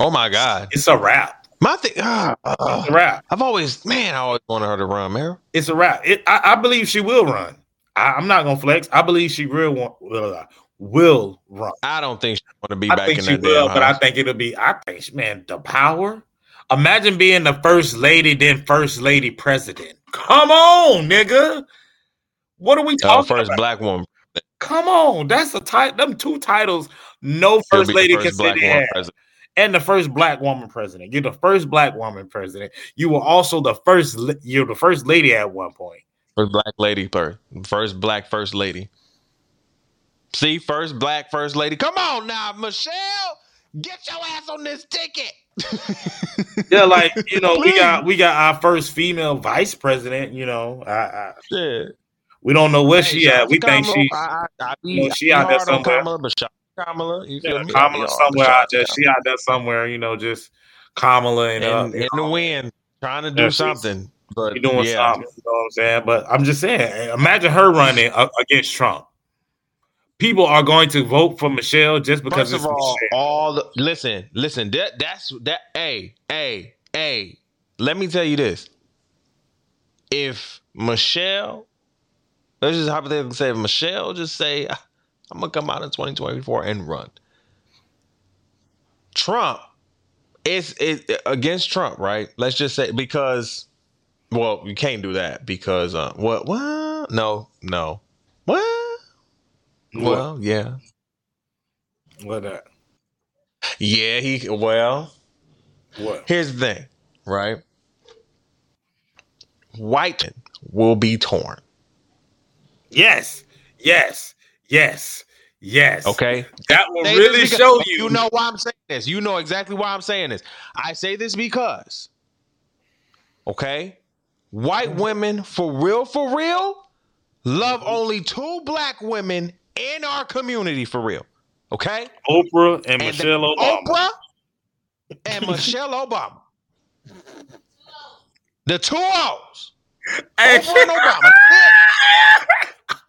Oh 0.00 0.10
my 0.10 0.28
God. 0.28 0.68
it's 0.72 0.86
a 0.88 0.96
wrap 0.96 1.46
My 1.60 1.76
thing. 1.76 1.92
Ah, 2.00 2.32
it's 2.44 2.56
ah. 2.58 2.86
a 2.88 2.92
wrap 2.92 3.24
I've 3.30 3.42
always, 3.42 3.84
man, 3.84 4.14
I 4.14 4.18
always 4.18 4.40
wanted 4.48 4.66
her 4.66 4.76
to 4.78 4.86
run, 4.86 5.12
man. 5.12 5.36
it's 5.52 5.68
a 5.68 5.74
wrap 5.74 6.00
it, 6.04 6.22
I, 6.26 6.40
I 6.52 6.54
believe 6.56 6.88
she 6.88 7.00
will 7.00 7.26
run 7.26 7.56
I, 7.96 8.12
i'm 8.12 8.26
not 8.26 8.44
gonna 8.44 8.58
flex 8.58 8.88
i 8.92 9.02
believe 9.02 9.30
she 9.30 9.46
will 9.46 9.72
want 9.72 9.94
will, 10.00 10.46
will 10.78 11.42
run 11.48 11.72
I 11.82 12.00
don't 12.00 12.20
think 12.20 12.38
she's 12.38 12.46
going 12.66 12.70
to 12.70 12.76
be 12.76 12.90
I 12.90 12.96
back 12.96 13.06
think 13.08 13.18
in 13.18 13.24
she 13.26 13.30
that 13.36 13.42
will, 13.42 13.68
but 13.68 13.82
I 13.82 13.92
think 13.94 14.16
it'll 14.16 14.32
be. 14.34 14.56
I 14.56 14.74
think, 14.86 15.12
man, 15.14 15.44
the 15.48 15.58
power. 15.58 16.22
Imagine 16.70 17.18
being 17.18 17.42
the 17.44 17.54
first 17.54 17.96
lady, 17.96 18.32
then 18.34 18.64
first 18.64 19.00
lady 19.00 19.30
president. 19.30 19.98
Come 20.12 20.50
on, 20.50 21.08
nigga. 21.08 21.64
What 22.58 22.78
are 22.78 22.84
we 22.86 22.94
Uh, 22.94 22.96
talking 23.08 23.28
first 23.36 23.48
about? 23.48 23.56
black 23.58 23.80
woman. 23.80 24.06
Come 24.60 24.86
on, 24.88 25.26
that's 25.28 25.54
a 25.54 25.60
title. 25.60 25.96
Them 25.96 26.16
two 26.16 26.38
titles, 26.38 26.88
no 27.20 27.60
first 27.70 27.92
lady 27.92 28.14
first 28.14 28.26
can 28.26 28.34
sit 28.34 28.56
president. 28.92 29.14
And 29.60 29.74
the 29.74 29.80
first 29.80 30.12
black 30.12 30.40
woman 30.40 30.68
president. 30.68 31.12
You're 31.12 31.22
the 31.22 31.32
first 31.32 31.68
black 31.68 31.94
woman 31.94 32.28
president. 32.28 32.72
You 32.96 33.10
were 33.10 33.20
also 33.20 33.60
the 33.60 33.74
first. 33.74 34.18
You're 34.42 34.66
the 34.66 34.74
first 34.74 35.06
lady 35.06 35.34
at 35.34 35.50
one 35.52 35.72
point. 35.72 36.00
First 36.36 36.52
black 36.52 36.74
lady, 36.78 37.08
first, 37.08 37.38
first 37.64 38.00
black 38.00 38.28
first 38.30 38.54
lady. 38.54 38.88
See, 40.32 40.58
first 40.58 40.98
black 40.98 41.30
first 41.30 41.56
lady. 41.56 41.76
Come 41.76 41.96
on 41.98 42.26
now, 42.26 42.52
Michelle, 42.56 43.38
get 43.80 43.98
your 44.08 44.20
ass 44.24 44.48
on 44.48 44.64
this 44.64 44.86
ticket. 44.88 45.32
Yeah, 46.70 46.84
like 46.84 47.12
you 47.30 47.40
know, 47.40 47.56
we 47.58 47.76
got 47.76 48.04
we 48.04 48.16
got 48.16 48.34
our 48.34 48.60
first 48.62 48.92
female 48.92 49.34
vice 49.36 49.74
president. 49.74 50.32
You 50.32 50.46
know, 50.46 50.82
I, 50.86 50.92
I, 50.92 51.32
Yeah. 51.50 51.84
we 52.42 52.54
don't 52.54 52.72
know 52.72 52.82
where 52.84 53.02
Hey, 53.02 53.08
she 53.08 53.20
shout 53.24 53.34
at. 53.42 53.48
We 53.48 53.58
think 53.58 53.84
she. 53.86 54.08
I, 54.12 54.16
I, 54.16 54.46
I 54.60 54.74
You 54.82 55.08
know, 55.08 55.14
she 55.14 55.32
out 55.32 55.48
there 55.48 55.58
somewhere. 55.60 55.98
Kamala, 55.98 56.18
but 56.18 56.38
shout 56.38 56.46
out 56.46 56.52
to 56.52 56.59
Kamala. 56.84 57.26
You 57.28 57.40
feel 57.42 57.58
Yeah, 57.58 57.60
me? 57.60 57.74
I 57.74 57.88
be 57.88 58.00
Kamala 58.00 58.08
somewhere 58.08 58.48
out 58.50 58.68
there. 58.72 58.86
She 58.86 59.06
out 59.08 59.16
there 59.24 59.36
somewhere, 59.38 59.88
you 59.88 59.98
know, 59.98 60.16
just 60.16 60.50
Kamala 60.96 61.50
and, 61.50 61.64
uh, 61.64 61.88
in, 61.94 61.94
in 61.94 62.08
the 62.14 62.24
wind, 62.26 62.70
trying 63.02 63.24
to 63.24 63.30
do 63.32 63.50
Yeah, 63.50 63.50
something. 63.50 64.10
But 64.34 64.54
you 64.54 64.62
doing 64.62 64.84
yeah, 64.84 64.86
something. 64.86 65.26
You 65.36 65.42
know 65.46 65.52
what 65.52 65.64
I'm 65.64 65.70
saying? 65.72 66.02
But 66.06 66.26
I'm 66.30 66.44
just 66.44 66.60
saying, 66.60 67.10
imagine 67.10 67.52
her 67.52 67.72
running 67.72 68.12
uh, 68.12 68.28
against 68.40 68.74
Trump. 68.74 69.06
People 70.18 70.46
are 70.46 70.62
going 70.62 70.88
to 70.90 71.04
vote 71.04 71.38
for 71.38 71.50
Michelle 71.50 72.00
just 72.00 72.24
because 72.24 72.50
First 72.50 72.54
it's 72.54 72.64
of 72.64 72.70
all, 72.70 72.74
Michelle. 72.76 73.08
all 73.10 73.54
the, 73.54 73.66
listen, 73.76 74.30
listen. 74.34 74.70
That 74.72 74.98
that's 74.98 75.32
that. 75.42 75.60
Hey, 75.74 76.14
hey, 76.28 76.74
hey. 76.92 77.38
Let 77.78 77.96
me 77.96 78.08
tell 78.08 78.24
you 78.24 78.36
this: 78.36 78.68
if 80.10 80.60
Michelle 80.74 81.66
let's 82.62 82.76
just 82.76 82.90
hypothetically 82.90 83.34
say 83.34 83.50
if 83.50 83.56
Michelle 83.56 84.12
just 84.14 84.36
say, 84.36 84.68
I'm 85.30 85.40
gonna 85.40 85.50
come 85.50 85.70
out 85.70 85.82
in 85.82 85.90
2024 85.90 86.64
and 86.64 86.86
run. 86.88 87.10
Trump, 89.14 89.60
it's 90.44 90.72
it 90.80 91.10
against 91.26 91.70
Trump, 91.70 91.98
right? 91.98 92.28
Let's 92.36 92.56
just 92.56 92.74
say 92.74 92.92
because, 92.92 93.66
well, 94.32 94.62
you 94.64 94.74
can't 94.74 95.02
do 95.02 95.14
that 95.14 95.46
because 95.46 95.94
uh, 95.94 96.12
what? 96.14 96.46
What? 96.46 97.10
No, 97.10 97.48
no. 97.62 98.00
What? 98.46 99.00
Well, 99.94 100.38
yeah, 100.40 100.76
What 102.22 102.42
that? 102.44 102.64
yeah. 103.78 104.20
He 104.20 104.48
well. 104.48 105.12
What? 105.96 106.24
Here's 106.26 106.52
the 106.54 106.58
thing, 106.74 106.86
right? 107.26 107.58
White 109.76 110.32
will 110.72 110.96
be 110.96 111.16
torn. 111.16 111.60
Yes, 112.90 113.44
yes, 113.78 114.34
yes, 114.70 115.24
yes. 115.60 116.06
Okay. 116.06 116.46
That 116.68 116.86
will 116.88 117.02
really 117.04 117.42
because- 117.42 117.58
show 117.58 117.80
you. 117.86 118.04
You 118.04 118.10
know 118.10 118.28
why 118.32 118.48
I'm 118.48 118.56
saying 118.56 118.74
this. 118.88 119.06
You 119.06 119.20
know 119.20 119.36
exactly 119.36 119.76
why 119.76 119.92
I'm 119.92 120.00
saying 120.00 120.30
this. 120.30 120.42
I 120.76 120.94
say 120.94 121.16
this 121.16 121.36
because, 121.36 122.08
okay, 123.46 123.98
white 124.50 124.94
women 124.96 125.42
for 125.42 125.72
real, 125.72 126.04
for 126.04 126.36
real, 126.36 126.74
love 127.44 127.82
only 127.84 128.20
two 128.22 128.62
black 128.64 129.00
women 129.00 129.52
in 129.76 130.04
our 130.04 130.24
community 130.24 130.84
for 130.84 131.00
real. 131.00 131.24
Okay, 131.72 132.08
Oprah 132.28 132.76
and, 132.86 133.00
And 133.00 133.02
Michelle 133.02 133.40
Obama. 133.40 133.84
Oprah 133.86 134.08
and 135.26 135.46
Michelle 135.46 136.06
Obama. 136.06 136.40
The 138.66 138.78
two 138.78 138.96
O's. 138.98 139.72
Hey, 140.38 140.58
Oprah 140.58 140.82
and 140.82 140.90
Obama. 140.90 141.30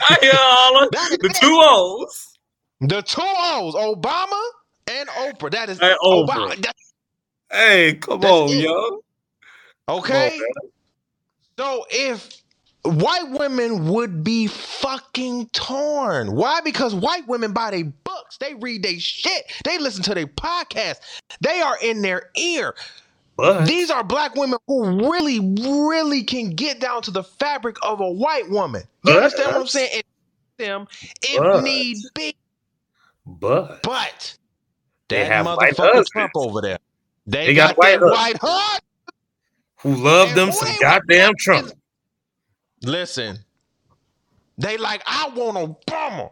I 0.00 0.18
hear 0.20 0.32
all 0.36 0.84
of 0.84 0.90
the 1.20 1.30
two 1.30 1.60
O's. 1.62 2.38
The 2.80 3.02
two 3.02 3.22
O's, 3.22 3.74
Obama 3.74 4.42
and 4.88 5.08
Oprah. 5.10 5.50
That 5.52 5.68
is 5.70 5.80
And 5.80 5.96
Oprah. 6.02 6.26
Obama. 6.28 6.64
Hey, 7.52 7.94
come 7.94 8.20
That's 8.20 8.32
on, 8.32 8.48
it. 8.48 8.62
yo. 8.62 9.02
okay. 9.88 10.30
On, 10.40 10.62
So 11.58 11.86
if 11.90 12.42
white 12.84 13.30
women 13.30 13.88
would 13.90 14.24
be 14.24 14.46
fucking 14.48 15.48
torn. 15.52 16.34
Why? 16.34 16.60
Because 16.62 16.94
white 16.94 17.26
women 17.28 17.52
buy 17.52 17.70
their 17.72 17.84
books, 17.84 18.38
they 18.38 18.54
read 18.54 18.82
their 18.82 18.98
shit, 18.98 19.44
they 19.64 19.78
listen 19.78 20.02
to 20.04 20.14
their 20.14 20.26
podcast, 20.26 20.96
they 21.40 21.60
are 21.60 21.78
in 21.82 22.02
their 22.02 22.30
ear. 22.36 22.74
But 23.40 23.66
These 23.66 23.90
are 23.90 24.04
black 24.04 24.34
women 24.36 24.58
who 24.66 25.10
really, 25.10 25.40
really 25.40 26.22
can 26.24 26.50
get 26.50 26.78
down 26.78 27.00
to 27.02 27.10
the 27.10 27.22
fabric 27.24 27.76
of 27.82 28.00
a 28.00 28.10
white 28.10 28.50
woman. 28.50 28.82
You 29.04 29.14
But- 29.14 29.16
understand 29.16 29.52
what 29.52 29.60
I'm 29.62 29.66
saying? 29.66 29.90
And 29.94 30.04
them 30.58 30.86
if 31.22 31.38
But- 31.38 31.62
need 31.64 31.96
be. 32.14 32.36
but 33.24 33.82
But 33.82 34.36
They 35.08 35.24
have 35.24 35.46
white. 35.46 35.74
Trump 35.74 36.32
over 36.34 36.60
there. 36.60 36.78
They, 37.26 37.46
They 37.46 37.54
got, 37.54 37.76
got 37.76 37.78
white 37.78 38.00
white 38.00 38.36
husband. 38.40 38.82
who 39.78 39.94
love 39.96 40.34
them 40.34 40.52
some 40.52 40.76
goddamn 40.80 41.32
Trump. 41.38 41.72
Listen, 42.82 43.38
they 44.58 44.76
like, 44.76 45.02
I 45.06 45.30
want 45.30 45.56
Obama. 45.86 46.30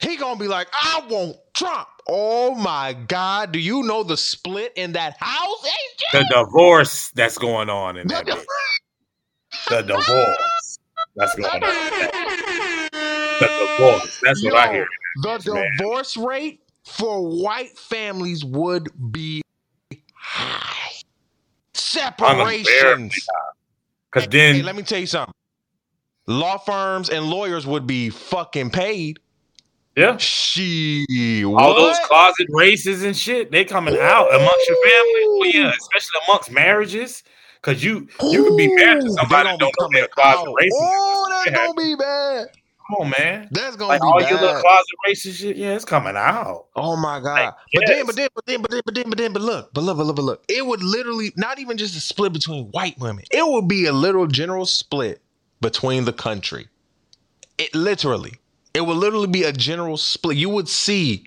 He 0.00 0.16
gonna 0.16 0.38
be 0.38 0.46
like, 0.48 0.68
I 0.72 1.02
want 1.08 1.36
Trump. 1.54 1.88
Oh 2.08 2.54
my 2.54 2.92
God. 2.92 3.52
Do 3.52 3.58
you 3.58 3.82
know 3.82 4.02
the 4.02 4.16
split 4.16 4.72
in 4.76 4.92
that 4.92 5.16
house? 5.18 5.64
AJ? 5.64 6.12
The 6.12 6.44
divorce 6.44 7.10
that's 7.10 7.36
going 7.38 7.68
on 7.68 7.96
in 7.96 8.06
that 8.08 8.24
The- 8.26 8.32
divorce 8.32 8.46
that's 11.16 11.34
going 11.34 11.62
on. 11.62 11.70
The 13.40 13.66
divorce. 13.78 14.20
That's 14.22 14.44
what 14.44 14.54
I 14.54 14.72
hear. 14.72 14.86
The 15.22 15.52
man. 15.52 15.70
divorce 15.78 16.16
rate 16.16 16.60
for 16.84 17.26
white 17.26 17.76
families 17.78 18.44
would 18.44 18.88
be 19.12 19.42
high. 20.14 20.92
Separations. 21.74 23.14
Because 24.12 24.28
then 24.28 24.56
hey, 24.56 24.62
let 24.62 24.76
me 24.76 24.82
tell 24.82 24.98
you 25.00 25.06
something. 25.06 25.32
Law 26.26 26.58
firms 26.58 27.08
and 27.10 27.26
lawyers 27.28 27.66
would 27.66 27.86
be 27.86 28.10
fucking 28.10 28.70
paid. 28.70 29.18
Yeah, 29.96 30.16
She 30.18 31.44
all 31.46 31.74
those 31.74 31.98
closet 32.00 32.46
races 32.50 33.02
and 33.02 33.16
shit, 33.16 33.50
they 33.50 33.64
coming 33.64 33.96
out 33.96 34.34
amongst 34.34 34.68
your 34.68 34.76
family. 34.84 35.22
Well, 35.38 35.50
yeah, 35.52 35.72
especially 35.80 36.20
amongst 36.28 36.50
marriages. 36.52 37.22
Cause 37.62 37.82
you 37.82 38.06
you 38.30 38.44
could 38.44 38.56
be 38.56 38.72
married 38.76 39.00
to 39.00 39.10
somebody 39.10 39.48
that 39.48 39.58
don't 39.58 39.72
know 39.80 39.88
they're 39.92 40.04
a 40.04 40.08
closet 40.08 40.46
racist. 40.46 40.70
Oh, 40.72 41.26
that's 41.30 41.56
Yeah. 41.56 41.66
gonna 41.66 41.74
be 41.74 41.94
bad. 41.96 42.46
Come 42.86 43.06
on, 43.06 43.12
man. 43.18 43.48
That's 43.50 43.74
gonna 43.74 43.88
Like 43.88 44.02
be 44.02 44.06
all 44.06 44.20
bad. 44.20 44.30
your 44.30 44.40
little 44.40 44.60
closet 44.60 44.86
racist 45.08 45.34
shit, 45.40 45.56
yeah, 45.56 45.74
it's 45.74 45.84
coming 45.84 46.14
out. 46.16 46.66
Oh 46.76 46.96
my 46.96 47.18
god! 47.18 47.40
Like, 47.40 47.54
but 47.74 47.84
then, 47.86 48.06
but 48.06 48.14
then, 48.16 48.28
but 48.34 48.46
then, 48.46 48.62
but 48.62 48.70
then, 48.70 48.82
but 48.84 48.94
then, 48.94 49.08
but 49.10 49.18
then, 49.18 49.32
but 49.32 49.42
look, 49.42 49.72
but 49.74 49.80
look, 49.82 49.96
but 49.96 50.06
look, 50.06 50.16
but 50.16 50.22
look. 50.24 50.44
It 50.48 50.64
would 50.64 50.82
literally 50.82 51.32
not 51.36 51.58
even 51.58 51.76
just 51.76 51.96
a 51.96 52.00
split 52.00 52.32
between 52.32 52.66
white 52.66 52.98
women. 53.00 53.24
It 53.32 53.44
would 53.44 53.66
be 53.66 53.86
a 53.86 53.92
literal 53.92 54.28
general 54.28 54.66
split 54.66 55.22
between 55.60 56.04
the 56.04 56.12
country. 56.12 56.68
It 57.58 57.74
literally, 57.74 58.34
it 58.76 58.84
would 58.84 58.98
literally 58.98 59.26
be 59.26 59.42
a 59.44 59.52
general 59.52 59.96
split. 59.96 60.36
You 60.36 60.50
would 60.50 60.68
see, 60.68 61.24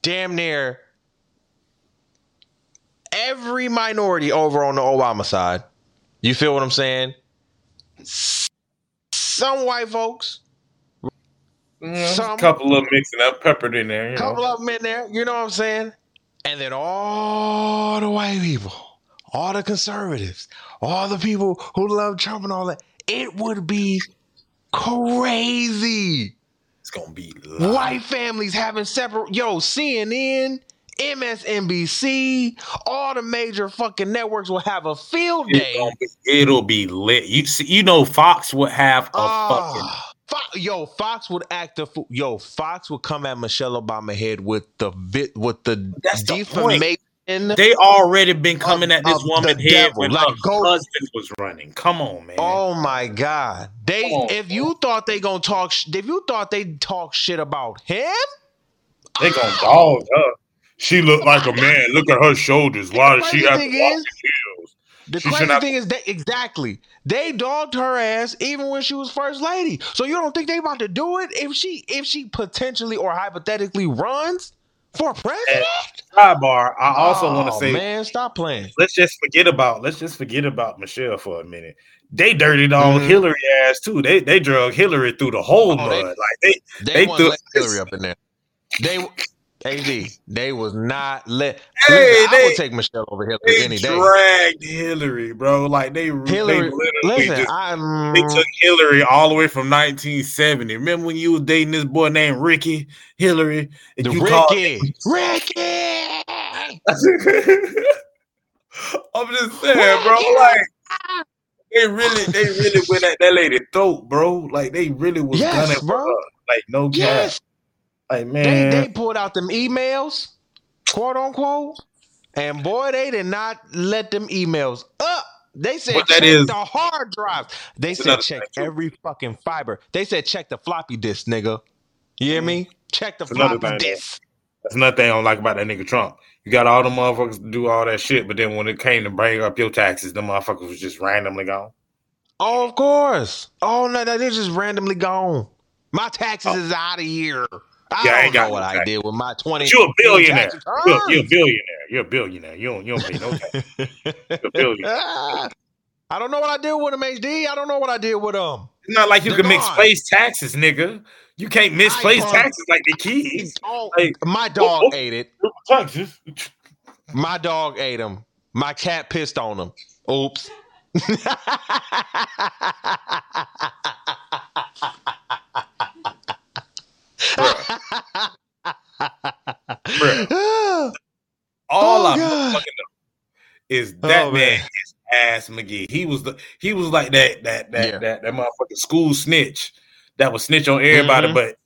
damn 0.00 0.34
near 0.34 0.80
every 3.12 3.68
minority 3.68 4.32
over 4.32 4.64
on 4.64 4.76
the 4.76 4.80
Obama 4.80 5.26
side. 5.26 5.62
You 6.22 6.34
feel 6.34 6.54
what 6.54 6.62
I'm 6.62 6.70
saying? 6.70 7.12
Some 9.12 9.66
white 9.66 9.90
folks, 9.90 10.40
Some- 11.82 12.30
a 12.30 12.36
couple 12.38 12.74
of 12.74 12.84
them 12.84 12.88
mixing 12.90 13.20
up, 13.20 13.42
peppered 13.42 13.76
in 13.76 13.88
there. 13.88 14.12
You 14.12 14.16
couple 14.16 14.42
know. 14.44 14.54
of 14.54 14.60
them 14.60 14.70
in 14.70 14.82
there, 14.82 15.08
you 15.12 15.26
know 15.26 15.34
what 15.34 15.44
I'm 15.44 15.50
saying? 15.50 15.92
And 16.46 16.58
then 16.58 16.72
all 16.72 18.00
the 18.00 18.08
white 18.08 18.40
people, 18.40 18.72
all 19.34 19.52
the 19.52 19.62
conservatives, 19.62 20.48
all 20.80 21.08
the 21.08 21.18
people 21.18 21.62
who 21.74 21.88
love 21.94 22.16
Trump 22.16 22.44
and 22.44 22.52
all 22.54 22.64
that, 22.66 22.82
it 23.06 23.34
would 23.34 23.66
be 23.66 24.00
crazy. 24.72 26.36
It's 26.80 26.90
gonna 26.90 27.12
be 27.12 27.32
live. 27.44 27.74
White 27.74 28.02
families 28.02 28.52
having 28.54 28.84
separate, 28.84 29.34
yo, 29.34 29.56
CNN, 29.58 30.60
MSNBC, 30.98 32.58
all 32.86 33.14
the 33.14 33.22
major 33.22 33.68
fucking 33.68 34.10
networks 34.12 34.50
will 34.50 34.58
have 34.58 34.86
a 34.86 34.94
field 34.94 35.48
day. 35.48 35.74
gonna 35.76 35.92
be, 36.00 36.06
it'll 36.26 36.62
be 36.62 36.86
lit. 36.86 37.26
You 37.26 37.46
see, 37.46 37.64
you 37.64 37.82
know, 37.82 38.04
Fox 38.04 38.52
would 38.52 38.70
have 38.70 39.08
a 39.08 39.12
fucking. 39.12 39.82
Ah, 39.82 40.12
Fo- 40.28 40.58
yo, 40.58 40.86
Fox 40.86 41.28
would 41.30 41.44
act 41.50 41.78
a 41.78 41.86
fool. 41.86 42.06
Yo, 42.10 42.38
Fox 42.38 42.90
would 42.90 43.02
come 43.02 43.26
at 43.26 43.38
Michelle 43.38 43.80
Obama 43.80 44.14
head 44.14 44.40
with 44.40 44.64
the 44.78 44.90
vi- 44.96 45.32
with 45.36 45.62
the 45.64 45.92
That's 46.02 46.22
the 46.24 46.38
defamation. 46.38 46.96
They 47.56 47.74
already 47.74 48.32
been 48.32 48.58
coming 48.58 48.90
at 48.92 49.04
this 49.04 49.22
woman 49.24 49.58
head 49.58 49.68
devil. 49.70 50.00
when 50.00 50.10
Like, 50.12 50.28
her 50.28 50.34
go- 50.42 50.64
husband 50.64 51.08
was 51.14 51.30
running. 51.38 51.72
Come 51.72 52.00
on, 52.00 52.26
man. 52.26 52.36
Oh 52.38 52.74
my 52.74 53.06
God! 53.08 53.70
They 53.84 54.04
on, 54.04 54.30
if 54.30 54.50
you 54.50 54.76
thought 54.80 55.06
they 55.06 55.20
gonna 55.20 55.40
talk, 55.40 55.72
if 55.86 56.06
you 56.06 56.24
thought 56.28 56.50
they 56.50 56.64
talk 56.74 57.14
shit 57.14 57.38
about 57.40 57.80
him, 57.82 58.14
They 59.20 59.30
gonna 59.30 59.54
dog 59.60 60.02
her. 60.14 60.32
She 60.78 61.00
looked 61.02 61.24
like 61.24 61.46
a 61.46 61.52
man. 61.52 61.86
Look 61.90 62.10
at 62.10 62.22
her 62.22 62.34
shoulders. 62.34 62.90
Why 62.92 63.16
does 63.16 63.26
she 63.28 63.44
have 63.44 63.60
to 63.60 63.66
walk 63.66 63.98
is- 63.98 64.04
heels? 64.22 64.76
the 65.08 65.20
She 65.20 65.28
crazy 65.28 65.60
thing 65.60 65.74
is 65.74 65.86
that 65.88 66.08
exactly 66.08 66.80
they 67.04 67.32
dogged 67.32 67.74
her 67.74 67.98
ass 67.98 68.36
even 68.40 68.68
when 68.68 68.82
she 68.82 68.94
was 68.94 69.10
first 69.10 69.42
lady. 69.42 69.80
So 69.94 70.04
you 70.04 70.14
don't 70.14 70.32
think 70.32 70.46
they 70.48 70.58
about 70.58 70.78
to 70.78 70.88
do 70.88 71.18
it 71.18 71.30
if 71.32 71.54
she 71.54 71.84
if 71.88 72.06
she 72.06 72.26
potentially 72.26 72.96
or 72.96 73.10
hypothetically 73.12 73.86
runs 73.86 74.52
for 74.94 75.14
president? 75.14 75.66
Sidebar. 76.14 76.74
I 76.80 76.94
also 76.96 77.32
want 77.32 77.48
to 77.48 77.54
Oh, 77.54 77.60
say, 77.60 77.72
man, 77.72 78.04
stop 78.04 78.34
playing. 78.34 78.70
let's 78.78 78.94
just 78.94 79.18
forget 79.18 79.46
about 79.46 79.82
let's 79.82 79.98
just 79.98 80.16
forget 80.16 80.44
about 80.44 80.78
Michelle 80.78 81.16
for 81.18 81.40
a 81.40 81.44
minute. 81.44 81.76
They 82.10 82.34
dirtied 82.34 82.72
on 82.74 83.00
Mhm. 83.00 83.06
Hillary 83.08 83.34
ass 83.64 83.80
too. 83.80 84.02
They 84.02 84.20
they 84.20 84.38
drug 84.38 84.74
Hillary 84.74 85.12
through 85.12 85.30
the 85.30 85.42
whole 85.42 85.72
Oh, 85.72 85.76
mud. 85.76 85.90
they- 85.90 86.02
like 86.04 86.16
they 86.42 86.60
They, 86.82 86.92
They 86.92 87.16
threw- 87.16 87.32
Hillary 87.54 87.78
up 87.80 87.92
in 87.92 88.00
there. 88.00 88.16
They 88.82 88.98
AD, 89.64 90.06
they 90.28 90.52
was 90.52 90.74
not 90.74 91.26
let. 91.28 91.60
Hey, 91.86 91.94
Listen, 91.94 92.28
I 92.28 92.36
they- 92.36 92.44
would 92.46 92.56
take 92.56 92.72
Michelle 92.72 93.04
over 93.08 93.24
Hillary 93.24 93.40
they 93.46 93.64
any 93.64 93.76
day. 93.78 93.88
dragged 93.96 94.64
Hillary, 94.64 95.32
bro. 95.32 95.66
Like 95.66 95.94
they 95.94 96.10
they 96.10 96.32
Hillary, 96.32 96.70
literally 96.70 96.90
listen, 97.04 97.36
just 97.36 97.50
I'm. 97.50 98.12
They 98.14 98.20
took 98.22 98.46
Hillary 98.60 99.02
all 99.02 99.28
the 99.28 99.34
way 99.34 99.46
from 99.48 99.70
1970. 99.70 100.76
Remember 100.76 101.06
when 101.06 101.16
you 101.16 101.32
was 101.32 101.42
dating 101.42 101.70
this 101.72 101.84
boy 101.84 102.08
named 102.08 102.38
Ricky 102.38 102.88
Hillary? 103.16 103.68
And 103.96 104.06
the 104.06 104.12
you 104.12 104.22
Ricky, 104.22 104.94
Ricky. 105.06 106.22
I'm 109.14 109.28
just 109.28 109.60
saying, 109.60 110.02
bro. 110.02 110.16
Like 110.36 110.60
they 111.74 111.86
really, 111.86 112.24
they 112.24 112.44
really 112.44 112.80
went 112.88 113.04
at 113.04 113.16
that 113.20 113.34
lady 113.34 113.58
throat, 113.72 114.08
bro. 114.08 114.48
Like 114.52 114.72
they 114.72 114.90
really 114.90 115.20
was 115.20 115.40
Yes, 115.40 115.54
gunning 115.54 115.86
bro. 115.86 116.04
Like 116.48 116.62
no 116.68 116.90
cap. 116.90 117.32
Yes, 118.12 118.24
Like 118.24 118.32
they 118.32 118.44
man, 118.44 118.70
they 118.70 118.88
pulled 118.88 119.16
out 119.16 119.34
them 119.34 119.48
emails, 119.48 120.28
quote 120.88 121.16
unquote, 121.16 121.78
and 122.34 122.62
boy, 122.62 122.92
they 122.92 123.10
did 123.10 123.26
not 123.26 123.58
let 123.74 124.10
them 124.10 124.28
emails 124.28 124.84
up. 125.00 125.26
They 125.54 125.78
said 125.78 125.96
What 125.96 126.08
that 126.08 126.20
check 126.20 126.24
is- 126.24 126.46
the 126.46 126.54
hard 126.54 127.12
drive. 127.12 127.46
They 127.78 127.94
said 127.94 128.20
check 128.20 128.52
thing, 128.52 128.64
every 128.64 128.90
fucking 129.02 129.38
fiber. 129.44 129.80
They 129.92 130.04
said 130.04 130.24
check 130.24 130.48
the 130.48 130.58
floppy 130.58 130.96
disk, 130.96 131.26
nigga. 131.26 131.60
You 132.18 132.32
hear 132.32 132.42
mm. 132.42 132.46
me? 132.46 132.70
Check 132.90 133.18
the 133.18 133.24
It's 133.24 133.32
floppy 133.32 133.58
thing, 133.58 133.78
disk. 133.78 134.22
That's 134.62 134.76
another 134.76 134.96
thing 134.96 135.06
I 135.06 135.14
don't 135.14 135.24
like 135.24 135.38
about 135.40 135.56
that 135.56 135.66
nigga 135.66 135.86
Trump. 135.86 136.16
You 136.44 136.52
got 136.52 136.66
all 136.66 136.82
the 136.82 136.88
motherfuckers 136.88 137.38
to 137.42 137.50
do 137.50 137.68
all 137.68 137.84
that 137.84 138.00
shit, 138.00 138.26
but 138.26 138.36
then 138.36 138.56
when 138.56 138.68
it 138.68 138.78
came 138.78 139.04
to 139.04 139.10
bring 139.10 139.42
up 139.42 139.58
your 139.58 139.70
taxes, 139.70 140.12
the 140.12 140.22
motherfuckers 140.22 140.68
was 140.68 140.80
just 140.80 141.00
randomly 141.00 141.44
gone. 141.44 141.70
Oh, 142.40 142.66
of 142.66 142.74
course. 142.74 143.48
Oh 143.60 143.86
no, 143.88 144.04
no, 144.04 144.18
they're 144.18 144.30
just 144.30 144.50
randomly 144.50 144.94
gone. 144.94 145.46
My 145.92 146.08
taxes 146.08 146.52
oh. 146.54 146.58
is 146.58 146.72
out 146.72 146.98
of 146.98 147.04
here. 147.04 147.46
I 147.92 148.04
Yeah, 148.04 148.22
don't 148.22 148.24
ain't 148.26 148.34
got 148.34 148.44
know 148.44 148.50
no 148.50 148.54
what 148.54 148.62
I 148.64 148.78
did 148.84 148.98
with 149.04 149.14
my 149.14 149.34
twenty. 149.40 149.66
But 149.66 149.72
you 149.72 149.84
a 149.84 149.94
billionaire. 149.96 150.50
You're, 150.86 151.02
you're 151.08 151.20
a 151.20 151.28
billionaire. 151.28 151.62
You're 151.90 152.02
a 152.02 152.04
billionaire. 152.04 152.56
You 152.56 152.68
don't 152.70 152.86
you 152.86 152.92
don't 152.94 153.04
pay 153.06 153.18
no 153.18 153.32
tax. 153.32 153.54
You're 153.78 154.50
a 154.50 154.50
billionaire. 154.54 154.90
I 156.10 156.18
don't 156.18 156.30
know 156.30 156.40
what 156.40 156.50
I 156.50 156.58
did 156.62 156.74
with 156.74 156.92
them, 156.92 157.02
HD. 157.02 157.46
I 157.48 157.54
don't 157.54 157.68
know 157.68 157.78
what 157.78 157.90
I 157.90 157.98
did 157.98 158.16
with 158.16 158.34
them. 158.34 158.68
It's 158.84 158.96
not 158.96 159.08
like 159.08 159.24
you 159.24 159.30
They're 159.32 159.40
can 159.42 159.48
misplace 159.48 160.08
taxes, 160.08 160.54
nigga. 160.56 161.04
You 161.36 161.48
can't 161.48 161.74
misplace 161.74 162.24
taxes 162.30 162.64
like 162.68 162.82
the 162.86 162.94
keys. 162.98 163.54
Like, 163.98 164.16
my 164.24 164.48
dog 164.48 164.82
oh, 164.84 164.90
oh. 164.92 164.96
ate 164.96 165.12
it. 165.14 165.32
Taxes. 165.68 166.20
My 167.14 167.38
dog 167.38 167.78
ate 167.78 167.98
them. 167.98 168.24
My 168.54 168.72
cat 168.74 169.10
pissed 169.10 169.38
on 169.38 169.56
them. 169.58 169.72
Oops. 170.10 170.50
All 181.70 182.06
Oh, 182.06 182.06
I 182.06 182.16
God. 182.16 182.52
fucking 182.54 182.72
know 182.78 182.84
is 183.68 183.91
that 184.02 184.24
Oh, 184.26 184.30
man 184.32 184.58
man. 184.58 184.68
is 184.84 184.94
ass 185.12 185.48
McGee. 185.48 185.90
He 185.90 186.06
was 186.06 186.22
the 186.22 186.36
he 186.60 186.72
was 186.74 186.88
like 186.88 187.12
that 187.12 187.42
that 187.44 187.72
that 187.72 187.86
Yeah. 187.86 187.98
that, 187.98 188.22
that 188.22 188.32
motherfucking 188.34 188.76
school 188.76 189.14
snitch 189.14 189.72
that 190.18 190.32
would 190.32 190.40
snitch 190.40 190.68
on 190.68 190.84
everybody, 190.84 191.28
Mhm. 191.28 191.34
but 191.34 191.56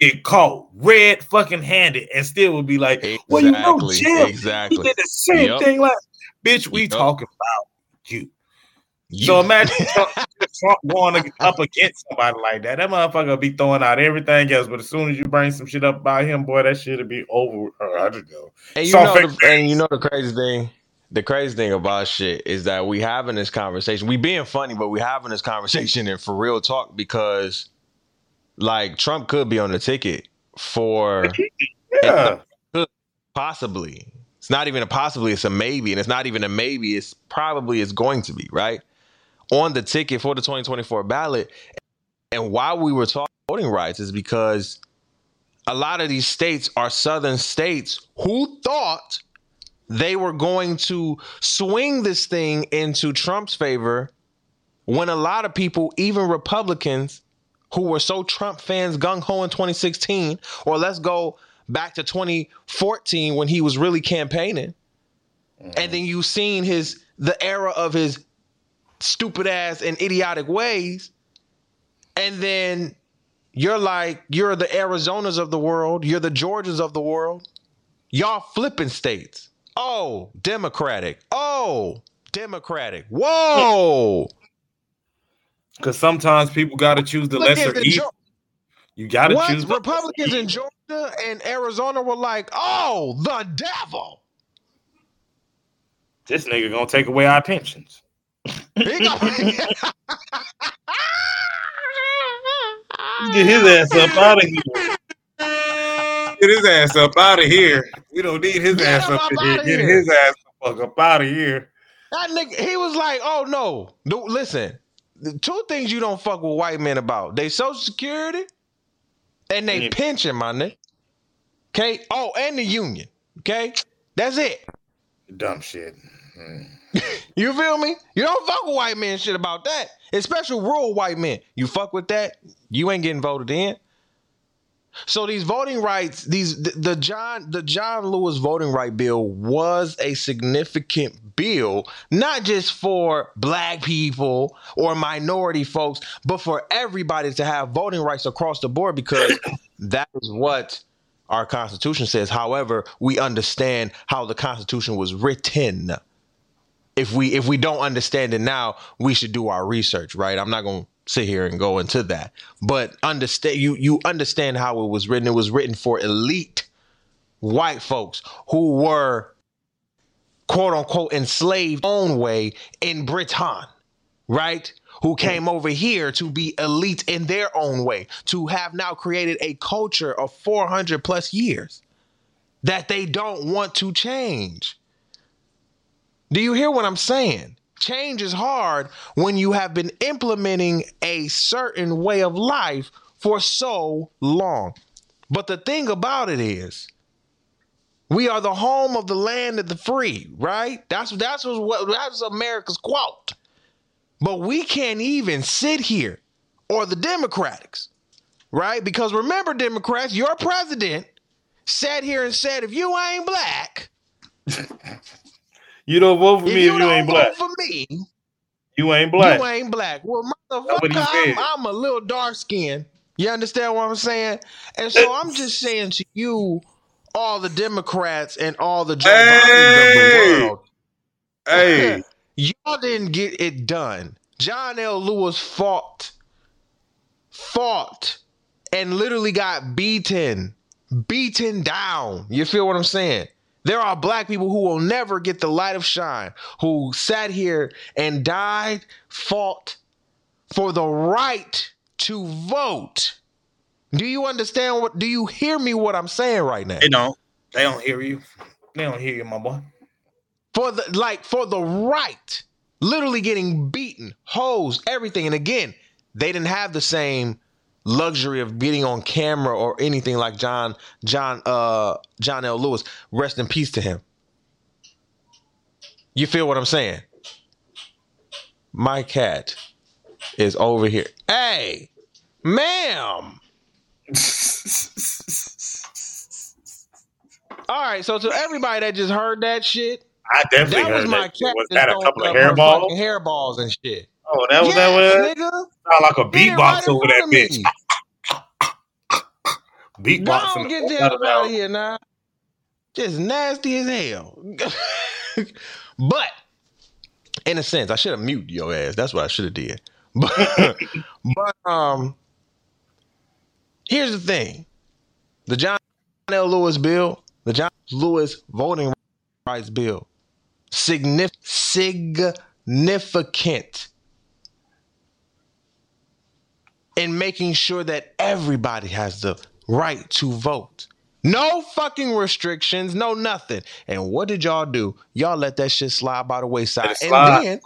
get 0.00 0.22
caught 0.24 0.68
red 0.74 1.22
fucking 1.24 1.62
handed 1.62 2.08
and 2.14 2.26
still 2.26 2.52
would 2.54 2.66
be 2.66 2.78
like, 2.78 3.02
well, 3.28 3.42
you 3.42 3.52
know, 3.52 3.76
Exactly, 3.76 3.96
Jim, 3.96 4.28
exactly. 4.28 4.76
he 4.78 4.82
did 4.82 4.96
the 4.96 5.06
same 5.08 5.48
Yep. 5.48 5.60
thing. 5.60 5.80
Like, 5.80 5.92
bitch, 6.44 6.66
we 6.68 6.82
Yep. 6.82 6.90
talking 6.90 7.28
about 7.28 8.10
you. 8.12 8.30
You- 9.10 9.26
So 9.26 9.40
imagine 9.40 9.76
Trump, 9.92 10.10
Trump 10.60 10.78
going 10.88 11.32
up 11.40 11.58
against 11.60 12.04
somebody 12.08 12.36
like 12.42 12.62
that. 12.62 12.78
That 12.78 12.90
motherfucker 12.90 13.26
will 13.28 13.36
be 13.36 13.50
throwing 13.50 13.82
out 13.82 14.00
everything 14.00 14.50
else, 14.50 14.66
but 14.66 14.80
as 14.80 14.88
soon 14.88 15.10
as 15.10 15.18
you 15.18 15.26
bring 15.26 15.52
some 15.52 15.66
shit 15.66 15.84
up 15.84 15.96
about 16.00 16.24
him, 16.24 16.44
boy, 16.44 16.62
that 16.64 16.78
shit'll 16.78 17.06
be 17.06 17.24
over. 17.30 17.68
Uh, 17.80 18.02
I 18.02 18.08
just 18.10 18.28
go. 18.30 18.50
And 18.74 18.86
you 18.86 18.92
know, 18.94 19.14
the, 19.14 19.38
and 19.46 19.70
you 19.70 19.76
know 19.76 19.86
the 19.90 19.98
crazy 19.98 20.34
thing. 20.34 20.70
The 21.10 21.22
crazy 21.22 21.56
thing 21.56 21.72
about 21.72 22.08
shit 22.08 22.42
is 22.46 22.64
that 22.64 22.86
we 22.86 23.00
having 23.00 23.36
this 23.36 23.50
conversation. 23.50 24.08
We 24.08 24.16
being 24.16 24.44
funny, 24.44 24.74
but 24.74 24.88
we 24.88 25.00
having 25.00 25.30
this 25.30 25.42
conversation 25.42 26.08
and 26.08 26.20
for 26.20 26.34
real 26.34 26.60
talk 26.60 26.96
because, 26.96 27.68
like, 28.56 28.98
Trump 28.98 29.28
could 29.28 29.48
be 29.48 29.58
on 29.58 29.70
the 29.70 29.78
ticket 29.78 30.28
for 30.58 31.32
Yeah. 32.02 32.40
possibly. 33.34 34.06
It's 34.38 34.50
not 34.50 34.68
even 34.68 34.82
a 34.82 34.86
possibly. 34.86 35.32
It's 35.32 35.44
a 35.44 35.50
maybe, 35.50 35.92
and 35.92 35.98
it's 35.98 36.08
not 36.08 36.26
even 36.26 36.44
a 36.44 36.48
maybe. 36.48 36.96
It's 36.96 37.14
probably 37.14 37.80
it's 37.80 37.92
going 37.92 38.22
to 38.22 38.34
be 38.34 38.48
right 38.52 38.80
on 39.50 39.72
the 39.72 39.82
ticket 39.82 40.20
for 40.20 40.34
the 40.34 40.42
2024 40.42 41.04
ballot. 41.04 41.50
And 42.32 42.50
why 42.52 42.74
we 42.74 42.92
were 42.92 43.06
talking 43.06 43.32
voting 43.48 43.68
rights 43.68 44.00
is 44.00 44.12
because 44.12 44.80
a 45.66 45.74
lot 45.74 46.00
of 46.00 46.08
these 46.08 46.26
states 46.26 46.70
are 46.76 46.90
southern 46.90 47.38
states 47.38 48.06
who 48.18 48.60
thought 48.62 49.18
they 49.88 50.16
were 50.16 50.32
going 50.32 50.76
to 50.76 51.18
swing 51.40 52.02
this 52.02 52.26
thing 52.26 52.64
into 52.72 53.12
Trump's 53.12 53.54
favor 53.54 54.10
when 54.86 55.08
a 55.08 55.16
lot 55.16 55.44
of 55.44 55.54
people, 55.54 55.92
even 55.96 56.28
Republicans 56.28 57.22
who 57.74 57.82
were 57.82 58.00
so 58.00 58.22
Trump 58.22 58.60
fans 58.60 58.96
gung 58.96 59.20
ho 59.20 59.42
in 59.42 59.50
2016, 59.50 60.38
or 60.64 60.78
let's 60.78 60.98
go 60.98 61.38
back 61.68 61.94
to 61.94 62.02
2014 62.02 63.34
when 63.34 63.48
he 63.48 63.60
was 63.60 63.76
really 63.78 64.00
campaigning. 64.00 64.74
Mm-hmm. 65.60 65.70
And 65.76 65.92
then 65.92 66.04
you've 66.04 66.26
seen 66.26 66.64
his 66.64 67.04
the 67.18 67.40
era 67.42 67.70
of 67.70 67.92
his 67.92 68.24
stupid 69.00 69.46
ass 69.46 69.82
and 69.82 70.00
idiotic 70.00 70.48
ways. 70.48 71.10
And 72.16 72.36
then 72.36 72.94
you're 73.52 73.78
like, 73.78 74.22
you're 74.28 74.56
the 74.56 74.66
Arizonas 74.66 75.38
of 75.38 75.50
the 75.50 75.58
world, 75.58 76.04
you're 76.04 76.20
the 76.20 76.30
Georgias 76.30 76.80
of 76.80 76.92
the 76.92 77.00
world. 77.00 77.48
Y'all 78.10 78.40
flipping 78.40 78.88
states. 78.88 79.50
Oh, 79.76 80.30
Democratic. 80.40 81.20
Oh, 81.32 82.02
Democratic. 82.32 83.06
Whoa. 83.08 84.28
Because 85.76 85.98
sometimes 85.98 86.50
people 86.50 86.76
got 86.76 86.94
to 86.94 87.02
choose 87.02 87.28
the 87.28 87.38
lesser 87.38 87.76
evil. 87.80 88.14
You 88.94 89.08
got 89.08 89.28
to 89.28 89.42
choose 89.48 89.64
the 89.64 89.74
Republicans 89.74 90.34
in. 90.34 90.46
Georgia 90.46 91.12
and 91.24 91.44
Arizona 91.46 92.00
were 92.02 92.14
like, 92.16 92.48
oh, 92.52 93.18
the 93.22 93.44
devil. 93.54 94.22
This 96.26 96.46
nigga 96.46 96.70
gonna 96.70 96.86
take 96.86 97.06
away 97.06 97.26
our 97.26 97.42
pensions. 97.42 98.02
Get 98.46 98.86
his 103.46 103.62
ass 103.62 103.94
up 103.94 104.16
out 104.16 104.42
of 104.42 104.48
here. 104.48 104.96
Get 105.38 106.50
his 106.50 106.66
ass 106.66 106.96
up 106.96 107.12
out 107.18 107.38
of 107.38 107.46
here. 107.46 107.88
We 108.12 108.22
don't 108.22 108.40
need 108.42 108.60
his 108.60 108.76
Get 108.76 108.86
ass 108.86 109.08
up, 109.10 109.22
up 109.22 109.32
in 109.32 109.38
here. 109.38 109.52
outta 109.52 109.64
Get 109.64 109.80
here. 109.80 109.98
his 109.98 110.08
ass 110.08 110.34
the 110.44 110.68
fuck 110.68 110.80
up 110.82 110.98
out 110.98 111.20
of 111.22 111.28
here. 111.28 111.70
That 112.12 112.30
nigga, 112.30 112.54
he 112.54 112.76
was 112.76 112.94
like, 112.94 113.20
oh 113.22 113.44
no. 113.48 113.90
No, 114.04 114.24
Listen, 114.24 114.78
the 115.20 115.38
two 115.38 115.62
things 115.68 115.90
you 115.90 116.00
don't 116.00 116.20
fuck 116.20 116.42
with 116.42 116.56
white 116.56 116.80
men 116.80 116.98
about. 116.98 117.36
They 117.36 117.48
social 117.48 117.74
security 117.74 118.42
and 119.50 119.68
they 119.68 119.82
Yeah. 119.84 119.88
pension, 119.92 120.36
my 120.36 120.52
nigga. 120.52 120.76
Okay? 121.74 122.04
Oh, 122.10 122.32
and 122.38 122.58
the 122.58 122.62
union. 122.64 123.08
Okay? 123.40 123.72
That's 124.16 124.38
it. 124.38 124.64
Dumb 125.36 125.60
shit. 125.60 125.94
Hmm. 126.36 126.62
You 127.36 127.52
feel 127.52 127.76
me? 127.78 127.96
You 128.14 128.22
don't 128.22 128.46
fuck 128.46 128.64
with 128.64 128.76
white 128.76 128.96
men 128.96 129.18
shit 129.18 129.34
about 129.34 129.64
that. 129.64 129.86
Especially 130.12 130.60
rural 130.60 130.94
white 130.94 131.18
men. 131.18 131.40
You 131.56 131.66
fuck 131.66 131.92
with 131.92 132.06
that, 132.08 132.36
you 132.70 132.92
ain't 132.92 133.02
getting 133.02 133.20
voted 133.20 133.50
in. 133.50 133.74
So 135.06 135.26
these 135.26 135.42
voting 135.42 135.82
rights, 135.82 136.24
these 136.24 136.62
the, 136.62 136.70
the 136.70 136.96
John 136.96 137.50
the 137.50 137.62
John 137.62 138.06
Lewis 138.06 138.38
voting 138.38 138.70
right 138.70 138.96
bill 138.96 139.28
was 139.28 139.96
a 140.00 140.14
significant 140.14 141.36
bill, 141.36 141.88
not 142.10 142.44
just 142.44 142.72
for 142.72 143.30
black 143.36 143.82
people 143.82 144.56
or 144.76 144.94
minority 144.94 145.64
folks, 145.64 146.00
but 146.24 146.38
for 146.38 146.64
everybody 146.70 147.32
to 147.34 147.44
have 147.44 147.70
voting 147.70 148.00
rights 148.00 148.26
across 148.26 148.60
the 148.60 148.68
board 148.68 148.94
because 148.94 149.38
that 149.78 150.08
is 150.22 150.30
what 150.30 150.82
our 151.28 151.46
constitution 151.46 152.06
says. 152.06 152.30
However, 152.30 152.84
we 153.00 153.18
understand 153.18 153.92
how 154.06 154.24
the 154.24 154.34
constitution 154.34 154.96
was 154.96 155.14
written 155.14 155.90
if 156.96 157.12
we 157.12 157.34
if 157.34 157.46
we 157.46 157.56
don't 157.56 157.78
understand 157.78 158.34
it 158.34 158.40
now, 158.40 158.76
we 158.98 159.14
should 159.14 159.32
do 159.32 159.48
our 159.48 159.66
research, 159.66 160.14
right? 160.14 160.38
I'm 160.38 160.50
not 160.50 160.62
going 160.62 160.84
to 160.84 160.88
sit 161.06 161.26
here 161.26 161.46
and 161.46 161.58
go 161.58 161.78
into 161.78 162.02
that. 162.04 162.32
But 162.62 162.96
understand 163.02 163.56
you 163.56 163.76
you 163.76 164.00
understand 164.04 164.56
how 164.56 164.82
it 164.82 164.88
was 164.88 165.08
written. 165.08 165.28
It 165.28 165.34
was 165.34 165.50
written 165.50 165.74
for 165.74 166.00
elite 166.00 166.66
white 167.40 167.82
folks 167.82 168.22
who 168.48 168.76
were 168.76 169.34
quote 170.46 170.74
unquote 170.74 171.12
enslaved 171.12 171.84
own 171.84 172.18
way 172.18 172.52
in 172.80 173.04
Britain, 173.04 173.64
right? 174.28 174.72
Who 175.02 175.16
came 175.16 175.48
over 175.48 175.68
here 175.68 176.12
to 176.12 176.30
be 176.30 176.54
elite 176.58 177.04
in 177.06 177.26
their 177.26 177.54
own 177.56 177.84
way, 177.84 178.06
to 178.26 178.46
have 178.46 178.72
now 178.72 178.94
created 178.94 179.36
a 179.40 179.54
culture 179.54 180.18
of 180.18 180.32
400 180.32 181.02
plus 181.02 181.32
years 181.32 181.82
that 182.62 182.88
they 182.88 183.04
don't 183.04 183.46
want 183.52 183.74
to 183.76 183.92
change. 183.92 184.78
Do 186.32 186.40
you 186.40 186.54
hear 186.54 186.70
what 186.70 186.86
I'm 186.86 186.96
saying? 186.96 187.56
Change 187.84 188.22
is 188.22 188.32
hard 188.32 188.88
when 189.14 189.36
you 189.36 189.52
have 189.52 189.74
been 189.74 189.90
implementing 190.00 190.84
a 191.02 191.28
certain 191.28 191.98
way 191.98 192.22
of 192.22 192.34
life 192.34 192.90
for 193.18 193.40
so 193.40 194.10
long. 194.22 194.72
But 195.28 195.48
the 195.48 195.58
thing 195.58 195.88
about 195.88 196.30
it 196.30 196.40
is, 196.40 196.88
we 198.08 198.26
are 198.28 198.40
the 198.40 198.54
home 198.54 198.96
of 198.96 199.06
the 199.06 199.14
land 199.14 199.60
of 199.60 199.68
the 199.68 199.76
free, 199.76 200.30
right? 200.38 200.88
That's 200.88 201.10
that's 201.10 201.44
what 201.44 201.86
that's 201.92 202.22
America's 202.22 202.78
quote. 202.78 203.34
But 204.18 204.40
we 204.40 204.64
can't 204.64 205.02
even 205.02 205.42
sit 205.42 205.80
here, 205.80 206.20
or 206.70 206.86
the 206.86 206.96
Democrats, 206.96 207.90
right? 208.50 208.82
Because 208.82 209.12
remember, 209.12 209.52
Democrats, 209.52 210.14
your 210.14 210.34
president 210.36 211.06
sat 211.66 212.02
here 212.02 212.24
and 212.24 212.34
said, 212.34 212.64
if 212.64 212.72
you 212.72 212.96
ain't 212.96 213.26
black, 213.26 213.90
You 215.86 216.00
don't 216.00 216.18
vote 216.18 216.40
for 216.40 216.48
if 216.48 216.54
me 216.54 216.60
if 216.60 216.72
you 216.72 216.78
don't 216.78 216.90
ain't 216.92 217.06
vote 217.06 217.12
black. 217.14 217.34
for 217.34 217.48
me, 217.58 217.86
You 218.76 218.94
ain't 218.94 219.12
black. 219.12 219.38
You 219.38 219.46
ain't 219.46 219.70
black. 219.70 220.00
Well, 220.04 220.22
That's 220.50 220.80
what 220.80 220.90
he 220.90 220.96
motherfucker. 220.96 221.36
I'm, 221.36 221.60
I'm 221.60 221.66
a 221.66 221.72
little 221.72 222.00
dark 222.00 222.34
skinned. 222.34 222.86
You 223.16 223.28
understand 223.30 223.74
what 223.74 223.88
I'm 223.88 223.94
saying? 223.94 224.40
And 224.76 224.90
so 224.90 225.12
I'm 225.12 225.32
just 225.34 225.60
saying 225.60 225.90
to 225.90 226.04
you, 226.14 226.60
all 227.14 227.38
the 227.38 227.48
Democrats 227.48 228.36
and 228.36 228.56
all 228.58 228.84
the 228.84 228.96
Joe 228.96 229.10
Hey! 229.10 229.40
Bidens 229.40 229.76
of 229.76 229.94
the 229.94 230.16
world, 230.16 230.58
hey, 231.46 232.02
Y'all 232.36 232.78
didn't 232.80 233.12
get 233.12 233.40
it 233.40 233.66
done. 233.66 234.16
John 234.38 234.78
L. 234.80 235.00
Lewis 235.00 235.38
fought, 235.38 236.10
fought, 237.30 238.18
and 238.72 238.94
literally 238.94 239.30
got 239.30 239.76
beaten, 239.76 240.54
beaten 241.06 241.62
down. 241.62 242.26
You 242.28 242.44
feel 242.44 242.66
what 242.66 242.74
I'm 242.74 242.82
saying? 242.82 243.28
There 243.64 243.80
are 243.80 243.96
black 243.96 244.28
people 244.28 244.50
who 244.50 244.60
will 244.60 244.78
never 244.78 245.20
get 245.20 245.40
the 245.40 245.48
light 245.48 245.74
of 245.74 245.84
shine, 245.84 246.32
who 246.60 246.92
sat 246.94 247.30
here 247.30 247.72
and 247.96 248.24
died, 248.24 248.84
fought 249.08 249.76
for 250.52 250.72
the 250.72 250.86
right 250.86 251.72
to 251.98 252.26
vote. 252.26 253.18
Do 253.92 254.04
you 254.04 254.26
understand 254.26 254.82
what 254.82 254.98
do 254.98 255.06
you 255.06 255.26
hear 255.26 255.58
me 255.58 255.72
what 255.72 255.94
I'm 255.94 256.08
saying 256.08 256.42
right 256.42 256.66
now? 256.66 256.80
They 256.80 256.88
don't. 256.88 257.16
They 257.52 257.62
don't 257.62 257.82
hear 257.82 258.00
you. 258.00 258.20
They 258.74 258.82
don't 258.82 259.00
hear 259.00 259.14
you, 259.14 259.24
my 259.24 259.38
boy. 259.38 259.60
For 260.52 260.72
the 260.72 260.84
like 260.96 261.24
for 261.24 261.46
the 261.46 261.60
right. 261.60 262.42
Literally 262.80 263.22
getting 263.22 263.70
beaten, 263.70 264.14
hosed, 264.24 264.82
everything. 264.86 265.26
And 265.26 265.34
again, 265.34 265.74
they 266.14 266.32
didn't 266.32 266.48
have 266.48 266.72
the 266.72 266.80
same 266.80 267.40
luxury 267.84 268.40
of 268.40 268.58
being 268.58 268.84
on 268.84 269.02
camera 269.02 269.56
or 269.56 269.76
anything 269.78 270.16
like 270.16 270.36
John 270.36 270.74
John 271.04 271.42
uh 271.46 271.96
John 272.20 272.44
L. 272.44 272.58
Lewis. 272.58 272.84
Rest 273.12 273.38
in 273.38 273.46
peace 273.46 273.70
to 273.72 273.80
him. 273.80 274.00
You 276.14 276.26
feel 276.26 276.46
what 276.46 276.56
I'm 276.56 276.64
saying? 276.64 277.00
My 278.72 279.02
cat 279.02 279.54
is 280.38 280.56
over 280.56 280.88
here. 280.88 281.06
Hey, 281.28 281.90
ma'am. 282.42 283.40
All 287.68 287.80
right, 287.80 288.04
so 288.04 288.18
to 288.18 288.30
everybody 288.30 288.80
that 288.80 288.94
just 288.94 289.10
heard 289.10 289.40
that 289.40 289.64
shit, 289.64 290.04
I 290.30 290.42
definitely 290.50 290.82
that 290.82 290.94
was 290.94 291.06
my 291.06 291.22
that. 291.22 291.32
cat. 291.32 291.54
Was 291.56 291.66
that 291.70 291.88
a 291.88 291.98
couple 292.02 292.24
of 292.24 292.34
hairballs? 292.36 292.90
hairballs 292.92 293.58
and 293.58 293.76
shit. 293.84 294.08
Oh, 294.26 294.46
that 294.50 294.62
was 294.62 294.74
yes, 294.74 294.76
that 294.76 294.96
was 294.96 295.14
nigga. 295.36 295.50
sound 295.50 296.02
like 296.02 296.18
a 296.18 296.24
beatbox 296.30 296.58
right 296.58 296.88
over 296.88 297.06
that 297.06 297.28
bitch. 297.32 297.58
me. 297.58 297.64
Beatbox. 300.00 300.54
Don't 300.54 300.68
get 300.68 300.90
hell 300.90 301.24
out 301.26 301.44
of 301.44 301.50
here 301.50 301.68
now. 301.68 301.98
Just 302.94 303.18
nasty 303.18 303.76
as 303.78 303.86
hell. 303.86 304.38
but 305.98 306.30
in 307.44 307.58
a 307.58 307.62
sense, 307.62 307.90
I 307.90 307.96
should 307.96 308.12
have 308.12 308.20
muted 308.20 308.50
your 308.50 308.72
ass. 308.74 308.94
That's 308.94 309.12
what 309.12 309.24
I 309.24 309.26
should 309.28 309.44
have 309.46 309.54
did. 309.54 309.80
But, 310.16 310.76
but 311.34 311.56
um, 311.68 312.14
here's 313.88 314.12
the 314.12 314.20
thing: 314.20 314.64
the 315.46 315.56
John 315.56 315.76
L. 316.30 316.46
Lewis 316.46 316.78
bill, 316.78 317.24
the 317.42 317.52
John 317.52 317.70
Lewis 317.90 318.40
voting 318.50 318.92
rights 319.44 319.70
bill, 319.70 320.06
signif- 320.70 321.32
significant 321.42 323.88
in 326.96 327.18
making 327.18 327.54
sure 327.54 327.84
that 327.84 328.14
everybody 328.18 328.88
has 328.88 329.20
the 329.20 329.40
right 329.68 330.08
to 330.10 330.32
vote. 330.32 330.86
No 331.22 331.62
fucking 331.62 332.14
restrictions, 332.14 332.94
no 332.94 333.14
nothing. 333.14 333.62
And 333.88 334.10
what 334.10 334.28
did 334.28 334.44
y'all 334.44 334.66
do? 334.66 334.94
Y'all 335.14 335.36
let 335.38 335.56
that 335.56 335.70
shit 335.70 335.90
slide 335.90 336.28
by 336.28 336.40
the 336.40 336.46
wayside. 336.46 336.96
And 337.00 337.12
then, 337.12 337.60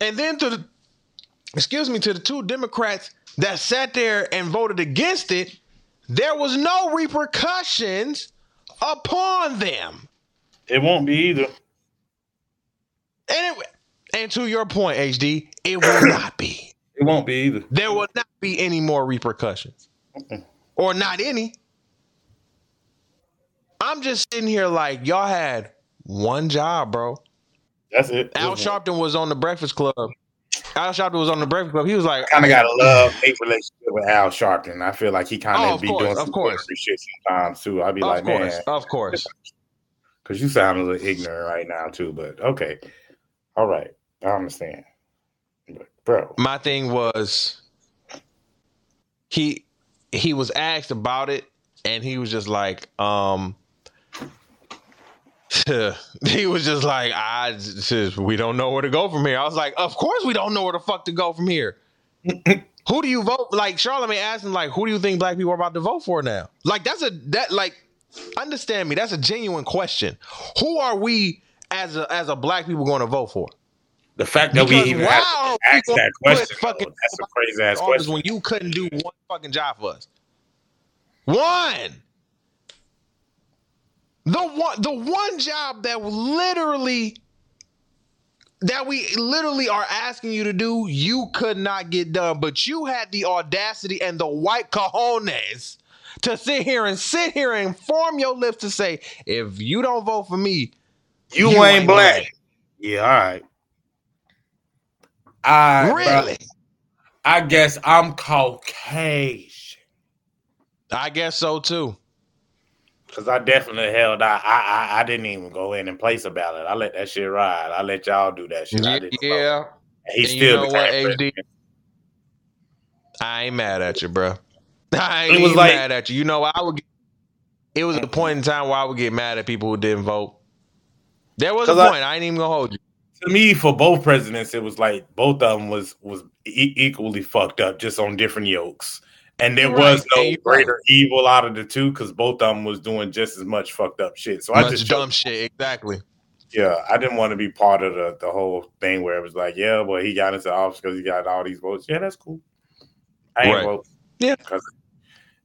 and 0.00 0.16
then 0.16 0.38
to 0.38 0.50
the, 0.50 0.64
excuse 1.54 1.90
me, 1.90 1.98
to 2.00 2.12
the 2.12 2.20
two 2.20 2.44
Democrats 2.44 3.10
that 3.38 3.58
sat 3.58 3.94
there 3.94 4.32
and 4.32 4.48
voted 4.48 4.78
against 4.78 5.32
it, 5.32 5.58
there 6.08 6.36
was 6.36 6.56
no 6.56 6.94
repercussions 6.94 8.32
upon 8.80 9.58
them. 9.58 10.08
It 10.68 10.82
won't 10.82 11.06
be 11.06 11.16
either. 11.16 11.46
And 13.28 13.56
it, 13.58 13.66
and 14.14 14.30
to 14.32 14.46
your 14.46 14.66
point, 14.66 14.98
HD, 14.98 15.48
it 15.64 15.82
will 15.82 16.06
not 16.06 16.36
be. 16.36 16.73
It 16.96 17.04
won't 17.04 17.26
be 17.26 17.34
either. 17.46 17.64
There 17.70 17.92
will 17.92 18.06
not 18.14 18.26
be 18.40 18.58
any 18.58 18.80
more 18.80 19.04
repercussions. 19.04 19.88
Or 20.76 20.94
not 20.94 21.20
any. 21.20 21.54
I'm 23.80 24.00
just 24.02 24.32
sitting 24.32 24.48
here 24.48 24.66
like 24.66 25.06
y'all 25.06 25.26
had 25.26 25.72
one 26.04 26.48
job, 26.48 26.92
bro. 26.92 27.16
That's 27.92 28.10
it. 28.10 28.32
Al 28.36 28.54
mm-hmm. 28.56 28.68
Sharpton 28.68 28.98
was 28.98 29.14
on 29.14 29.28
the 29.28 29.34
Breakfast 29.34 29.74
Club. 29.76 29.94
Al 30.76 30.92
Sharpton 30.92 31.18
was 31.18 31.28
on 31.28 31.40
the 31.40 31.46
Breakfast 31.46 31.72
Club. 31.72 31.86
He 31.86 31.94
was 31.94 32.04
like, 32.04 32.28
kind 32.30 32.44
of 32.44 32.48
got 32.48 32.64
a 32.64 32.74
love 32.76 33.12
hate 33.14 33.36
relationship 33.40 33.88
with 33.88 34.08
Al 34.08 34.28
Sharpton. 34.28 34.82
I 34.82 34.92
feel 34.92 35.12
like 35.12 35.28
he 35.28 35.38
kind 35.38 35.56
Oh, 35.58 35.68
of 35.70 35.74
of 35.74 35.80
be 35.82 35.88
course, 35.88 36.00
doing 36.02 36.12
of 36.12 36.18
some 36.18 36.32
course. 36.32 36.66
shit 36.76 37.00
sometimes 37.26 37.60
too. 37.60 37.82
I'd 37.82 37.94
be 37.94 38.02
of 38.02 38.08
like, 38.08 38.24
course, 38.24 38.54
man, 38.54 38.62
of 38.66 38.88
course. 38.88 39.26
because 40.22 40.40
you 40.40 40.48
sound 40.48 40.80
a 40.80 40.82
little 40.84 41.06
ignorant 41.06 41.46
right 41.46 41.68
now 41.68 41.88
too. 41.88 42.12
But 42.12 42.40
okay, 42.40 42.78
all 43.56 43.66
right, 43.66 43.90
I 44.24 44.30
understand. 44.30 44.84
Bro, 46.04 46.34
My 46.38 46.58
thing 46.58 46.90
was 46.90 47.60
he 49.28 49.64
he 50.12 50.34
was 50.34 50.50
asked 50.50 50.90
about 50.90 51.30
it 51.30 51.44
and 51.84 52.04
he 52.04 52.18
was 52.18 52.30
just 52.30 52.48
like, 52.48 52.88
um 53.00 53.56
he 56.26 56.46
was 56.46 56.64
just 56.64 56.82
like, 56.82 57.12
I 57.14 57.52
just, 57.52 58.16
we 58.16 58.36
don't 58.36 58.56
know 58.56 58.70
where 58.72 58.82
to 58.82 58.90
go 58.90 59.08
from 59.08 59.24
here. 59.24 59.38
I 59.38 59.44
was 59.44 59.54
like, 59.54 59.72
of 59.76 59.94
course 59.94 60.24
we 60.24 60.32
don't 60.32 60.52
know 60.52 60.64
where 60.64 60.72
the 60.72 60.80
fuck 60.80 61.04
to 61.06 61.12
go 61.12 61.32
from 61.32 61.46
here. 61.46 61.76
who 62.88 63.02
do 63.02 63.08
you 63.08 63.22
vote? 63.22 63.48
Like 63.52 63.76
Charlamagne 63.76 64.20
asked 64.20 64.44
him, 64.44 64.52
like, 64.52 64.70
who 64.70 64.86
do 64.86 64.92
you 64.92 64.98
think 64.98 65.18
black 65.18 65.36
people 65.36 65.52
are 65.52 65.56
about 65.56 65.74
to 65.74 65.80
vote 65.80 66.00
for 66.00 66.22
now? 66.22 66.48
Like 66.64 66.84
that's 66.84 67.02
a 67.02 67.10
that 67.10 67.50
like 67.50 67.76
understand 68.36 68.88
me, 68.88 68.94
that's 68.94 69.12
a 69.12 69.18
genuine 69.18 69.64
question. 69.64 70.16
Who 70.60 70.78
are 70.78 70.96
we 70.96 71.42
as 71.70 71.96
a 71.96 72.10
as 72.12 72.28
a 72.28 72.36
black 72.36 72.66
people 72.66 72.84
going 72.84 73.00
to 73.00 73.06
vote 73.06 73.26
for? 73.28 73.48
The 74.16 74.26
fact 74.26 74.54
that 74.54 74.68
Because 74.68 74.84
we 74.84 74.90
even 74.90 75.04
why 75.04 75.12
have 75.12 75.58
to 75.58 75.58
ask 75.72 75.86
that 75.86 76.12
question, 76.22 76.56
fucking 76.60 76.88
though, 76.88 76.94
that's 77.02 77.18
a 77.18 77.26
crazy 77.26 77.62
ass 77.62 77.80
question. 77.80 78.12
when 78.12 78.22
you 78.24 78.40
couldn't 78.40 78.70
do 78.70 78.88
one 79.02 79.14
fucking 79.28 79.52
job 79.52 79.78
for 79.78 79.92
us. 79.92 80.08
One. 81.24 82.02
The 84.26 84.38
one 84.38 84.80
the 84.80 84.92
one 84.92 85.38
job 85.38 85.82
that 85.82 86.02
literally 86.02 87.16
that 88.62 88.86
we 88.86 89.06
literally 89.16 89.68
are 89.68 89.84
asking 89.90 90.32
you 90.32 90.44
to 90.44 90.52
do, 90.52 90.86
you 90.88 91.26
could 91.34 91.58
not 91.58 91.90
get 91.90 92.12
done, 92.12 92.40
but 92.40 92.66
you 92.66 92.86
had 92.86 93.12
the 93.12 93.26
audacity 93.26 94.00
and 94.00 94.18
the 94.18 94.26
white 94.26 94.70
cojones 94.70 95.76
to 96.22 96.36
sit 96.38 96.62
here 96.62 96.86
and 96.86 96.98
sit 96.98 97.32
here 97.32 97.52
and 97.52 97.76
form 97.76 98.18
your 98.18 98.34
lips 98.34 98.58
to 98.58 98.70
say, 98.70 99.00
if 99.26 99.60
you 99.60 99.82
don't 99.82 100.06
vote 100.06 100.24
for 100.24 100.38
me, 100.38 100.72
you, 101.32 101.50
you 101.50 101.64
ain't 101.64 101.80
ain't 101.80 101.86
black. 101.86 102.14
black. 102.14 102.34
Yeah, 102.78 103.00
all 103.00 103.08
right. 103.08 103.42
I 105.44 105.90
really? 105.92 106.38
I 107.24 107.40
guess 107.42 107.78
I'm 107.84 108.14
Caucasian 108.14 109.80
I 110.92 111.10
guess 111.10 111.36
so 111.36 111.58
too. 111.60 111.96
because 113.06 113.28
I 113.28 113.38
definitely 113.38 113.92
held. 113.92 114.22
I, 114.22 114.36
I 114.44 114.60
I 114.96 115.00
I 115.00 115.04
didn't 115.04 115.26
even 115.26 115.50
go 115.50 115.72
in 115.72 115.88
and 115.88 115.98
place 115.98 116.24
a 116.24 116.30
ballot. 116.30 116.66
I 116.68 116.74
let 116.74 116.92
that 116.94 117.08
shit 117.08 117.28
ride. 117.30 117.70
I 117.72 117.82
let 117.82 118.06
y'all 118.06 118.32
do 118.32 118.46
that 118.48 118.68
shit. 118.68 118.84
I 118.86 118.94
Yeah, 118.94 118.98
didn't 119.00 119.22
yeah. 119.22 119.64
He 120.14 120.22
And 120.24 120.32
you 120.32 120.38
still 120.38 120.56
know 120.58 120.66
became 120.66 120.80
what, 120.80 120.90
HD? 120.92 121.02
president. 121.16 121.46
I 123.20 123.44
ain't 123.44 123.56
mad 123.56 123.80
at 123.82 124.02
you, 124.02 124.08
bro. 124.08 124.34
I 124.92 125.24
ain't 125.26 125.34
It 125.36 125.40
was 125.40 125.50
even 125.52 125.56
like- 125.56 125.74
mad 125.74 125.92
at 125.92 126.10
you. 126.10 126.16
You 126.16 126.24
know, 126.24 126.42
I 126.44 126.62
would. 126.62 126.76
Get, 126.76 126.84
it 127.74 127.84
was 127.84 127.96
a 127.96 128.06
point 128.06 128.38
in 128.38 128.44
time 128.44 128.68
where 128.68 128.78
I 128.78 128.84
would 128.84 128.96
get 128.98 129.12
mad 129.12 129.38
at 129.38 129.46
people 129.46 129.68
who 129.70 129.76
didn't 129.76 130.04
vote. 130.04 130.36
There 131.38 131.54
was 131.54 131.68
a 131.68 131.72
'Cause 131.72 131.78
I- 131.80 131.90
point. 131.90 132.02
I, 132.04 132.14
ain't 132.14 132.24
even 132.24 132.36
gonna 132.36 132.52
hold 132.54 132.72
you. 132.72 132.78
To 133.26 133.32
me, 133.32 133.54
for 133.54 133.74
both 133.76 134.02
presidents, 134.02 134.54
it 134.54 134.62
was 134.62 134.78
like 134.78 135.06
both 135.16 135.42
of 135.42 135.58
them 135.58 135.68
was 135.68 135.96
was 136.02 136.22
e- 136.46 136.74
equally 136.76 137.22
fucked 137.22 137.60
up, 137.60 137.78
just 137.78 137.98
on 137.98 138.16
different 138.16 138.48
yokes. 138.48 139.00
And 139.40 139.58
there 139.58 139.68
You're 139.68 139.76
was 139.78 140.06
no 140.14 140.22
and 140.22 140.30
you're 140.32 140.40
greater 140.44 140.80
evil 140.88 141.26
out 141.26 141.44
of 141.44 141.54
the 141.56 141.64
two 141.64 141.90
because 141.90 142.12
both 142.12 142.40
of 142.40 142.54
them 142.54 142.64
was 142.64 142.78
doing 142.80 143.10
just 143.10 143.36
as 143.36 143.44
much 143.44 143.72
fucked 143.72 144.00
up 144.00 144.16
shit. 144.16 144.44
So 144.44 144.54
I 144.54 144.68
just 144.70 144.86
dumb 144.88 145.10
shit. 145.10 145.50
Exactly. 145.52 146.00
yeah, 146.52 146.76
I 146.88 146.98
didn't 146.98 147.16
want 147.16 147.32
to 147.32 147.36
be 147.36 147.50
part 147.50 147.82
of 147.82 147.94
the, 147.94 148.16
the 148.20 148.30
whole 148.30 148.70
thing 148.80 149.02
where 149.02 149.18
it 149.18 149.22
was 149.22 149.34
like, 149.34 149.56
yeah, 149.56 149.82
boy, 149.82 150.04
he 150.04 150.14
got 150.14 150.34
into 150.34 150.52
office 150.52 150.80
because 150.80 150.96
he 150.96 151.02
got 151.02 151.26
all 151.26 151.42
these 151.42 151.58
votes. 151.58 151.86
Yeah, 151.88 151.98
that's 151.98 152.14
cool. 152.16 152.40
I 153.36 153.42
ain't 153.44 153.54
Right. 153.56 153.64
vote. 153.64 153.86
Yeah. 154.20 154.36
because 154.36 154.62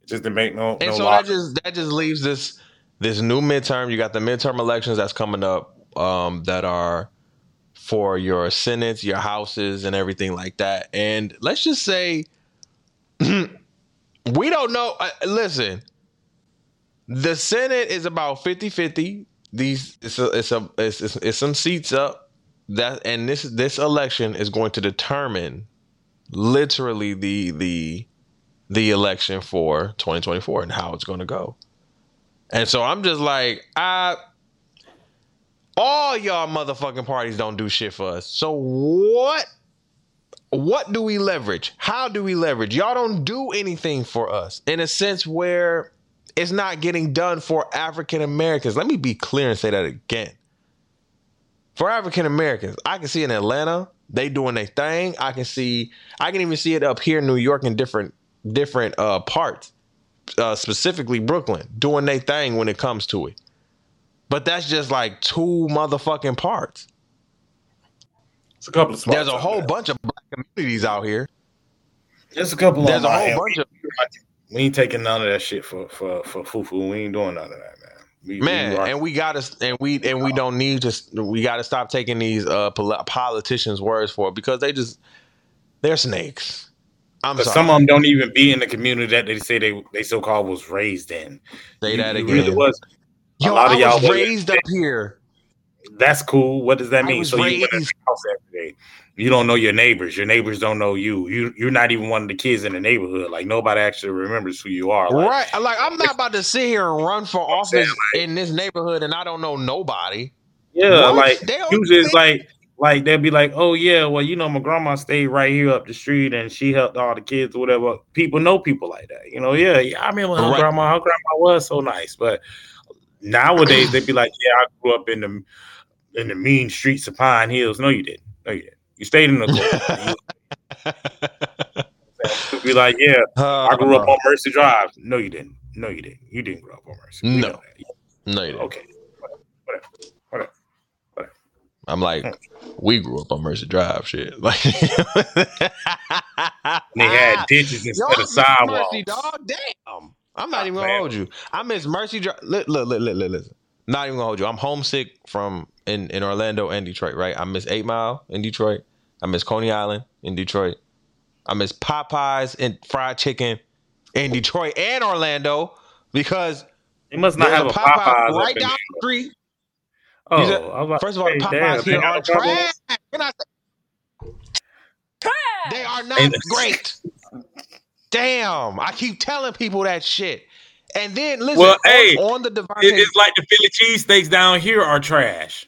it 0.04 0.08
just 0.08 0.22
didn't 0.22 0.36
make 0.36 0.54
no 0.56 0.78
And 0.80 0.92
no 0.92 0.96
so 0.98 1.06
logic. 1.06 1.26
that 1.28 1.34
just 1.34 1.64
that 1.64 1.74
just 1.74 1.92
leaves 1.92 2.22
this 2.22 2.60
this 3.00 3.22
new 3.22 3.42
midterm. 3.42 3.90
You 3.90 3.98
got 3.98 4.14
the 4.14 4.20
midterm 4.20 4.60
elections 4.60 4.98
that's 4.98 5.14
coming 5.14 5.44
up 5.44 5.76
um, 5.98 6.44
that 6.44 6.64
are 6.64 7.10
for 7.90 8.20
your 8.20 8.52
senates, 8.52 9.04
your 9.04 9.18
houses, 9.18 9.84
and 9.84 9.96
everything 9.96 10.36
like 10.36 10.58
that. 10.58 10.90
And 10.94 11.36
let's 11.42 11.64
just 11.64 11.82
say 11.82 12.26
we 13.20 13.50
don't 14.52 14.72
know. 14.72 14.96
Uh, 15.00 15.10
listen, 15.26 15.82
the 17.08 17.36
Senate 17.36 17.88
is 17.88 18.06
about 18.06 18.44
50-50. 18.44 19.26
These 19.52 19.98
it's 20.04 20.20
a, 20.20 20.26
it's 20.30 20.52
a 20.52 20.70
it's, 20.78 21.02
it's, 21.02 21.16
it's 21.16 21.38
some 21.40 21.56
seats 21.56 21.92
up 21.92 22.30
that 22.70 23.02
and 23.06 23.28
this 23.28 23.42
this 23.42 23.80
election 23.80 24.36
is 24.36 24.52
going 24.52 24.70
to 24.72 24.82
determine 24.82 25.66
literally 26.30 27.16
the 27.16 27.50
the 27.50 28.08
the 28.70 28.92
election 28.92 29.42
for 29.42 29.96
2024 29.98 30.62
and 30.62 30.72
how 30.72 30.94
it's 30.94 31.04
going 31.04 31.22
to 31.22 31.26
go. 31.26 31.56
And 32.52 32.70
so 32.70 32.84
I'm 32.84 33.02
just 33.02 33.20
like, 33.20 33.66
I 33.76 34.16
All 35.82 36.18
y'all 36.18 36.46
motherfucking 36.46 37.06
parties 37.06 37.38
don't 37.38 37.56
do 37.56 37.70
shit 37.70 37.94
for 37.94 38.10
us. 38.10 38.26
So 38.26 38.52
what? 38.52 39.46
What 40.50 40.92
do 40.92 41.02
we 41.02 41.20
leverage? 41.20 41.74
How 41.78 42.10
do 42.10 42.22
we 42.22 42.36
leverage? 42.36 42.76
Y'all 42.76 42.94
don't 42.94 43.24
do 43.24 43.52
anything 43.52 44.04
for 44.04 44.30
us 44.30 44.62
in 44.68 44.82
a 44.82 44.88
sense 44.88 45.26
where 45.26 45.94
it's 46.36 46.52
not 46.52 46.82
getting 46.82 47.14
done 47.14 47.40
for 47.40 47.74
African 47.74 48.22
Americans. 48.22 48.76
Let 48.76 48.88
me 48.88 48.98
be 48.98 49.16
clear 49.16 49.52
and 49.52 49.58
say 49.58 49.70
that 49.70 49.86
again. 49.86 50.32
For 51.76 51.90
African 51.90 52.26
Americans, 52.26 52.76
I 52.86 52.98
can 52.98 53.08
see 53.08 53.24
in 53.24 53.32
Atlanta, 53.32 53.88
they 54.10 54.28
doing 54.28 54.56
their 54.56 54.66
thing. 54.66 55.16
I 55.18 55.32
can 55.32 55.46
see, 55.46 55.94
I 56.20 56.34
can 56.34 56.42
even 56.42 56.58
see 56.58 56.76
it 56.76 56.84
up 56.84 57.00
here 57.00 57.20
in 57.20 57.26
New 57.26 57.38
York 57.38 57.64
in 57.64 57.78
different 57.78 58.14
different 58.46 58.96
uh 58.98 59.22
parts, 59.22 59.72
uh, 60.38 60.56
specifically 60.56 61.20
Brooklyn, 61.20 61.70
doing 61.80 62.04
their 62.04 62.20
thing 62.20 62.58
when 62.58 62.68
it 62.68 62.78
comes 62.78 63.08
to 63.08 63.28
it. 63.28 63.40
But 64.30 64.46
that's 64.46 64.70
just 64.70 64.92
like 64.92 65.20
two 65.22 65.68
motherfucking 65.72 66.38
parts. 66.38 66.88
It's 68.58 68.68
a 68.68 68.72
couple 68.72 68.94
of. 68.94 69.04
There's 69.06 69.28
a 69.28 69.38
whole 69.38 69.58
there. 69.58 69.68
bunch 69.68 69.90
of 69.90 69.98
black 70.02 70.24
communities 70.56 70.86
out 70.86 71.06
here. 71.06 71.28
There's 72.34 72.54
a 72.54 72.58
couple. 72.58 72.84
There's 72.86 73.04
a 73.04 73.10
whole 73.10 73.38
bunch 73.40 73.58
of 73.58 73.66
We 74.52 74.64
ain't 74.64 74.76
taking 74.76 75.04
none 75.04 75.22
of 75.22 75.28
that 75.28 75.42
shit 75.42 75.64
for 75.66 75.88
for 75.90 76.24
for 76.24 76.44
fufu. 76.44 76.90
We 76.90 76.98
ain't 77.06 77.14
doing 77.14 77.36
none 77.36 77.46
of 77.46 77.50
that, 77.52 77.58
man. 77.80 78.06
We, 78.28 78.42
man, 78.42 78.72
we 78.72 78.78
are- 78.78 78.88
and 78.88 79.02
we 79.02 79.14
gotta 79.14 79.42
and 79.62 79.78
we 79.80 80.00
and 80.04 80.22
we 80.22 80.34
don't 80.34 80.58
need 80.58 80.82
to. 80.84 81.24
We 81.24 81.42
gotta 81.42 81.64
stop 81.64 81.90
taking 81.90 82.20
these 82.20 82.46
uh 82.46 82.70
pol- 82.72 83.02
politicians' 83.06 83.82
words 83.82 84.12
for 84.12 84.28
it 84.30 84.36
because 84.36 84.60
they 84.60 84.74
just 84.74 85.00
they're 85.82 85.98
snakes. 85.98 86.70
I'm 87.24 87.36
sorry. 87.38 87.46
some 87.54 87.70
of 87.70 87.78
them 87.78 87.86
don't 87.86 88.06
even 88.06 88.32
be 88.34 88.52
in 88.52 88.60
the 88.60 88.68
community 88.68 89.08
that 89.08 89.26
they 89.26 89.40
say 89.40 89.58
they 89.58 89.84
they 89.94 90.04
so 90.04 90.22
called 90.22 90.48
was 90.48 90.70
raised 90.70 91.12
in. 91.12 91.40
Say 91.82 91.92
You- 91.92 91.98
that 91.98 92.16
again. 92.18 92.36
really 92.36 92.54
was. 92.54 92.80
Yo, 93.40 93.52
a 93.52 93.54
lot 93.54 93.70
I 93.70 93.74
of 93.76 93.80
y'all 93.80 94.02
was 94.02 94.10
raised 94.10 94.50
up 94.50 94.58
here. 94.70 95.20
That's 95.98 96.22
cool. 96.22 96.62
What 96.62 96.78
does 96.78 96.90
that 96.90 97.06
mean? 97.06 97.24
So 97.26 97.38
you 97.38 97.62
went 97.62 97.74
in 97.74 97.80
the 97.80 97.92
house 98.08 98.22
every 98.36 98.70
day. 98.72 98.76
You 99.16 99.30
don't 99.30 99.48
know 99.48 99.56
your 99.56 99.74
neighbors. 99.74 100.16
Your 100.16 100.26
neighbors 100.26 100.60
don't 100.60 100.78
know 100.80 100.96
you. 100.96 101.28
You 101.30 101.54
you're 101.58 101.72
not 101.72 101.92
even 101.92 102.10
one 102.10 102.22
of 102.24 102.28
the 102.28 102.36
kids 102.36 102.64
in 102.64 102.74
the 102.74 102.80
neighborhood. 102.80 103.32
Like 103.32 103.48
nobody 103.48 103.82
actually 103.82 104.12
remembers 104.12 104.62
who 104.62 104.70
you 104.70 104.92
are. 104.92 105.10
Like, 105.10 105.30
right. 105.54 105.62
Like 105.62 105.78
I'm 105.80 105.98
not 105.98 106.14
about 106.16 106.34
to 106.34 106.44
sit 106.44 106.68
here 106.68 106.88
and 106.90 107.06
run 107.06 107.26
for 107.26 107.66
saying, 107.66 107.84
office 107.88 107.96
in 108.16 108.36
this 108.36 108.52
neighborhood 108.52 109.04
and 109.04 109.14
I 109.14 109.24
don't 109.24 109.42
know 109.42 109.56
nobody. 109.56 110.32
Yeah, 110.74 111.08
What? 111.12 111.16
like 111.16 111.40
They 111.40 111.58
don't 111.58 111.72
usually 111.72 112.00
it's 112.00 112.12
think- 112.12 112.14
like 112.14 112.50
like 112.78 113.04
they'll 113.04 113.18
be 113.18 113.32
like, 113.32 113.52
oh 113.56 113.74
yeah, 113.74 114.06
well 114.06 114.24
you 114.24 114.38
know 114.38 114.48
my 114.48 114.60
grandma 114.62 114.96
stayed 114.96 115.28
right 115.28 115.52
here 115.52 115.70
up 115.72 115.86
the 115.86 115.94
street 115.94 116.34
and 116.34 116.50
she 116.50 116.72
helped 116.72 116.96
all 116.96 117.14
the 117.14 117.20
kids 117.22 117.56
or 117.56 117.60
whatever. 117.60 117.98
People 118.14 118.40
know 118.40 118.58
people 118.60 118.90
like 118.90 119.10
that, 119.10 119.30
you 119.30 119.42
know. 119.42 119.52
Yeah, 119.54 119.80
yeah. 119.80 120.02
I 120.02 120.12
her 120.38 120.52
Right. 120.52 120.60
grandma. 120.62 120.94
Her 120.94 121.00
grandma 121.02 121.36
was 121.40 121.68
so 121.68 121.82
nice, 121.82 122.16
but 122.16 122.40
nowadays 123.22 123.92
they'd 123.92 124.06
be 124.06 124.14
like, 124.14 124.32
yeah, 124.44 124.52
I 124.62 124.66
grew 124.82 124.96
up 124.96 125.10
in 125.10 125.22
the 125.22 125.44
in 126.20 126.28
the 126.30 126.36
mean 126.36 126.70
streets 126.70 127.08
of 127.08 127.16
Pine 127.16 127.50
Hills. 127.50 127.80
No, 127.80 127.90
you 127.90 128.04
didn't. 128.04 128.24
No, 128.46 128.52
you 128.52 128.62
didn't. 128.64 128.78
You 128.98 129.06
stayed 129.06 129.30
in 129.30 129.40
the. 129.40 130.16
You'd 132.52 132.64
be 132.64 132.74
like, 132.74 132.98
yeah, 133.00 133.22
uh, 133.38 133.68
I 133.68 133.78
grew 133.78 133.96
up 133.96 134.08
on 134.08 134.18
Mercy 134.26 134.52
Drive. 134.52 134.90
No, 134.98 135.18
you 135.18 135.30
didn't. 135.30 135.56
No, 135.76 135.88
you 135.88 136.02
didn't. 136.02 136.20
You 136.30 136.42
didn't 136.42 136.62
grow 136.62 136.76
up 136.76 136.88
on 136.88 136.98
Mercy. 136.98 137.30
We 137.30 137.38
No. 137.40 137.62
No, 138.26 138.44
you 138.44 138.52
didn't. 138.52 138.62
Okay. 138.62 138.86
Whatever. 139.66 139.86
Whatever. 140.30 140.52
Whatever. 141.14 141.34
I'm 141.88 142.02
like, 142.02 142.24
hmm. 142.24 142.72
we 142.78 143.00
grew 143.00 143.22
up 143.22 143.32
on 143.32 143.42
Mercy 143.42 143.66
Drive, 143.66 144.08
shit. 144.08 144.34
Like, 144.42 144.62
They 146.96 147.06
had 147.06 147.38
ah, 147.38 147.46
ditches 147.48 147.86
Yo, 147.86 147.90
instead 147.90 148.18
I 148.18 148.22
of 148.22 148.28
sidewalks. 148.28 148.94
Mercy, 148.94 149.04
dog. 149.04 149.48
Damn. 149.48 150.16
I'm 150.36 150.50
not 150.50 150.66
even 150.68 150.76
gonna 150.76 150.88
man. 150.88 151.00
hold 151.00 151.14
you. 151.14 151.28
I 151.52 151.64
miss 151.64 151.86
Mercy 151.86 152.20
Drive. 152.20 152.40
Look, 152.44 152.68
look, 152.68 152.88
look, 152.88 153.00
look, 153.02 153.16
look, 153.16 153.32
listen. 153.32 153.56
Not 153.88 154.08
even 154.08 154.18
gonna 154.18 154.26
hold 154.28 154.40
you. 154.40 154.46
I'm 154.46 154.58
homesick 154.58 155.18
from 155.28 155.68
in, 155.86 156.10
in 156.12 156.24
Orlando 156.24 156.70
and 156.70 156.86
Detroit, 156.86 157.16
right? 157.16 157.38
I 157.38 157.44
miss 157.46 157.68
Eight 157.68 157.86
Mile 157.86 158.24
in 158.30 158.42
Detroit. 158.42 158.82
I 159.22 159.28
miss 159.28 159.44
Coney 159.44 159.72
Island 159.72 160.04
in 160.24 160.36
Detroit. 160.36 160.78
I 161.46 161.56
miss 161.56 161.72
Popeyes 161.74 162.56
and 162.60 162.78
fried 162.88 163.18
chicken 163.18 163.60
in 164.14 164.32
Detroit 164.32 164.78
and 164.78 165.04
Orlando 165.04 165.74
because 166.14 166.64
They 167.12 167.18
must 167.18 167.38
not 167.38 167.50
there's 167.50 167.58
have 167.58 167.66
a 167.66 167.70
a 167.70 167.74
Popeyes, 167.74 168.30
Popeyes 168.30 168.34
right 168.38 168.56
down 168.56 168.70
the 168.72 168.98
street. 169.02 169.32
Oh, 170.32 170.40
You 170.42 170.46
said- 170.48 170.62
about 170.64 171.02
First 171.02 171.18
of 171.18 171.24
all, 171.24 171.30
the 171.34 171.40
say, 171.40 171.50
damn, 171.52 171.80
Popeyes 171.80 171.84
they 171.86 171.92
here 171.92 172.02
are 172.02 172.18
a 172.18 172.22
trash. 172.22 172.72
Can 173.12 173.22
I 173.22 173.32
say- 173.32 174.32
They 175.72 175.84
are 175.84 176.04
not 176.04 176.32
great. 176.50 176.96
Damn, 178.12 178.80
I 178.80 178.92
keep 178.92 179.20
telling 179.20 179.54
people 179.54 179.84
that 179.84 180.04
shit. 180.04 180.44
And 180.96 181.14
then 181.16 181.40
listen, 181.40 181.60
Well, 181.60 181.74
on, 181.74 181.80
hey, 181.86 182.16
on 182.16 182.42
the 182.42 182.50
Devontae, 182.50 182.84
It- 182.84 182.96
it's 183.00 183.16
like 183.16 183.34
the 183.36 183.46
Philly 183.50 183.70
cheesesteaks 183.70 184.30
down 184.30 184.60
here 184.60 184.82
are 184.82 185.00
trash. 185.00 185.68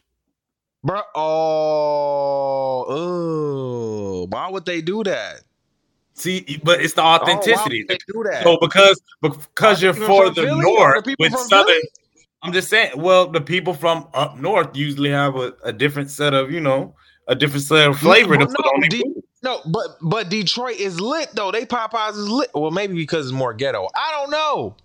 bro. 0.84 1.02
Oh, 1.14 2.86
oh, 2.90 4.28
why 4.30 4.50
would 4.50 4.66
they 4.66 4.82
do 4.82 5.04
that? 5.04 5.42
See, 6.16 6.60
but 6.64 6.82
it's 6.82 6.94
the 6.96 7.02
Oh, 7.04 7.06
authenticity. 7.06 7.86
they 7.88 7.98
do 8.08 8.24
that? 8.24 8.44
So 8.44 8.58
because 8.58 9.02
because 9.22 9.82
you're 9.82 9.94
for 9.94 10.26
from 10.26 10.34
the 10.36 10.44
Philly 10.44 10.62
north 10.62 11.04
the 11.06 11.16
with 11.20 11.32
southern. 11.34 11.68
Philly? 11.68 11.82
I'm 12.44 12.52
just 12.54 12.70
saying. 12.70 12.94
Well, 12.96 13.28
the 13.28 13.42
people 13.42 13.74
from 13.76 14.08
up 14.14 14.38
north 14.40 14.76
usually 14.76 15.12
have 15.12 15.36
a, 15.36 15.54
a 15.64 15.72
different 15.72 16.10
set 16.10 16.34
of 16.34 16.52
you 16.52 16.60
know 16.60 16.96
a 17.28 17.36
different 17.36 17.64
set 17.64 17.88
of 17.88 18.00
flavor 18.00 18.36
to 18.38 18.46
put 18.48 18.60
no, 18.60 18.70
on 18.70 18.82
their 18.82 18.90
D- 18.90 19.02
food. 19.04 19.21
No, 19.44 19.62
but 19.66 19.98
but 20.02 20.30
Detroit 20.30 20.78
is 20.78 21.00
lit 21.00 21.30
though. 21.34 21.52
They 21.52 21.66
Popeyes 21.66 22.12
is 22.12 22.30
lit. 22.30 22.52
Well, 22.54 22.72
maybe 22.72 22.94
because 22.94 23.28
it's 23.28 23.34
more 23.34 23.54
ghetto. 23.54 23.88
I 23.96 24.12
don't 24.12 24.32
know. 24.32 24.76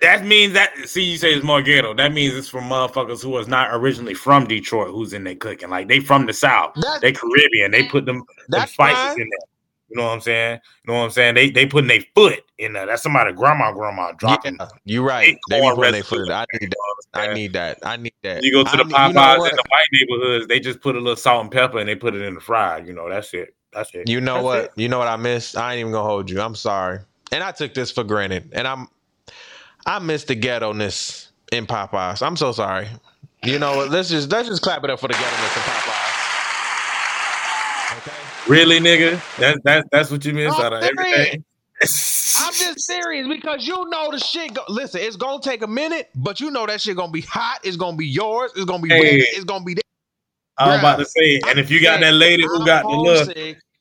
That 0.00 0.24
means 0.24 0.54
that 0.54 0.76
see 0.88 1.04
you 1.04 1.16
say 1.16 1.32
it's 1.32 1.44
more 1.44 1.62
ghetto. 1.62 1.94
That 1.94 2.12
means 2.12 2.34
it's 2.34 2.48
from 2.48 2.64
motherfuckers 2.64 3.22
who 3.22 3.30
was 3.30 3.46
not 3.46 3.68
originally 3.72 4.14
from 4.14 4.46
Detroit 4.46 4.90
who's 4.90 5.12
in 5.12 5.24
there 5.24 5.36
cooking. 5.36 5.70
Like 5.70 5.88
they 5.88 6.00
from 6.00 6.26
the 6.26 6.32
south. 6.32 6.72
That- 6.76 7.00
they 7.02 7.12
Caribbean. 7.12 7.70
They 7.70 7.86
put 7.86 8.06
them, 8.06 8.24
them 8.48 8.66
spices 8.66 8.96
fine. 8.96 9.20
in 9.20 9.28
there. 9.28 9.48
You 9.90 9.98
know 9.98 10.04
what 10.04 10.14
I'm 10.14 10.20
saying? 10.22 10.60
You 10.84 10.92
know 10.92 10.98
what 10.98 11.04
I'm 11.04 11.10
saying? 11.10 11.34
They 11.34 11.50
they 11.50 11.66
putting 11.66 11.88
their 11.88 12.02
foot 12.14 12.42
in 12.56 12.72
there. 12.72 12.86
That's 12.86 13.02
somebody 13.02 13.32
grandma 13.34 13.72
grandma 13.72 14.12
dropping. 14.12 14.56
Yeah, 14.58 14.68
you're 14.86 15.04
right. 15.04 15.36
They 15.50 15.60
be 15.60 15.70
putting 15.74 15.92
their 15.92 16.02
foot. 16.02 16.28
in. 16.28 16.32
I 16.32 16.46
need 16.60 16.70
that. 16.70 16.72
You 16.72 16.72
know 16.72 16.94
what 17.12 17.24
I'm 17.24 17.30
I 17.30 17.34
need 17.34 17.52
that. 17.52 17.78
I 17.82 17.96
need 17.98 18.14
that. 18.22 18.42
You 18.42 18.52
go 18.52 18.64
to 18.64 18.70
I 18.70 18.76
the 18.78 18.84
Popeyes 18.84 19.08
you 19.08 19.12
know 19.12 19.44
in 19.44 19.56
the 19.56 19.64
white 19.68 19.86
neighborhoods, 19.92 20.46
they 20.48 20.60
just 20.60 20.80
put 20.80 20.96
a 20.96 20.98
little 20.98 21.14
salt 21.14 21.42
and 21.42 21.50
pepper 21.50 21.78
and 21.78 21.86
they 21.86 21.94
put 21.94 22.14
it 22.14 22.22
in 22.22 22.34
the 22.34 22.40
fry. 22.40 22.78
You 22.78 22.94
know, 22.94 23.08
that's 23.10 23.34
it. 23.34 23.54
That's 23.72 23.94
it. 23.94 24.08
You 24.08 24.20
know 24.20 24.34
That's 24.34 24.44
what? 24.44 24.64
it. 24.64 24.72
You 24.76 24.88
know 24.88 24.98
what 24.98 25.08
I 25.08 25.16
miss? 25.16 25.56
I 25.56 25.72
ain't 25.72 25.80
even 25.80 25.92
gonna 25.92 26.08
hold 26.08 26.30
you. 26.30 26.40
I'm 26.40 26.54
sorry. 26.54 27.00
And 27.30 27.42
I 27.42 27.52
took 27.52 27.74
this 27.74 27.90
for 27.90 28.04
granted. 28.04 28.50
And 28.52 28.66
I'm 28.68 28.88
I 29.86 29.98
missed 29.98 30.28
the 30.28 30.34
ghetto-ness 30.34 31.30
in 31.50 31.66
Popeyes. 31.66 32.22
I'm 32.24 32.36
so 32.36 32.52
sorry. 32.52 32.88
You 33.44 33.58
know 33.58 33.76
what? 33.76 33.90
Let's 33.90 34.08
just 34.10 34.30
let's 34.30 34.48
just 34.48 34.62
clap 34.62 34.84
it 34.84 34.90
up 34.90 35.00
for 35.00 35.08
the 35.08 35.14
ghetto-ness 35.14 35.56
in 35.56 35.62
Popeyes. 35.62 36.22
Okay. 37.98 38.12
Really, 38.48 38.80
nigga? 38.80 39.20
That's 39.38 39.58
that's 39.64 39.88
that's 39.90 40.10
what 40.10 40.24
you 40.24 40.32
miss 40.34 40.54
I'm 40.54 40.60
out 40.60 40.72
of 40.72 40.82
everything. 40.82 41.44
I'm 41.82 42.52
just 42.54 42.80
serious 42.80 43.26
because 43.28 43.66
you 43.66 43.88
know 43.90 44.10
the 44.10 44.18
shit. 44.18 44.54
Go- 44.54 44.64
Listen, 44.68 45.00
it's 45.02 45.16
gonna 45.16 45.42
take 45.42 45.62
a 45.62 45.66
minute, 45.66 46.10
but 46.14 46.40
you 46.40 46.50
know 46.50 46.66
that 46.66 46.80
shit 46.80 46.96
gonna 46.96 47.12
be 47.12 47.20
hot. 47.22 47.60
It's 47.64 47.76
gonna 47.76 47.96
be 47.96 48.06
yours. 48.06 48.52
It's 48.56 48.64
gonna 48.64 48.82
be 48.82 48.88
Hey. 48.88 49.00
ready. 49.00 49.22
It's 49.32 49.44
gonna 49.44 49.64
be 49.64 49.74
there. 49.74 49.81
I 50.58 50.68
was 50.68 50.78
about 50.80 50.98
to 50.98 51.04
say, 51.06 51.40
and 51.48 51.58
if 51.58 51.70
you 51.70 51.80
got 51.80 52.00
that 52.00 52.14
lady 52.14 52.42
who 52.44 52.64
got 52.64 52.82
the 52.82 52.88
little 52.90 53.26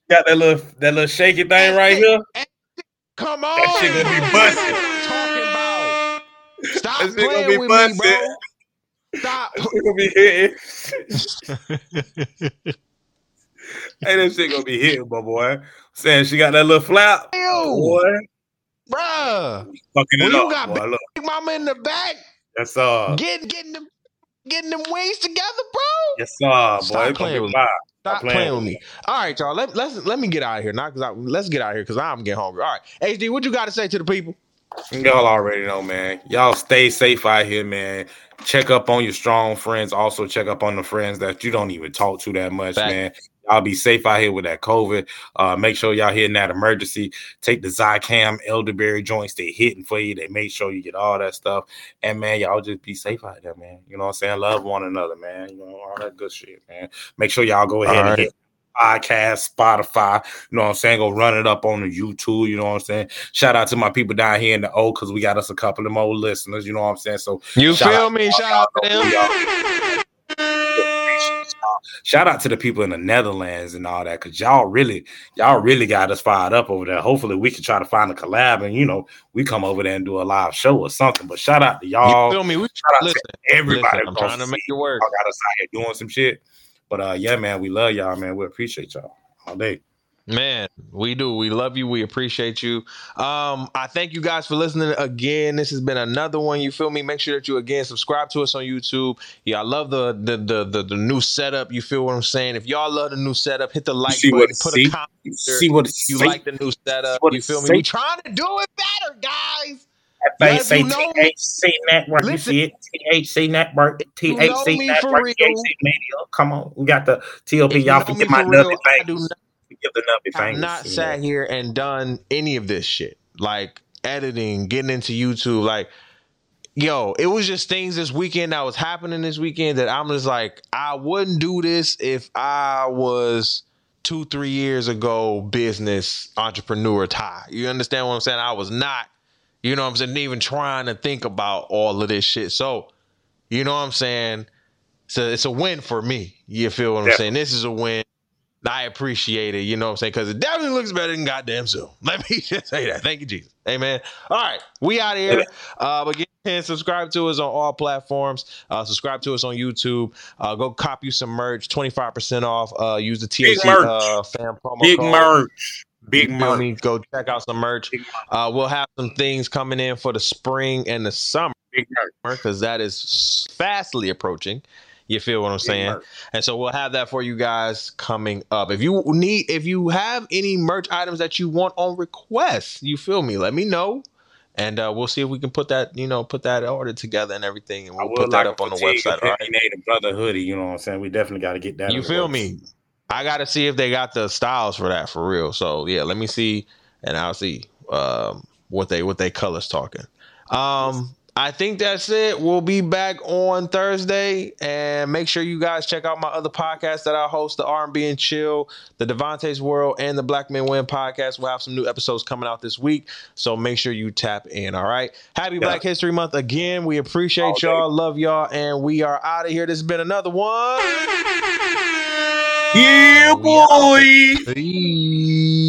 got 0.09 0.25
that 0.25 0.37
little 0.37 0.65
that 0.79 0.93
little 0.93 1.07
shaky 1.07 1.43
thing 1.43 1.75
right 1.75 1.97
here, 1.97 2.19
Come 3.17 3.43
on, 3.43 3.57
That 3.57 3.77
shit 3.81 3.91
gonna 3.93 4.15
be 4.15 4.21
busted. 4.31 4.75
Talking 5.07 5.49
about. 5.51 6.21
Stop 6.63 6.99
That 7.01 7.07
shit 7.09 7.17
gonna 7.17 7.27
playing 7.29 7.49
be 7.49 7.57
with 7.57 7.69
busted. 7.69 7.97
me, 7.97 8.09
bro. 8.09 9.19
Stop. 9.19 9.51
that 9.55 9.61
shit 9.61 9.83
gonna 9.83 9.95
be 9.95 10.09
hitting. 10.15 10.57
hey, 14.01 14.15
that 14.15 14.33
shit 14.33 14.51
gonna 14.51 14.63
be 14.63 14.79
hitting, 14.79 15.07
my 15.09 15.21
boy. 15.21 15.57
Saying 15.93 16.25
she 16.25 16.37
got 16.37 16.51
that 16.53 16.65
little 16.65 16.81
flap, 16.81 17.27
Ew, 17.33 17.63
boy. 17.77 18.11
bruh. 18.91 19.65
Fucking 19.93 20.19
When 20.19 20.27
it 20.29 20.31
you 20.33 20.45
up, 20.45 20.51
got 20.51 20.69
boy. 20.73 20.85
Look, 20.87 20.99
Big 21.15 21.25
mama 21.25 21.51
in 21.51 21.65
the 21.65 21.75
back, 21.75 22.15
yes 22.57 22.73
sir, 22.73 22.81
uh, 22.81 23.15
getting 23.15 23.47
getting 23.49 23.73
them 23.73 23.87
getting 24.47 24.69
them 24.69 24.83
wings 24.89 25.17
together, 25.19 25.63
bro. 25.73 25.81
yes 26.17 26.31
sir, 26.37 26.47
boy. 26.47 26.79
Stop 26.85 27.09
It's 27.09 27.17
playing 27.17 27.41
with 27.41 27.51
me. 27.53 27.65
Stop 27.99 28.21
playing 28.21 28.35
playing, 28.35 28.51
with 28.53 28.63
with 28.63 28.73
me. 28.73 28.79
All 29.07 29.21
right, 29.21 29.39
y'all. 29.39 29.53
Let, 29.55 29.75
let's 29.75 30.05
let 30.05 30.19
me 30.19 30.27
get 30.27 30.41
out 30.43 30.57
of 30.57 30.63
here. 30.63 30.73
Not 30.73 30.93
because 30.93 31.01
I 31.01 31.09
let's 31.11 31.49
get 31.49 31.61
out 31.61 31.71
of 31.71 31.75
here 31.75 31.83
because 31.83 31.97
I'm 31.97 32.23
getting 32.23 32.39
hungry. 32.39 32.63
All 32.63 32.71
right, 32.71 32.81
HD, 33.19 33.29
what 33.29 33.43
you 33.43 33.51
got 33.51 33.65
to 33.65 33.71
say 33.71 33.87
to 33.87 33.97
the 33.97 34.05
people? 34.05 34.35
Y'all 34.91 35.27
already 35.27 35.65
know, 35.65 35.81
man. 35.81 36.21
Y'all 36.29 36.53
stay 36.53 36.89
safe 36.89 37.25
out 37.25 37.45
here, 37.45 37.63
man. 37.63 38.05
Check 38.45 38.69
up 38.69 38.89
on 38.89 39.03
your 39.03 39.13
strong 39.13 39.55
friends. 39.55 39.91
Also, 39.93 40.25
check 40.25 40.47
up 40.47 40.63
on 40.63 40.77
the 40.77 40.83
friends 40.83 41.19
that 41.19 41.43
you 41.43 41.51
don't 41.51 41.71
even 41.71 41.91
talk 41.91 42.21
to 42.21 42.33
that 42.33 42.51
much, 42.51 42.75
Fact. 42.75 42.89
man. 42.89 43.11
Y'all 43.45 43.61
be 43.61 43.73
safe 43.73 44.05
out 44.05 44.19
here 44.19 44.31
with 44.31 44.45
that 44.45 44.61
COVID. 44.61 45.07
Uh, 45.35 45.55
make 45.55 45.75
sure 45.75 45.93
y'all 45.93 46.13
hitting 46.13 46.33
that 46.33 46.51
emergency. 46.51 47.11
Take 47.41 47.61
the 47.61 47.69
Zicam 47.69 48.37
elderberry 48.47 49.01
joints. 49.01 49.33
They 49.33 49.51
hitting 49.51 49.83
for 49.83 49.99
you. 49.99 50.15
They 50.15 50.27
make 50.27 50.51
sure 50.51 50.71
you 50.71 50.83
get 50.83 50.95
all 50.95 51.17
that 51.19 51.35
stuff. 51.35 51.65
And 52.03 52.19
man, 52.19 52.39
y'all 52.39 52.61
just 52.61 52.81
be 52.81 52.93
safe 52.93 53.23
out 53.23 53.41
there, 53.41 53.55
man. 53.55 53.79
You 53.89 53.97
know 53.97 54.03
what 54.03 54.09
I'm 54.09 54.13
saying? 54.13 54.39
Love 54.39 54.63
one 54.63 54.83
another, 54.83 55.15
man. 55.15 55.49
You 55.49 55.57
know 55.57 55.79
all 55.79 55.95
that 55.99 56.17
good 56.17 56.31
shit, 56.31 56.61
man. 56.69 56.89
Make 57.17 57.31
sure 57.31 57.43
y'all 57.43 57.65
go 57.65 57.83
ahead 57.83 57.95
All 57.95 58.01
and 58.01 58.09
right. 58.11 58.19
hit 58.19 58.33
podcast, 58.79 59.53
Spotify. 59.55 60.23
You 60.51 60.57
know 60.57 60.63
what 60.63 60.69
I'm 60.69 60.75
saying? 60.75 60.99
Go 60.99 61.09
run 61.09 61.37
it 61.37 61.47
up 61.47 61.65
on 61.65 61.81
the 61.81 61.87
YouTube. 61.87 62.47
You 62.47 62.57
know 62.57 62.65
what 62.65 62.73
I'm 62.73 62.79
saying? 62.79 63.09
Shout 63.31 63.55
out 63.55 63.67
to 63.69 63.75
my 63.75 63.89
people 63.89 64.15
down 64.15 64.39
here 64.39 64.55
in 64.55 64.61
the 64.61 64.71
O 64.71 64.91
because 64.91 65.11
we 65.11 65.21
got 65.21 65.37
us 65.37 65.49
a 65.49 65.55
couple 65.55 65.85
of 65.85 65.91
more 65.91 66.15
listeners. 66.15 66.65
You 66.65 66.73
know 66.73 66.81
what 66.81 66.89
I'm 66.89 66.97
saying? 66.97 67.19
So 67.19 67.41
You 67.55 67.75
feel 67.75 67.87
out 67.89 68.13
me? 68.13 68.31
Shout 68.31 68.51
out 68.51 68.67
to 68.83 68.89
them. 68.89 70.00
Shout 72.03 72.27
out 72.27 72.39
to 72.41 72.49
the 72.49 72.57
people 72.57 72.83
in 72.83 72.89
the 72.89 72.97
Netherlands 72.97 73.73
and 73.73 73.85
all 73.85 74.03
that 74.03 74.21
because 74.21 74.39
y'all 74.39 74.65
really, 74.65 75.05
y'all 75.35 75.61
really 75.61 75.85
got 75.85 76.11
us 76.11 76.21
fired 76.21 76.53
up 76.53 76.69
over 76.69 76.85
there. 76.85 77.01
Hopefully, 77.01 77.35
we 77.35 77.51
can 77.51 77.63
try 77.63 77.79
to 77.79 77.85
find 77.85 78.11
a 78.11 78.13
collab 78.13 78.63
and 78.63 78.73
you 78.75 78.85
know 78.85 79.07
we 79.33 79.43
come 79.43 79.63
over 79.63 79.83
there 79.83 79.95
and 79.95 80.05
do 80.05 80.21
a 80.21 80.23
live 80.23 80.53
show 80.55 80.77
or 80.77 80.89
something. 80.89 81.27
But 81.27 81.39
shout 81.39 81.63
out 81.63 81.81
to 81.81 81.87
y'all. 81.87 82.27
You 82.27 82.37
feel 82.37 82.43
me? 82.43 82.57
We 82.57 82.63
shout 82.63 82.95
out 82.95 83.03
listen, 83.03 83.21
to 83.27 83.55
everybody. 83.55 83.97
listen, 83.97 84.07
I'm 84.07 84.15
trying 84.15 84.39
to 84.39 84.47
make 84.47 84.63
it 84.67 84.73
work. 84.73 85.01
Y'all 85.01 85.11
got 85.23 85.29
us 85.29 85.39
out 85.49 85.55
here 85.59 85.83
doing 85.83 85.95
some 85.95 86.07
shit. 86.07 86.41
But 86.89 87.01
uh, 87.01 87.13
yeah, 87.13 87.35
man, 87.37 87.61
we 87.61 87.69
love 87.69 87.93
y'all, 87.93 88.15
man. 88.15 88.35
We 88.35 88.45
appreciate 88.45 88.93
y'all 88.93 89.15
all 89.47 89.55
day. 89.55 89.81
Man, 90.27 90.67
we 90.91 91.15
do. 91.15 91.35
We 91.35 91.49
love 91.49 91.77
you. 91.77 91.87
We 91.87 92.03
appreciate 92.03 92.61
you. 92.61 92.77
Um, 93.17 93.69
I 93.73 93.87
thank 93.87 94.13
you 94.13 94.21
guys 94.21 94.45
for 94.45 94.55
listening 94.55 94.93
again. 94.97 95.55
This 95.55 95.71
has 95.71 95.81
been 95.81 95.97
another 95.97 96.39
one. 96.39 96.61
You 96.61 96.71
feel 96.71 96.89
me? 96.89 97.01
Make 97.01 97.19
sure 97.19 97.35
that 97.35 97.47
you 97.47 97.57
again 97.57 97.85
subscribe 97.85 98.29
to 98.31 98.41
us 98.41 98.53
on 98.53 98.63
YouTube. 98.63 99.17
Yeah, 99.45 99.59
I 99.59 99.63
love 99.63 99.89
the 99.89 100.13
the 100.13 100.37
the 100.37 100.63
the, 100.65 100.83
the 100.83 100.95
new 100.95 101.21
setup. 101.21 101.71
You 101.71 101.81
feel 101.81 102.05
what 102.05 102.13
I'm 102.13 102.21
saying? 102.21 102.55
If 102.55 102.67
y'all 102.67 102.91
love 102.91 103.11
the 103.11 103.17
new 103.17 103.33
setup, 103.33 103.71
hit 103.71 103.85
the 103.85 103.95
like 103.95 104.19
button. 104.21 104.47
Put 104.47 104.73
see? 104.73 104.85
a 104.85 104.89
comment. 104.89 105.09
You 105.23 105.33
see 105.33 105.69
what 105.69 105.87
You 105.87 106.17
say? 106.17 106.25
like 106.25 106.43
the 106.43 106.53
new 106.53 106.71
setup? 106.85 107.19
You 107.31 107.41
feel 107.41 107.61
me? 107.61 107.67
say? 107.67 107.75
We 107.75 107.83
trying 107.83 108.21
to 108.23 108.31
do 108.31 108.45
it 108.59 108.69
better, 108.77 109.19
guys. 109.21 109.87
That 110.23 110.37
thing 110.37 110.55
Yes, 110.55 110.67
say 110.67 110.77
you 110.79 110.83
know 110.85 111.11
me. 111.15 111.33
THC 111.35 111.71
Network. 111.91 112.23
You 112.25 112.37
see 112.37 112.61
it? 112.61 112.73
THC 113.11 113.49
Network. 113.49 114.01
THC 114.15 114.37
Network. 114.37 115.23
THC 115.23 115.63
Media. 115.81 116.15
Come 116.31 116.53
on. 116.53 116.71
We 116.75 116.85
got 116.85 117.07
the 117.07 117.23
you 117.49 117.67
Y'all 117.67 118.05
forget 118.05 118.29
my 118.29 118.43
nubby 118.43 118.77
I 118.85 119.03
do 119.81 119.89
fingers. 119.93 120.05
not 120.07 120.21
Forgive 120.23 120.33
the 120.33 120.39
nubby 120.41 120.51
have 120.51 120.59
not 120.59 120.85
sat 120.87 121.19
know. 121.19 121.25
here 121.25 121.43
and 121.43 121.73
done 121.75 122.19
any 122.29 122.55
of 122.55 122.67
this 122.67 122.85
shit. 122.85 123.17
Like 123.39 123.81
editing, 124.03 124.67
getting 124.67 124.89
into 124.89 125.13
YouTube. 125.13 125.63
Like, 125.63 125.89
yo, 126.75 127.13
it 127.19 127.27
was 127.27 127.47
just 127.47 127.69
things 127.69 127.95
this 127.95 128.11
weekend 128.11 128.53
that 128.53 128.61
was 128.61 128.75
happening 128.75 129.21
this 129.21 129.39
weekend 129.39 129.77
that 129.79 129.89
I'm 129.89 130.07
just 130.09 130.25
like, 130.25 130.61
I 130.71 130.95
wouldn't 130.95 131.39
do 131.39 131.61
this 131.61 131.97
if 131.99 132.29
I 132.35 132.87
was 132.87 133.63
two, 134.03 134.25
three 134.25 134.49
years 134.49 134.87
ago 134.87 135.41
business 135.41 136.29
entrepreneur 136.37 137.07
Ty. 137.07 137.45
You 137.49 137.67
understand 137.67 138.07
what 138.07 138.15
I'm 138.15 138.21
saying? 138.21 138.39
I 138.39 138.53
was 138.53 138.71
not, 138.71 139.07
you 139.63 139.75
know 139.75 139.83
what 139.83 139.89
I'm 139.89 139.95
saying, 139.95 140.17
even 140.17 140.39
trying 140.39 140.87
to 140.87 140.95
think 140.95 141.25
about 141.25 141.67
all 141.69 142.01
of 142.01 142.09
this 142.09 142.25
shit. 142.25 142.51
So, 142.51 142.89
you 143.49 143.63
know 143.63 143.73
what 143.73 143.81
I'm 143.81 143.91
saying? 143.91 144.47
So 145.07 145.27
it's 145.27 145.45
a 145.45 145.51
win 145.51 145.81
for 145.81 146.01
me. 146.01 146.37
You 146.47 146.69
feel 146.69 146.93
what 146.93 147.03
I'm 147.03 147.09
Yeah. 147.09 147.15
saying? 147.15 147.33
This 147.33 147.53
is 147.53 147.63
a 147.63 147.71
win. 147.71 148.03
I 148.65 148.83
appreciate 148.83 149.55
it. 149.55 149.61
You 149.61 149.75
know 149.77 149.87
what 149.87 149.91
I'm 149.91 149.97
saying? 149.97 150.11
Because 150.13 150.29
it 150.29 150.39
definitely 150.39 150.75
looks 150.75 150.91
better 150.91 151.13
than 151.15 151.25
goddamn 151.25 151.65
Zoom. 151.67 151.89
Let 152.03 152.29
me 152.29 152.37
just 152.41 152.67
say 152.67 152.85
that. 152.87 153.01
Thank 153.01 153.21
you, 153.21 153.25
Jesus. 153.25 153.53
Amen. 153.67 153.99
All 154.29 154.37
right. 154.37 154.61
We 154.81 154.99
out 154.99 155.13
of 155.17 155.19
here. 155.19 155.45
Uh, 155.77 156.05
but 156.05 156.15
again, 156.15 156.61
subscribe 156.63 157.11
to 157.11 157.27
us 157.27 157.39
on 157.39 157.45
all 157.49 157.73
platforms. 157.73 158.45
Uh, 158.69 158.83
subscribe 158.85 159.21
to 159.23 159.33
us 159.33 159.43
on 159.43 159.55
YouTube. 159.55 160.13
Uh, 160.39 160.55
go 160.55 160.71
cop 160.71 161.03
you 161.03 161.11
some 161.11 161.29
merch. 161.29 161.69
25% 161.69 162.43
off. 162.43 162.71
Uh, 162.79 162.97
use 162.97 163.19
the 163.21 163.27
THC 163.27 163.65
uh, 163.65 164.23
Fam 164.23 164.55
promo 164.63 164.81
Big 164.81 164.99
code. 164.99 165.11
merch. 165.11 165.85
Big 166.09 166.29
You 166.29 166.37
feel 166.39 166.49
merch. 166.51 166.59
me? 166.59 166.71
Go 166.73 166.99
check 167.13 167.29
out 167.29 167.43
some 167.43 167.57
merch. 167.57 167.89
Uh, 168.29 168.51
we'll 168.53 168.67
have 168.67 168.87
some 168.97 169.11
things 169.11 169.47
coming 169.49 169.79
in 169.79 169.95
for 169.95 170.11
the 170.13 170.19
spring 170.19 170.87
and 170.87 171.05
the 171.05 171.11
summer 171.11 171.53
Big 171.71 171.87
merch. 172.23 172.37
because 172.39 172.59
that 172.59 172.81
is 172.81 173.47
fastly 173.51 174.09
approaching. 174.09 174.61
You 175.07 175.19
feel 175.19 175.41
what 175.41 175.51
I'm 175.51 175.59
saying? 175.59 175.99
And 176.33 176.43
so 176.43 176.57
we'll 176.57 176.71
have 176.71 176.93
that 176.93 177.09
for 177.09 177.21
you 177.21 177.35
guys 177.35 177.89
coming 177.89 178.43
up. 178.51 178.71
If 178.71 178.81
you 178.81 179.03
need, 179.07 179.49
if 179.49 179.65
you 179.65 179.89
have 179.89 180.25
any 180.31 180.57
merch 180.57 180.87
items 180.89 181.19
that 181.19 181.39
you 181.39 181.49
want 181.49 181.73
on 181.77 181.97
request, 181.97 182.81
you 182.81 182.97
feel 182.97 183.21
me? 183.21 183.37
Let 183.37 183.53
me 183.53 183.65
know, 183.65 184.03
and 184.55 184.79
uh, 184.79 184.91
we'll 184.95 185.07
see 185.07 185.21
if 185.21 185.29
we 185.29 185.39
can 185.39 185.49
put 185.49 185.67
that, 185.69 185.97
you 185.97 186.07
know, 186.07 186.23
put 186.23 186.43
that 186.43 186.63
order 186.63 186.93
together 186.93 187.35
and 187.35 187.43
everything, 187.43 187.87
and 187.87 187.97
we'll 187.97 188.09
put 188.09 188.31
that 188.31 188.47
up 188.47 188.61
on 188.61 188.69
the 188.69 188.75
website. 188.77 189.21
All 189.21 189.29
right. 189.29 189.33
opinionated 189.41 189.85
brother 189.85 190.15
hoodie. 190.15 190.41
You 190.41 190.55
know 190.55 190.65
what 190.65 190.71
I'm 190.71 190.77
saying? 190.77 190.99
We 191.01 191.09
definitely 191.09 191.41
got 191.41 191.53
to 191.53 191.59
get 191.59 191.77
that. 191.79 191.91
You 191.91 192.03
feel 192.03 192.27
me? 192.27 192.59
I 193.09 193.23
got 193.23 193.37
to 193.37 193.45
see 193.45 193.67
if 193.67 193.75
they 193.75 193.91
got 193.91 194.13
the 194.13 194.29
styles 194.29 194.77
for 194.77 194.87
that 194.87 195.09
for 195.09 195.27
real. 195.27 195.51
So 195.51 195.85
yeah, 195.85 196.03
let 196.03 196.17
me 196.17 196.27
see, 196.27 196.65
and 197.03 197.17
I'll 197.17 197.33
see 197.33 197.65
um, 197.89 198.47
what 198.69 198.89
they 198.89 199.03
what 199.03 199.17
they 199.17 199.29
colors 199.29 199.67
talking. 199.67 200.05
Um, 200.49 201.15
I 201.33 201.51
think 201.51 201.79
that's 201.79 202.09
it. 202.09 202.41
We'll 202.41 202.59
be 202.59 202.81
back 202.81 203.15
on 203.23 203.69
Thursday, 203.69 204.51
and 204.59 205.09
make 205.11 205.29
sure 205.29 205.41
you 205.41 205.61
guys 205.61 205.85
check 205.85 206.03
out 206.03 206.19
my 206.19 206.27
other 206.27 206.49
podcasts 206.49 207.05
that 207.05 207.15
I 207.15 207.27
host: 207.27 207.55
the 207.55 207.65
R&B 207.65 208.05
and 208.05 208.19
Chill, 208.19 208.67
the 208.97 209.05
Devontae's 209.05 209.61
World, 209.61 209.95
and 209.97 210.17
the 210.17 210.23
Black 210.23 210.49
Men 210.49 210.65
Win 210.65 210.85
podcast. 210.85 211.39
We'll 211.39 211.49
have 211.49 211.61
some 211.61 211.73
new 211.73 211.87
episodes 211.87 212.23
coming 212.23 212.49
out 212.49 212.61
this 212.61 212.77
week, 212.77 213.07
so 213.35 213.55
make 213.55 213.77
sure 213.77 213.93
you 213.93 214.11
tap 214.11 214.45
in. 214.47 214.75
All 214.75 214.83
right. 214.83 215.11
Happy 215.33 215.57
Black 215.57 215.81
History 215.81 216.11
Month 216.11 216.33
again. 216.33 216.83
We 216.83 216.97
appreciate 216.97 217.45
All 217.45 217.55
y'all, 217.61 217.89
love 217.89 218.17
y'all, 218.17 218.49
and 218.51 218.83
we 218.83 219.01
are 219.01 219.23
out 219.23 219.45
of 219.45 219.53
here. 219.53 219.65
This 219.65 219.77
has 219.79 219.87
been 219.87 220.01
another 220.01 220.29
one. 220.29 220.79
Yeah, 222.75 223.35
boy. 223.35 224.35
Peace. 224.53 225.61